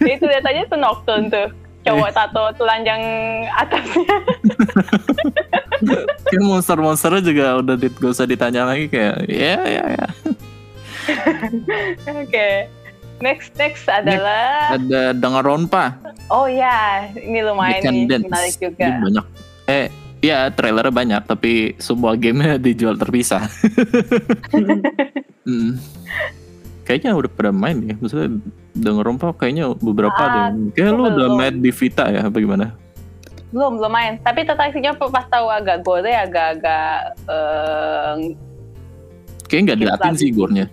itu 0.00 0.24
aja 0.24 0.62
tuh 0.64 0.78
Nocturne 0.78 1.28
tuh. 1.28 1.48
Cowok 1.86 2.10
tato 2.10 2.44
telanjang 2.58 3.02
atasnya. 3.54 4.16
kan 6.26 6.42
monster-monsternya 6.42 7.22
juga 7.22 7.46
udah 7.60 7.76
di, 7.76 7.86
gak 7.88 8.10
usah 8.10 8.26
ditanya 8.26 8.66
lagi 8.66 8.88
kayak 8.88 9.22
ya 9.28 9.56
ya 9.62 9.84
ya 9.94 10.06
Oke. 12.22 12.48
Next 13.16 13.54
next 13.56 13.88
adalah 13.88 14.76
ada 14.76 15.16
Danganronpa 15.16 15.96
oh 16.28 16.44
ya, 16.44 17.08
ini 17.16 17.40
lumayan 17.40 17.80
nih 17.80 18.20
menarik 18.20 18.52
Ini 18.52 18.64
juga. 18.68 18.86
banyak 19.00 19.24
eh 19.66 19.86
ya 20.20 20.50
trailernya 20.52 20.92
banyak 20.92 21.22
tapi 21.24 21.52
semua 21.78 22.12
gamenya 22.12 22.60
dijual 22.60 22.98
terpisah 22.98 23.46
Hmm. 25.46 25.78
Kayaknya 26.82 27.14
udah 27.14 27.30
pada 27.30 27.54
main 27.54 27.78
ya. 27.86 27.94
Maksudnya 27.94 28.42
Danganronpa 28.76 29.32
kayaknya 29.32 29.72
beberapa 29.74 30.14
ada. 30.14 30.52
yang- 30.52 30.70
Kayak 30.70 30.90
lu 30.90 31.02
udah 31.02 31.14
belum. 31.26 31.34
main 31.34 31.54
di 31.56 31.70
Vita 31.70 32.04
ya 32.06 32.20
apa 32.22 32.36
gimana? 32.36 32.66
Belum 33.48 33.76
belum 33.76 33.88
main. 33.88 34.12
Tapi 34.18 34.44
sih 34.70 35.08
pas 35.08 35.24
tahu 35.24 35.48
agak 35.48 35.80
gore 35.80 36.12
agak-agak 36.12 36.96
eh, 37.24 38.14
Kayaknya 39.46 39.62
nggak 39.64 39.78
lagi. 40.12 40.20
sih 40.20 40.28
gore-nya. 40.30 40.66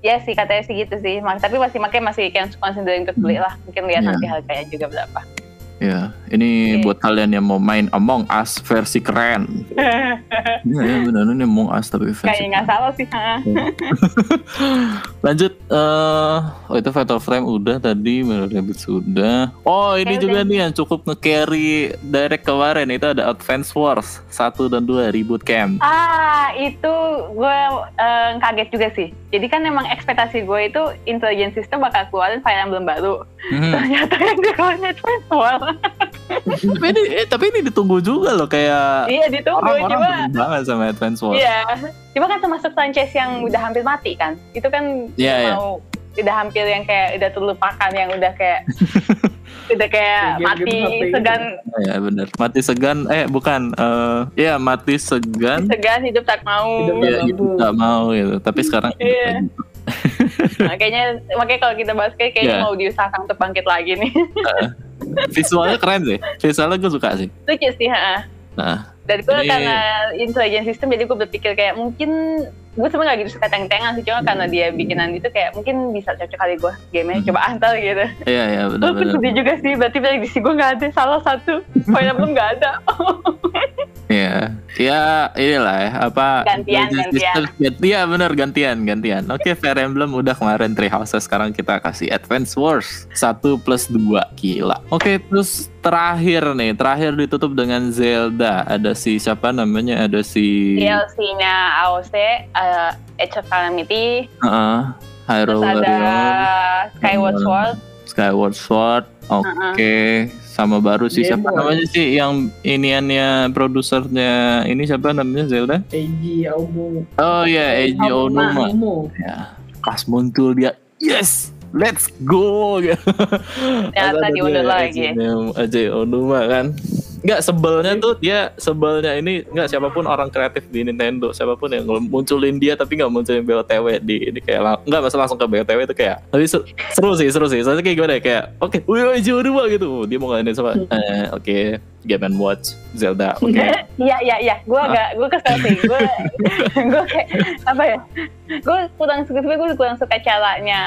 ya 0.00 0.22
sih 0.22 0.32
katanya 0.32 0.62
sih 0.62 0.74
gitu 0.76 0.96
sih. 0.96 1.18
Tapi 1.18 1.56
masih 1.56 1.78
makanya 1.78 2.04
masih 2.08 2.30
kayak 2.30 2.54
considering 2.56 3.02
untuk 3.02 3.18
beli 3.18 3.36
lah. 3.36 3.58
Mungkin 3.62 3.82
lihat 3.84 4.00
Iya. 4.00 4.08
nanti 4.08 4.26
harganya 4.26 4.64
juga 4.66 4.86
berapa. 4.88 5.20
Ya, 5.76 6.16
ini 6.32 6.80
Oke. 6.80 6.88
buat 6.88 6.98
kalian 7.04 7.36
yang 7.36 7.44
mau 7.44 7.60
main 7.60 7.92
Among 7.92 8.24
Us 8.32 8.56
versi 8.64 9.00
keren. 9.00 9.44
Iya 10.66 10.82
ya 10.82 10.96
benar 11.06 11.30
ini 11.30 11.46
Among 11.46 11.70
Us 11.70 11.86
tapi 11.92 12.10
versi. 12.10 12.26
Kayaknya 12.26 12.48
nggak 12.58 12.66
salah 12.66 12.92
sih. 12.96 13.06
Lanjut, 15.26 15.52
eh 15.68 16.38
oh 16.72 16.76
itu 16.80 16.90
Fatal 16.90 17.20
Frame 17.22 17.46
udah 17.46 17.76
tadi, 17.78 18.24
Mirror 18.24 18.50
Rabbit 18.50 18.78
sudah. 18.80 19.52
Oh 19.62 19.94
ini 19.94 20.16
Oke, 20.16 20.26
juga 20.26 20.42
udah. 20.42 20.48
nih 20.48 20.58
yang 20.66 20.72
cukup 20.72 21.06
nge-carry 21.06 21.94
direct 22.02 22.48
kemarin 22.48 22.88
itu 22.90 23.06
ada 23.06 23.30
Advance 23.30 23.70
Wars 23.76 24.24
1 24.32 24.72
dan 24.72 24.82
2 24.88 25.14
Reboot 25.14 25.44
Camp. 25.46 25.78
Ah, 25.84 26.50
itu 26.56 26.94
gue 27.36 27.58
eh, 28.00 28.30
kaget 28.40 28.68
juga 28.72 28.88
sih. 28.96 29.08
Jadi 29.30 29.46
kan 29.52 29.60
emang 29.62 29.86
ekspektasi 29.92 30.48
gue 30.48 30.60
itu 30.72 30.82
intelligence 31.04 31.54
system 31.58 31.84
bakal 31.84 32.08
keluarin 32.08 32.40
Fire 32.40 32.64
Emblem 32.64 32.88
baru. 32.88 33.22
Hmm. 33.52 33.70
Ternyata 33.76 34.14
yang 34.18 34.38
dikeluarin 34.40 34.94
Transform. 34.96 35.65
tapi 36.72 36.86
ini 36.88 37.02
eh, 37.12 37.26
tapi 37.26 37.44
ini 37.48 37.60
ditunggu 37.62 37.98
juga 37.98 38.30
loh 38.32 38.46
kayak 38.46 39.06
iya, 39.06 39.26
ditunggu. 39.26 39.60
orang-orang 39.60 39.90
Cuma, 39.92 40.08
pengen 40.08 40.32
banget 40.32 40.62
sama 40.64 40.84
Advance 40.86 41.20
Wars. 41.20 41.36
iya. 41.36 41.58
Cuma 42.10 42.26
kan 42.26 42.38
termasuk 42.38 42.70
franchise 42.72 43.12
yang 43.12 43.42
udah 43.42 43.60
hampir 43.60 43.82
mati 43.82 44.14
kan. 44.14 44.34
Itu 44.52 44.66
kan 44.66 45.10
Iya, 45.12 45.32
udah 45.32 45.40
iya. 45.40 45.52
mau 45.52 45.68
udah 46.16 46.34
hampir 46.34 46.64
yang 46.64 46.80
kayak 46.82 47.08
udah 47.14 47.30
terlupakan 47.30 47.90
yang 47.92 48.08
udah 48.08 48.32
kayak 48.32 48.64
udah 49.74 49.88
kayak 49.90 50.24
mati 50.38 50.78
segan 51.10 51.42
Ya 51.82 51.94
benar. 51.98 52.26
Mati 52.32 52.58
segan 52.60 52.98
eh 53.06 53.26
bukan 53.26 53.74
eh 53.74 54.18
ya 54.38 54.56
mati 54.56 54.96
segan 54.96 55.66
segan 55.66 56.00
hidup 56.02 56.24
tak 56.24 56.40
mau. 56.40 56.80
Hidup 56.80 56.96
ya 57.02 57.20
mampu. 57.20 57.44
nggak 57.58 57.74
mau 57.74 58.02
gitu. 58.10 58.34
Tapi 58.40 58.60
sekarang 58.62 58.92
hidup 58.94 59.04
Iya. 59.04 59.28
makanya 60.58 61.02
makanya 61.32 61.60
kalau 61.60 61.74
kita 61.76 61.92
bahas 61.92 62.14
kayak 62.14 62.32
kayaknya 62.32 62.56
Iya. 62.56 62.64
mau 62.64 62.74
diusahakan 62.74 63.20
untuk 63.22 63.36
bangkit 63.36 63.62
lagi 63.64 63.92
nih. 63.94 64.12
Visualnya 65.30 65.78
keren 65.78 66.02
sih. 66.02 66.18
Visualnya 66.38 66.76
gue 66.76 66.90
suka 66.90 67.08
sih. 67.16 67.28
Lucu 67.46 67.68
sih, 67.74 67.88
ha. 67.88 68.24
Nah, 68.56 68.78
Dan 69.06 69.22
gue 69.22 69.30
Jadi- 69.32 69.46
karena 69.46 69.76
intelligence 70.18 70.66
system 70.66 70.90
jadi 70.90 71.04
gue 71.06 71.18
berpikir 71.22 71.52
kayak 71.54 71.78
mungkin 71.78 72.10
gue 72.76 72.86
sebenarnya 72.86 73.10
gak 73.10 73.20
gitu 73.22 73.30
suka 73.32 73.46
tank-tankan 73.48 73.92
sih 73.94 74.04
cuma 74.04 74.20
karena 74.20 74.44
dia 74.44 74.66
bikinan 74.68 75.08
itu 75.10 75.26
kayak 75.26 75.50
mungkin 75.52 75.90
bisa 75.90 76.12
cocok 76.12 76.36
kali 76.36 76.54
gue 76.54 76.72
gamenya 76.92 77.14
Hmm. 77.16 77.26
coba 77.26 77.40
antar 77.46 77.72
gitu. 77.74 78.04
iya 78.24 78.44
iya 78.46 78.62
Gue 78.66 78.76
benar-benar. 78.78 79.12
sedih 79.16 79.32
juga 79.34 79.52
sih 79.56 79.72
berarti 79.74 79.98
prediksi 79.98 80.38
gue 80.38 80.54
gak 80.54 80.70
ada 80.74 80.86
salah 80.90 81.20
satu 81.20 81.64
poinnya 81.84 82.12
belum 82.12 82.30
gak 82.32 82.48
ada. 82.54 82.70
Iya, 84.06 84.54
ya 84.78 85.02
inilah 85.34 85.76
ya 85.82 85.92
apa 86.06 86.46
Gantian, 86.46 86.86
gantian. 86.94 87.42
Iya 87.76 88.06
benar 88.06 88.30
gantian 88.32 88.86
gantian. 88.86 89.26
Oke 89.26 89.50
Fire 89.52 89.74
Emblem 89.76 90.14
udah 90.14 90.30
kemarin 90.32 90.78
Three 90.78 90.86
Houses 90.86 91.26
sekarang 91.26 91.50
kita 91.50 91.82
kasih 91.82 92.14
Advance 92.14 92.54
Wars 92.54 93.10
1 93.10 93.34
plus 93.58 93.90
2 93.90 93.98
gila. 94.38 94.78
Oke 94.88 95.18
terus 95.18 95.66
terakhir 95.82 96.54
nih 96.54 96.70
terakhir 96.72 97.18
ditutup 97.18 97.50
dengan 97.52 97.90
Zelda 97.90 98.62
ada 98.62 98.94
si 98.94 99.18
siapa 99.18 99.50
namanya 99.50 99.98
ada 100.00 100.22
si 100.22 100.78
DLC-nya 100.78 101.54
AOC, 101.82 102.14
uh, 102.66 102.90
Age 103.16 103.36
of 103.36 103.46
Calamity, 103.46 104.26
Heeh, 104.36 104.78
Hyrule 105.24 105.62
terus 105.62 105.80
ada 105.80 105.98
Skyward. 106.92 107.36
Sword. 107.40 107.74
Skyward 108.06 108.54
Sword. 108.54 109.04
Oke, 109.26 109.96
sama 110.46 110.78
baru 110.78 111.06
sih 111.06 111.20
Game 111.20 111.30
siapa 111.36 111.48
Boy. 111.48 111.56
namanya 111.56 111.86
sih 111.88 112.06
yang 112.14 112.32
iniannya 112.62 113.50
produsernya 113.50 114.32
ini 114.64 114.82
siapa 114.84 115.10
namanya 115.10 115.46
Zelda? 115.46 115.82
Eiji 115.88 116.46
Aomo. 116.46 117.02
Oh 117.16 117.42
iya, 117.42 117.74
Eiji 117.76 117.98
Aonuma. 118.00 118.70
Ya, 119.16 119.50
pas 119.80 120.06
muncul 120.06 120.54
dia, 120.54 120.78
yes, 120.96 121.50
let's 121.72 122.06
go. 122.22 122.78
Ternyata 123.90 124.26
diundur 124.30 124.62
lagi. 124.64 125.10
Eiji- 125.10 125.52
Eiji 125.56 125.82
Onuma 125.88 126.40
kan. 126.46 126.66
Enggak 127.22 127.40
sebelnya 127.44 127.92
tuh 127.96 128.14
dia 128.20 128.52
sebelnya 128.60 129.16
ini 129.16 129.44
enggak 129.48 129.68
siapa 129.72 129.88
pun 129.88 130.04
orang 130.04 130.28
kreatif 130.28 130.68
di 130.68 130.84
Nintendo 130.84 131.32
siapa 131.32 131.56
pun 131.56 131.72
yang 131.72 131.86
munculin 131.86 132.60
dia 132.60 132.76
tapi 132.76 133.00
nggak 133.00 133.12
munculin 133.12 133.44
BOTW 133.44 134.02
di 134.04 134.32
ini 134.32 134.40
kayak 134.42 134.84
nggak 134.84 135.00
masa 135.00 135.16
langsung 135.16 135.40
ke 135.40 135.46
BOTW 135.48 135.80
itu 135.88 135.96
kayak 135.96 136.22
tapi 136.28 136.44
seru, 136.44 137.12
sih 137.16 137.28
seru 137.32 137.46
sih 137.48 137.60
soalnya 137.64 137.82
kayak 137.82 137.96
gimana 137.96 138.12
ya 138.18 138.22
kayak 138.22 138.44
oke 138.60 138.78
wih 138.84 139.16
Eiji 139.16 139.32
Onuma 139.32 139.64
gitu 139.72 140.04
dia 140.04 140.18
mau 140.20 140.28
ngalahin 140.32 140.52
sama 140.52 140.76
eh 140.76 141.26
oke 141.32 141.58
Game 142.06 142.22
and 142.22 142.36
Watch 142.36 142.72
Zelda. 142.92 143.34
Oke. 143.42 143.60
Iya 143.96 144.16
iya 144.20 144.36
iya, 144.38 144.56
gue 144.62 144.78
agak 144.78 145.08
gue 145.14 145.28
kesel 145.28 145.56
sih, 145.60 145.74
gue 145.78 146.00
gue 146.92 147.02
kayak 147.04 147.28
apa 147.64 147.82
ya? 147.84 147.98
Gue 148.58 148.78
kurang 148.94 149.24
suka, 149.24 149.40
gue 149.40 149.56
kurang 149.74 149.96
suka 149.96 150.16
caranya 150.18 150.80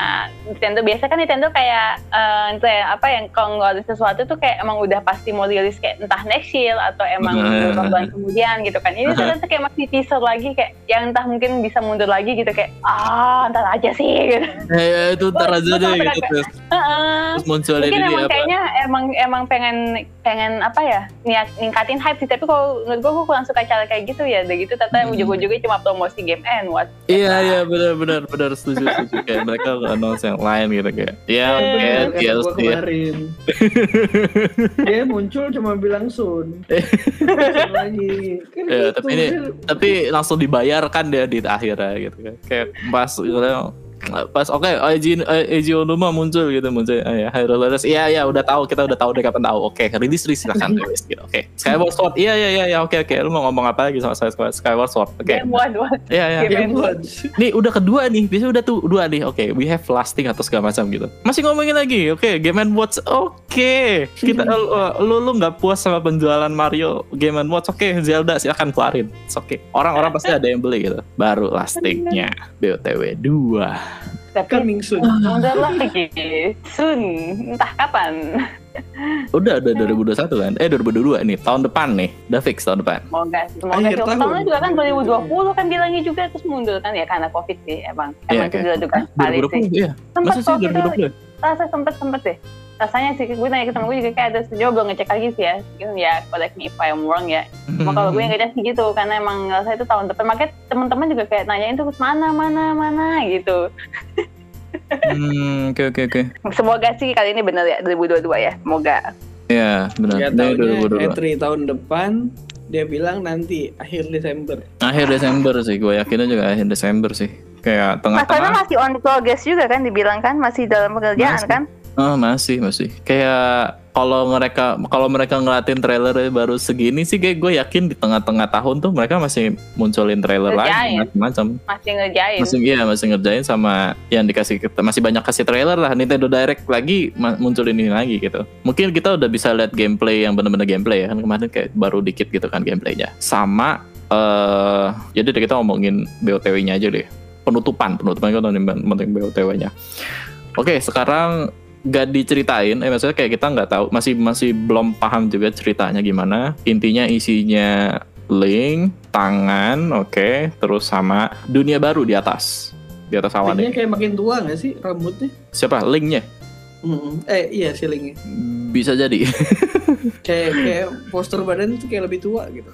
Nintendo. 0.44 0.80
Biasa 0.80 1.06
kan 1.06 1.18
Nintendo 1.18 1.48
kayak 1.50 2.00
eh, 2.08 2.46
entah 2.50 2.72
ya, 2.72 2.86
apa 2.92 3.08
yang 3.08 3.28
kalau 3.30 3.56
ngeluarin 3.56 3.84
sesuatu 3.84 4.24
tuh 4.24 4.38
kayak 4.38 4.60
emang 4.60 4.80
udah 4.80 5.02
pasti 5.02 5.30
mau 5.30 5.44
rilis 5.44 5.76
kayak 5.78 6.00
entah 6.00 6.24
next 6.26 6.50
year 6.50 6.74
atau 6.76 7.04
emang 7.04 7.36
Nah. 7.36 7.52
beberapa 7.70 7.84
bulan 7.86 8.06
kemudian 8.10 8.56
gitu 8.62 8.80
kan. 8.80 8.92
Ini 8.92 9.12
ternyata 9.12 9.46
kayak 9.46 9.64
masih 9.66 9.86
teaser 9.88 10.20
lagi 10.20 10.50
kayak 10.52 10.72
yang 10.86 11.10
entah 11.10 11.24
mungkin 11.24 11.60
bisa 11.60 11.80
mundur 11.80 12.08
lagi 12.08 12.32
gitu 12.34 12.50
kayak 12.50 12.72
ah 12.82 13.46
ntar 13.48 13.68
aja 13.70 13.92
sih 13.92 14.08
gitu. 14.30 14.48
Eh, 14.70 15.14
itu 15.14 15.26
ntar 15.30 15.50
Gua- 15.50 15.60
aja 15.60 15.72
deh 15.76 15.94
gitu 16.00 16.20
terus, 16.24 16.48
terus 16.48 17.44
munculnya 17.46 17.86
mungkin 17.86 18.04
emang 18.06 18.24
apa? 18.24 18.32
kayaknya 18.32 18.60
emang 18.80 19.04
emang 19.14 19.44
pengen 19.46 19.78
pengen 20.22 20.52
apa 20.60 20.82
ya 20.82 21.02
niat 21.20 21.52
ningkatin 21.56 21.98
hype 21.98 22.16
sih 22.16 22.26
tapi 22.26 22.42
kalau 22.42 22.82
menurut 22.82 23.00
gue 23.00 23.12
gue 23.12 23.26
kurang 23.26 23.44
suka 23.44 23.62
cara 23.62 23.84
kayak 23.84 24.08
gitu 24.08 24.24
ya 24.24 24.42
udah 24.42 24.56
gitu 24.56 24.74
ternyata 24.74 24.98
Hmm. 25.00 25.12
ujung-ujungnya 25.12 25.60
cuma 25.62 25.78
promosi 25.78 26.20
game 26.22 26.40
and 26.44 26.68
what 26.68 26.88
Iya 27.06 27.34
iya 27.42 27.60
benar 27.64 27.94
benar 27.94 28.22
benar 28.24 28.52
setuju 28.54 28.86
setuju 28.86 29.18
kayak 29.22 29.44
mereka 29.44 29.70
announce 29.86 30.22
yang 30.22 30.38
lain 30.38 30.68
gitu 30.72 30.90
kayak 30.94 31.16
ya 31.26 31.48
Eh, 31.52 32.08
oke 32.08 32.20
ya. 32.20 32.34
kemarin. 32.50 33.16
Dia 34.82 35.04
muncul 35.04 35.46
cuma 35.50 35.76
bilang 35.76 36.08
soon. 36.08 36.64
Muncul 37.20 37.72
lagi. 37.72 38.40
Kan 38.50 38.64
Ya, 38.66 38.78
gitu, 38.80 38.90
tapi 38.96 39.10
ini- 39.10 39.30
dia- 39.30 39.54
tapi 39.66 39.90
langsung 40.08 40.38
dibayarkan 40.38 41.06
dia 41.08 41.24
di 41.26 41.40
akhirnya 41.42 41.92
gitu 42.00 42.18
kan 42.22 42.36
kayak 42.44 42.68
pas 42.88 43.12
gitu, 43.12 43.38
pas 44.32 44.48
oke 44.50 44.68
Eiji 44.68 45.22
Eiji 45.26 45.72
Onuma 45.74 46.10
muncul 46.10 46.50
gitu 46.52 46.68
muncul 46.70 47.00
ah, 47.06 47.16
ya 47.16 47.30
Hyrule 47.34 47.60
Warriors 47.60 47.86
iya 47.86 48.10
iya 48.10 48.22
udah 48.26 48.44
tahu 48.44 48.66
kita 48.66 48.86
udah 48.86 48.98
tahu 48.98 49.12
dari 49.16 49.24
kapan 49.26 49.44
tahu. 49.46 49.60
Oke 49.70 49.86
rilis 49.90 50.24
rilis 50.26 50.46
silakan 50.46 50.76
rilis 50.78 51.06
gitu 51.06 51.22
oke. 51.22 51.42
Skyward 51.56 51.94
Sword 51.94 52.14
iya 52.18 52.34
iya 52.36 52.50
iya 52.50 52.64
iya 52.76 52.78
oke 52.84 52.96
oke. 53.06 53.16
Lu 53.22 53.30
mau 53.30 53.46
ngomong 53.50 53.70
apa 53.70 53.90
lagi 53.90 54.02
sama 54.02 54.16
saya 54.18 54.32
Skyward 54.32 54.92
Sword? 54.92 55.10
Oke. 55.20 55.42
What 55.48 55.74
iya 56.10 56.46
iya. 56.46 56.68
Watch. 56.70 57.26
nih 57.42 57.52
udah 57.56 57.72
kedua 57.74 58.08
nih 58.12 58.30
biasanya 58.30 58.52
udah 58.60 58.64
tuh 58.64 58.80
dua 58.86 59.06
nih. 59.10 59.22
Oke 59.26 59.52
we 59.54 59.66
have 59.66 59.84
lasting 59.90 60.30
atau 60.30 60.42
segala 60.46 60.70
macam 60.70 60.86
gitu. 60.90 61.08
Masih 61.26 61.42
ngomongin 61.46 61.76
lagi? 61.76 62.10
Oke 62.14 62.38
Game 62.40 62.60
and 62.60 62.74
Watch 62.74 63.02
oke. 63.06 63.74
Kita 64.14 64.44
uh, 64.54 65.00
lu 65.02 65.22
lu 65.24 65.32
nggak 65.38 65.62
puas 65.62 65.82
sama 65.82 66.00
penjualan 66.00 66.52
Mario 66.52 67.06
Game 67.16 67.38
and 67.40 67.50
Watch? 67.50 67.70
Oke 67.70 67.96
Zelda 68.02 68.38
silakan 68.38 68.72
keluarin. 68.74 69.08
Oke 69.36 69.62
orang-orang 69.74 70.12
pasti 70.14 70.32
ada 70.32 70.48
yang 70.48 70.62
beli 70.62 70.90
gitu. 70.90 71.00
Baru 71.16 71.52
lastingnya. 71.52 72.32
BOTW 72.60 73.16
2 73.20 73.99
tapi 74.44 74.52
Coming 74.56 74.80
soon. 74.80 75.02
mundur 75.02 75.56
lagi. 75.58 76.06
Soon. 76.70 77.02
Entah 77.54 77.72
kapan. 77.76 78.14
Udah 79.36 79.60
udah 79.60 79.72
2021 79.76 80.30
kan? 80.30 80.54
Eh 80.62 80.68
2022 80.72 81.26
nih 81.28 81.38
tahun 81.42 81.62
depan 81.68 81.88
nih. 82.00 82.10
Udah 82.32 82.42
fix 82.42 82.64
tahun 82.64 82.80
depan. 82.86 83.00
Semoga 83.08 83.42
semoga 83.52 83.76
Akhir 83.76 83.98
sih. 83.98 84.06
tahun. 84.06 84.18
tahunnya 84.24 84.44
juga 84.46 84.60
kan 84.60 84.72
2020 84.78 85.58
kan 85.58 85.66
bilangnya 85.68 86.02
juga 86.06 86.22
terus 86.32 86.46
mundur 86.48 86.78
kan? 86.80 86.92
Ya 86.96 87.06
karena 87.10 87.28
covid 87.30 87.58
sih 87.68 87.84
emang. 87.84 88.10
Iya, 88.30 88.32
emang 88.32 88.48
oke. 88.48 88.56
itu 88.56 88.68
juga 88.80 88.98
sekali 89.04 89.36
sih. 89.36 89.42
2020 89.68 89.76
iya. 89.76 89.90
Sempat 90.16 90.32
masa 90.32 90.40
sih 90.40 90.48
kok 90.48 90.58
kita 90.60 90.80
2020 90.96 91.12
rasa 91.40 91.64
sempet 91.72 91.94
sempet 91.96 92.22
deh 92.24 92.38
rasanya 92.80 93.12
sih 93.20 93.28
gue 93.28 93.48
nanya 93.52 93.68
ke 93.68 93.74
temen 93.76 93.92
gue 93.92 93.98
juga 94.00 94.12
kayak 94.16 94.30
ada 94.32 94.42
sejauh 94.48 94.72
belum 94.72 94.88
ngecek 94.90 95.10
lagi 95.12 95.28
sih 95.36 95.44
ya. 95.44 95.56
Mungkin 95.60 95.90
ya 96.00 96.14
correct 96.32 96.56
me 96.56 96.72
if 96.72 96.76
I'm 96.80 97.04
wrong 97.04 97.28
ya. 97.28 97.44
Cuma 97.78 97.92
kalau 97.92 98.10
gue 98.16 98.24
yang 98.24 98.32
ngecek 98.32 98.56
sih 98.56 98.64
gitu 98.64 98.86
karena 98.96 99.20
emang 99.20 99.52
ngerasa 99.52 99.76
itu 99.76 99.86
tahun 99.86 100.08
depan. 100.08 100.26
Makanya 100.32 100.50
teman-teman 100.72 101.12
juga 101.12 101.24
kayak 101.28 101.46
nanyain 101.52 101.76
terus 101.76 102.00
mana 102.00 102.32
mana 102.32 102.72
mana? 102.72 103.08
gitu. 103.28 103.68
Hmm, 104.90 105.76
oke 105.76 105.92
oke 105.92 106.02
oke. 106.08 106.22
Semoga 106.56 106.96
sih 106.98 107.12
kali 107.12 107.36
ini 107.36 107.44
bener 107.44 107.68
ya 107.68 107.78
2022 107.84 108.26
ya. 108.40 108.54
Semoga. 108.64 108.98
Iya 109.52 109.74
benar. 110.00 110.18
Ya 110.18 110.28
Ini 110.32 110.38
tahunnya 110.40 110.66
2022 110.88 111.06
E3 111.10 111.20
tahun 111.42 111.60
depan 111.68 112.12
dia 112.70 112.86
bilang 112.86 113.26
nanti 113.26 113.74
akhir 113.82 114.14
Desember. 114.14 114.62
akhir 114.80 115.10
Desember 115.10 115.58
sih 115.66 115.82
gue 115.82 115.98
yakinnya 115.98 116.28
juga 116.30 116.44
akhir 116.54 116.66
Desember 116.70 117.12
sih. 117.12 117.28
Kayak 117.60 118.00
masalahnya 118.00 118.24
tengah-tengah 118.24 118.52
masih 118.56 118.76
on 118.80 118.94
progress 119.04 119.42
juga 119.44 119.68
kan 119.68 119.84
dibilang 119.84 120.24
kan 120.24 120.40
masih 120.40 120.64
dalam 120.70 120.96
pekerjaan 120.96 121.36
Masih. 121.36 121.50
kan 121.50 121.62
Oh, 121.98 122.16
masih 122.16 122.62
masih. 122.62 122.90
Kayak 123.02 123.82
kalau 123.92 124.32
mereka 124.32 124.80
kalau 124.88 125.08
mereka 125.12 125.36
ngeliatin 125.42 125.82
trailer 125.84 126.16
baru 126.32 126.56
segini 126.56 127.04
sih 127.04 127.20
kayak 127.20 127.38
gue 127.42 127.52
yakin 127.60 127.92
di 127.92 127.96
tengah-tengah 127.98 128.48
tahun 128.48 128.80
tuh 128.80 128.96
mereka 128.96 129.20
masih 129.20 129.60
munculin 129.76 130.24
trailer 130.24 130.56
lagi 130.56 130.72
Ngerjain. 130.72 131.00
macam-macam. 131.04 131.46
Masih 131.68 131.92
ngerjain. 132.00 132.40
Masih 132.40 132.58
iya 132.64 132.80
masih 132.88 133.06
ngerjain 133.12 133.44
sama 133.44 133.74
yang 134.14 134.24
dikasih 134.24 134.56
masih 134.80 135.02
banyak 135.04 135.24
kasih 135.26 135.44
trailer 135.44 135.76
lah. 135.76 135.92
Nintendo 135.98 136.32
Direct 136.32 136.64
lagi 136.70 137.12
munculin 137.18 137.76
ini 137.76 137.92
lagi 137.92 138.22
gitu. 138.22 138.46
Mungkin 138.64 138.96
kita 138.96 139.20
udah 139.20 139.28
bisa 139.28 139.52
lihat 139.52 139.76
gameplay 139.76 140.24
yang 140.24 140.38
bener-bener 140.38 140.70
gameplay 140.70 141.04
ya 141.04 141.12
kan 141.12 141.20
kemarin 141.20 141.50
kayak 141.52 141.70
baru 141.76 142.00
dikit 142.00 142.32
gitu 142.32 142.48
kan 142.48 142.64
gameplaynya. 142.64 143.12
Sama 143.20 143.84
eh 144.10 144.88
jadi 145.14 145.36
deh 145.36 145.42
kita 145.44 145.60
ngomongin 145.60 146.08
BOTW-nya 146.24 146.80
aja 146.80 146.88
deh. 146.90 147.06
Penutupan 147.44 147.98
penutupan 147.98 148.30
kita 148.30 148.46
penting 148.46 149.10
BOTW-nya 149.10 149.74
oke 150.60 150.76
sekarang 150.84 151.50
gak 151.80 152.12
diceritain 152.12 152.76
eh 152.76 152.90
maksudnya 152.92 153.16
kayak 153.16 153.40
kita 153.40 153.46
nggak 153.48 153.70
tahu 153.72 153.86
masih 153.90 154.12
masih 154.16 154.52
belum 154.52 154.92
paham 155.00 155.32
juga 155.32 155.48
ceritanya 155.48 156.04
gimana 156.04 156.52
intinya 156.68 157.08
isinya 157.08 158.00
link 158.28 158.92
tangan 159.10 159.90
oke 159.96 160.54
terus 160.60 160.84
sama 160.86 161.32
dunia 161.48 161.80
baru 161.80 162.04
di 162.04 162.14
atas 162.14 162.76
di 163.10 163.16
atas 163.18 163.34
awan 163.34 163.58
Linknya 163.58 163.72
ini 163.72 163.76
kayak 163.80 163.90
makin 163.90 164.12
tua 164.14 164.36
gak 164.44 164.60
sih 164.60 164.76
rambutnya? 164.78 165.30
siapa 165.50 165.82
linknya 165.88 166.22
Mm-mm. 166.80 167.28
Eh 167.28 167.52
iya 167.52 167.76
sih 167.76 167.92
linknya. 167.92 168.16
bisa 168.72 168.96
jadi 168.96 169.28
Kayak 170.28 170.52
kayak 170.56 170.88
postur 171.12 171.44
badan 171.44 171.76
tuh 171.76 171.92
kayak 171.92 172.08
lebih 172.08 172.24
tua 172.24 172.48
gitu. 172.56 172.72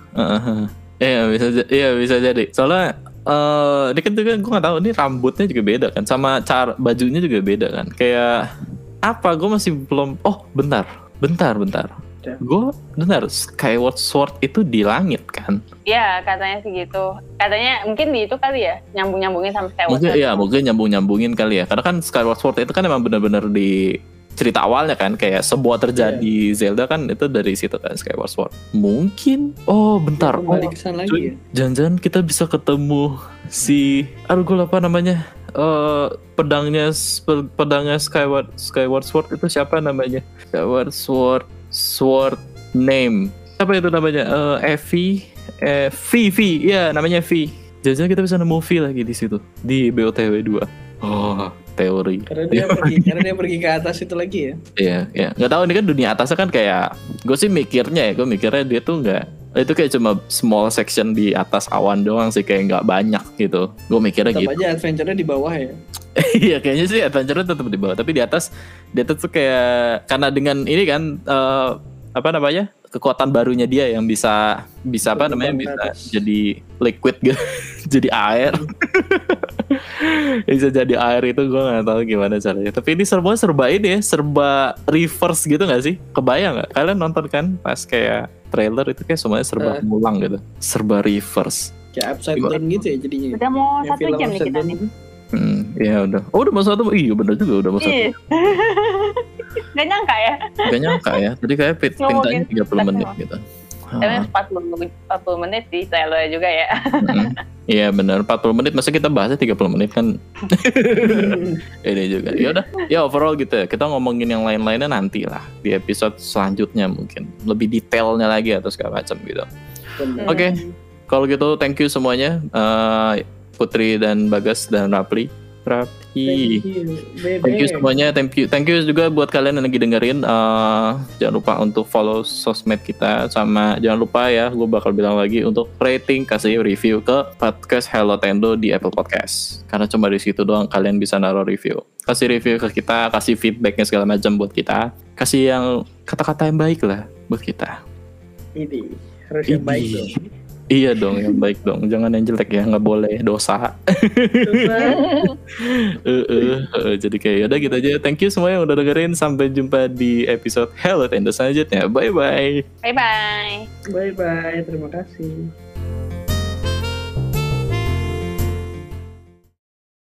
Iya 0.95 1.27
bisa 1.27 1.45
iya 1.67 1.89
bisa 1.97 2.21
jadi 2.21 2.47
soalnya 2.53 2.95
eh 3.25 3.85
ini 3.91 3.99
kan 4.05 4.13
juga 4.13 4.31
gue 4.37 4.51
nggak 4.53 4.65
tahu 4.65 4.75
ini 4.79 4.91
rambutnya 4.93 5.45
juga 5.49 5.63
beda 5.65 5.87
kan 5.91 6.03
sama 6.05 6.37
cara 6.45 6.77
bajunya 6.77 7.17
juga 7.19 7.41
beda 7.41 7.67
kan 7.73 7.87
kayak 7.91 8.53
apa? 9.05 9.37
Gue 9.37 9.49
masih 9.53 9.77
belum 9.85 10.17
oh 10.25 10.49
bentar 10.51 10.85
bentar 11.21 11.53
bentar. 11.55 11.87
Ya. 12.25 12.41
gue 12.41 12.73
benar 12.97 13.21
Skyward 13.29 14.01
Sword 14.01 14.41
itu 14.41 14.65
di 14.65 14.81
langit 14.81 15.21
kan? 15.29 15.61
Iya 15.85 16.25
katanya 16.25 16.57
sih 16.65 16.73
gitu. 16.73 17.13
Katanya 17.37 17.85
mungkin 17.85 18.09
di 18.09 18.25
itu 18.25 18.33
kali 18.41 18.65
ya 18.65 18.81
nyambung 18.97 19.21
nyambungin 19.21 19.53
sampai 19.53 19.77
kayak 19.77 19.89
mungkin 19.93 20.09
Watcher. 20.09 20.17
iya 20.17 20.29
mungkin 20.33 20.59
nyambung 20.65 20.89
nyambungin 20.89 21.31
kali 21.37 21.61
ya. 21.61 21.65
Karena 21.69 21.85
kan 21.85 22.01
Skyward 22.01 22.41
Sword 22.41 22.57
itu 22.65 22.73
kan 22.73 22.81
emang 22.81 23.05
bener-bener 23.05 23.45
di 23.45 24.01
cerita 24.35 24.65
awalnya 24.65 24.97
kan 24.97 25.15
kayak 25.15 25.45
sebuah 25.45 25.79
terjadi 25.79 26.51
Zelda 26.51 26.89
kan 26.89 27.05
itu 27.07 27.29
dari 27.29 27.53
situ 27.53 27.77
kan 27.77 27.93
Skyward 27.93 28.33
Sword. 28.33 28.51
Mungkin 28.73 29.53
oh 29.69 30.01
bentar. 30.01 30.33
Oh, 30.41 30.49
Balik 30.49 30.73
ke 30.73 30.81
sana 30.81 31.05
lagi 31.05 31.29
ya. 31.29 31.33
jangan-jangan 31.53 32.01
kita 32.01 32.25
bisa 32.25 32.49
ketemu 32.49 33.21
si 33.53 34.09
aduh 34.25 34.41
gue 34.41 34.65
lupa 34.65 34.81
namanya 34.81 35.29
eh 35.55 36.07
pedangnya 36.35 36.91
pe- 37.23 37.47
pedangnya 37.55 37.95
Skyward 37.95 38.51
Skyward 38.59 39.07
Sword 39.07 39.31
itu 39.31 39.47
siapa 39.47 39.79
namanya? 39.79 40.19
Skyward 40.47 40.91
Sword 40.91 41.45
Sword 41.71 42.37
name. 42.75 43.31
Apa 43.57 43.79
itu 43.79 43.87
namanya? 43.87 44.27
Eh 44.61 44.75
Evi 44.75 45.23
eh 45.63 45.87
V 45.87 46.11
V 46.29 46.39
ya 46.67 46.91
namanya 46.91 47.21
V 47.23 47.47
jangan-jangan 47.85 48.11
kita 48.17 48.21
bisa 48.25 48.35
nemu 48.41 48.57
V 48.59 48.69
lagi 48.81 49.01
di 49.05 49.13
situ 49.13 49.37
di 49.61 49.93
BOTW 49.93 50.41
2 50.41 51.05
oh 51.05 51.53
teori. 51.75 52.23
Karena 52.23 52.47
dia 52.49 52.65
pergi, 52.65 52.95
karena 53.03 53.21
dia 53.21 53.35
pergi 53.35 53.57
ke 53.59 53.67
atas 53.69 53.99
itu 53.99 54.15
lagi 54.15 54.39
ya. 54.47 54.53
Iya, 54.79 54.99
iya. 55.11 55.29
Nggak 55.35 55.51
tahu 55.51 55.61
ini 55.67 55.73
kan 55.75 55.85
dunia 55.85 56.07
atasnya 56.15 56.37
kan 56.39 56.49
kayak 56.49 56.95
gue 57.27 57.37
sih 57.37 57.51
mikirnya 57.51 58.09
ya, 58.09 58.13
gue 58.15 58.25
mikirnya 58.25 58.63
dia 58.63 58.79
tuh 58.79 59.03
nggak 59.03 59.23
itu 59.55 59.71
kayak 59.71 59.91
cuma 59.95 60.19
small 60.27 60.67
section 60.67 61.15
di 61.15 61.31
atas 61.31 61.71
awan 61.71 62.03
doang 62.03 62.27
sih 62.27 62.43
kayak 62.43 62.67
nggak 62.67 62.83
banyak 62.83 63.23
gitu. 63.39 63.71
Gue 63.87 63.99
mikirnya 64.03 64.35
Tetap 64.35 64.43
gitu. 64.43 64.51
aja 64.59 64.65
adventure-nya 64.75 65.15
di 65.15 65.27
bawah 65.27 65.53
ya. 65.55 65.71
Iya 66.35 66.57
kayaknya 66.63 66.85
sih 66.87 66.99
adventure 67.03 67.43
tetap 67.43 67.67
di 67.67 67.79
bawah, 67.79 67.95
tapi 67.95 68.15
di 68.15 68.21
atas 68.23 68.51
di 68.91 68.99
atas 69.03 69.19
tuh 69.19 69.31
kayak 69.31 70.07
karena 70.07 70.27
dengan 70.31 70.63
ini 70.63 70.83
kan 70.87 71.19
eh, 71.23 71.69
apa 72.15 72.29
namanya 72.31 72.71
kekuatan 72.95 73.27
barunya 73.27 73.67
dia 73.67 73.91
yang 73.91 74.07
bisa 74.07 74.63
bisa 74.79 75.11
apa 75.11 75.27
namanya 75.27 75.51
bisa 75.51 75.91
jadi 76.15 76.63
liquid 76.79 77.19
gitu, 77.19 77.35
jadi 77.99 78.07
air. 78.15 78.55
bisa 80.47 80.71
jadi 80.71 80.95
air 80.95 81.35
itu 81.35 81.43
gue 81.43 81.59
nggak 81.59 81.83
tahu 81.83 81.99
gimana 82.07 82.39
caranya. 82.39 82.71
Tapi 82.71 82.95
ini 82.95 83.03
serba 83.03 83.35
serba 83.35 83.67
ini 83.67 83.99
ya, 83.99 83.99
serba 83.99 84.79
reverse 84.87 85.43
gitu 85.43 85.59
nggak 85.67 85.83
sih? 85.83 85.99
Kebayang 86.15 86.63
nggak? 86.63 86.69
Kalian 86.71 86.97
nonton 87.03 87.25
kan 87.27 87.45
pas 87.59 87.83
kayak 87.83 88.31
trailer 88.47 88.87
itu 88.87 89.03
kayak 89.03 89.19
semuanya 89.19 89.43
serba 89.43 89.83
ngulang 89.83 90.15
gitu, 90.23 90.37
serba 90.63 91.03
reverse. 91.03 91.75
Kayak 91.91 92.15
upside 92.15 92.39
Gimana? 92.39 92.55
down 92.55 92.63
gitu 92.71 92.85
ya 92.87 92.97
jadinya. 93.03 93.27
udah 93.35 93.51
mau 93.51 93.67
Yang 93.83 93.91
satu 93.91 94.07
jam 94.15 94.29
nih 94.31 94.39
kita 94.39 94.55
down 94.55 94.67
nih. 94.71 94.77
Hmm, 95.35 95.59
ya 95.75 95.95
udah. 96.07 96.21
Oh 96.31 96.39
udah 96.47 96.53
mau 96.55 96.63
satu, 96.63 96.95
iya 96.95 97.11
bener 97.11 97.35
juga 97.35 97.53
udah 97.59 97.71
mau 97.75 97.81
satu. 97.83 97.91
Gak 99.75 99.87
nyangka 99.87 100.15
ya 100.15 100.33
Gak 100.55 100.81
nyangka 100.81 101.11
ya. 101.19 101.31
Tadi 101.35 101.53
kayak 101.55 101.75
pit, 101.79 101.93
pintanya 101.95 102.43
30 102.47 102.89
menit 102.91 103.07
gitu. 103.19 103.35
Tapi 103.85 104.15
40, 104.33 104.89
40 105.07 105.43
menit 105.45 105.63
sih, 105.69 105.83
selalu 105.85 106.15
juga 106.33 106.49
ya. 106.49 106.67
Iya 107.65 107.89
benar 107.89 108.21
40 108.21 108.53
menit 108.53 108.77
masa 108.77 108.93
kita 108.93 109.09
bahasnya 109.09 109.41
30 109.41 109.57
menit 109.73 109.89
kan 109.89 110.21
ini 111.89 112.03
juga. 112.13 112.29
Ya 112.37 112.53
udah, 112.53 112.65
ya 112.85 112.99
overall 113.01 113.33
gitu 113.33 113.57
ya. 113.57 113.65
Kita 113.65 113.89
ngomongin 113.89 114.29
yang 114.29 114.45
lain-lainnya 114.45 114.85
nanti 114.85 115.25
lah 115.25 115.41
di 115.65 115.73
episode 115.73 116.21
selanjutnya 116.21 116.85
mungkin 116.85 117.25
lebih 117.41 117.73
detailnya 117.73 118.29
lagi 118.29 118.53
atau 118.53 118.69
segala 118.69 119.01
macam 119.01 119.17
gitu. 119.25 119.41
Oke. 120.29 120.53
Kalau 121.09 121.25
gitu 121.25 121.57
thank 121.57 121.81
you 121.81 121.89
semuanya 121.89 122.37
eh, 122.53 123.25
Putri 123.57 123.97
dan 123.97 124.29
Bagas 124.29 124.69
dan 124.69 124.93
Rapli. 124.93 125.25
Rapli. 125.65 126.61
Thank 126.61 126.69
you, 126.69 126.83
Bebe. 127.17 127.41
Thank 127.41 127.57
you 127.57 127.67
semuanya, 127.73 128.07
thank 128.13 128.31
you, 128.37 128.45
thank 128.45 128.65
you 128.69 128.77
juga 128.85 129.09
buat 129.09 129.33
kalian 129.33 129.57
yang 129.57 129.65
lagi 129.65 129.81
dengerin. 129.81 130.19
Eh, 130.21 130.91
jangan 131.17 131.33
lupa 131.33 131.53
untuk 131.57 131.89
follow 131.89 132.21
sosmed 132.21 132.85
kita, 132.85 133.25
sama 133.33 133.81
jangan 133.81 133.97
lupa 134.05 134.29
ya, 134.29 134.53
gue 134.53 134.67
bakal 134.69 134.93
bilang 134.93 135.17
lagi 135.17 135.41
untuk 135.41 135.73
rating, 135.81 136.23
kasih 136.23 136.61
review 136.61 137.01
ke 137.01 137.25
podcast 137.41 137.89
Hello 137.89 138.13
Tendo 138.21 138.53
di 138.53 138.69
Apple 138.69 138.93
Podcast. 138.93 139.65
Karena 139.65 139.89
cuma 139.89 140.05
di 140.13 140.21
situ 140.21 140.45
doang 140.45 140.69
kalian 140.69 141.01
bisa 141.01 141.17
naruh 141.17 141.43
review. 141.43 141.81
Kasih 142.05 142.29
review 142.29 142.61
ke 142.61 142.69
kita, 142.69 143.09
kasih 143.09 143.33
feedbacknya 143.33 143.89
segala 143.89 144.05
macam 144.05 144.37
buat 144.37 144.53
kita. 144.53 144.93
Kasih 145.17 145.49
yang 145.49 145.65
kata-kata 146.05 146.45
yang 146.45 146.61
baik 146.61 146.85
lah 146.85 147.09
buat 147.25 147.41
kita. 147.41 147.81
Ini 148.53 148.93
harus 149.33 149.45
yang 149.49 149.65
baik 149.65 149.85
dong. 149.89 150.44
Iya 150.65 150.97
dong, 150.97 151.21
yang 151.21 151.37
baik 151.37 151.61
dong. 151.61 151.85
Jangan 151.85 152.09
yang 152.09 152.25
jelek 152.25 152.49
ya, 152.49 152.65
nggak 152.65 152.81
boleh 152.81 153.21
dosa. 153.21 153.77
Eh, 156.05 156.25
eh, 156.25 156.57
eh, 156.61 156.95
jadi 156.97 157.17
kayak 157.17 157.49
udah 157.49 157.57
gitu 157.61 157.75
aja. 157.77 157.89
Thank 158.01 158.21
you 158.25 158.29
semua 158.33 158.53
yang 158.53 158.65
udah 158.65 158.75
dengerin. 158.77 159.13
Sampai 159.13 159.49
jumpa 159.53 159.89
di 159.89 160.25
episode 160.25 160.73
Hello 160.77 161.05
Tendo 161.05 161.29
selanjutnya. 161.29 161.85
Bye 161.85 162.09
bye. 162.09 162.65
Bye-bye. 162.81 163.53
Bye 163.93 164.13
bye. 164.13 164.59
Terima 164.65 164.89
kasih. 164.89 165.64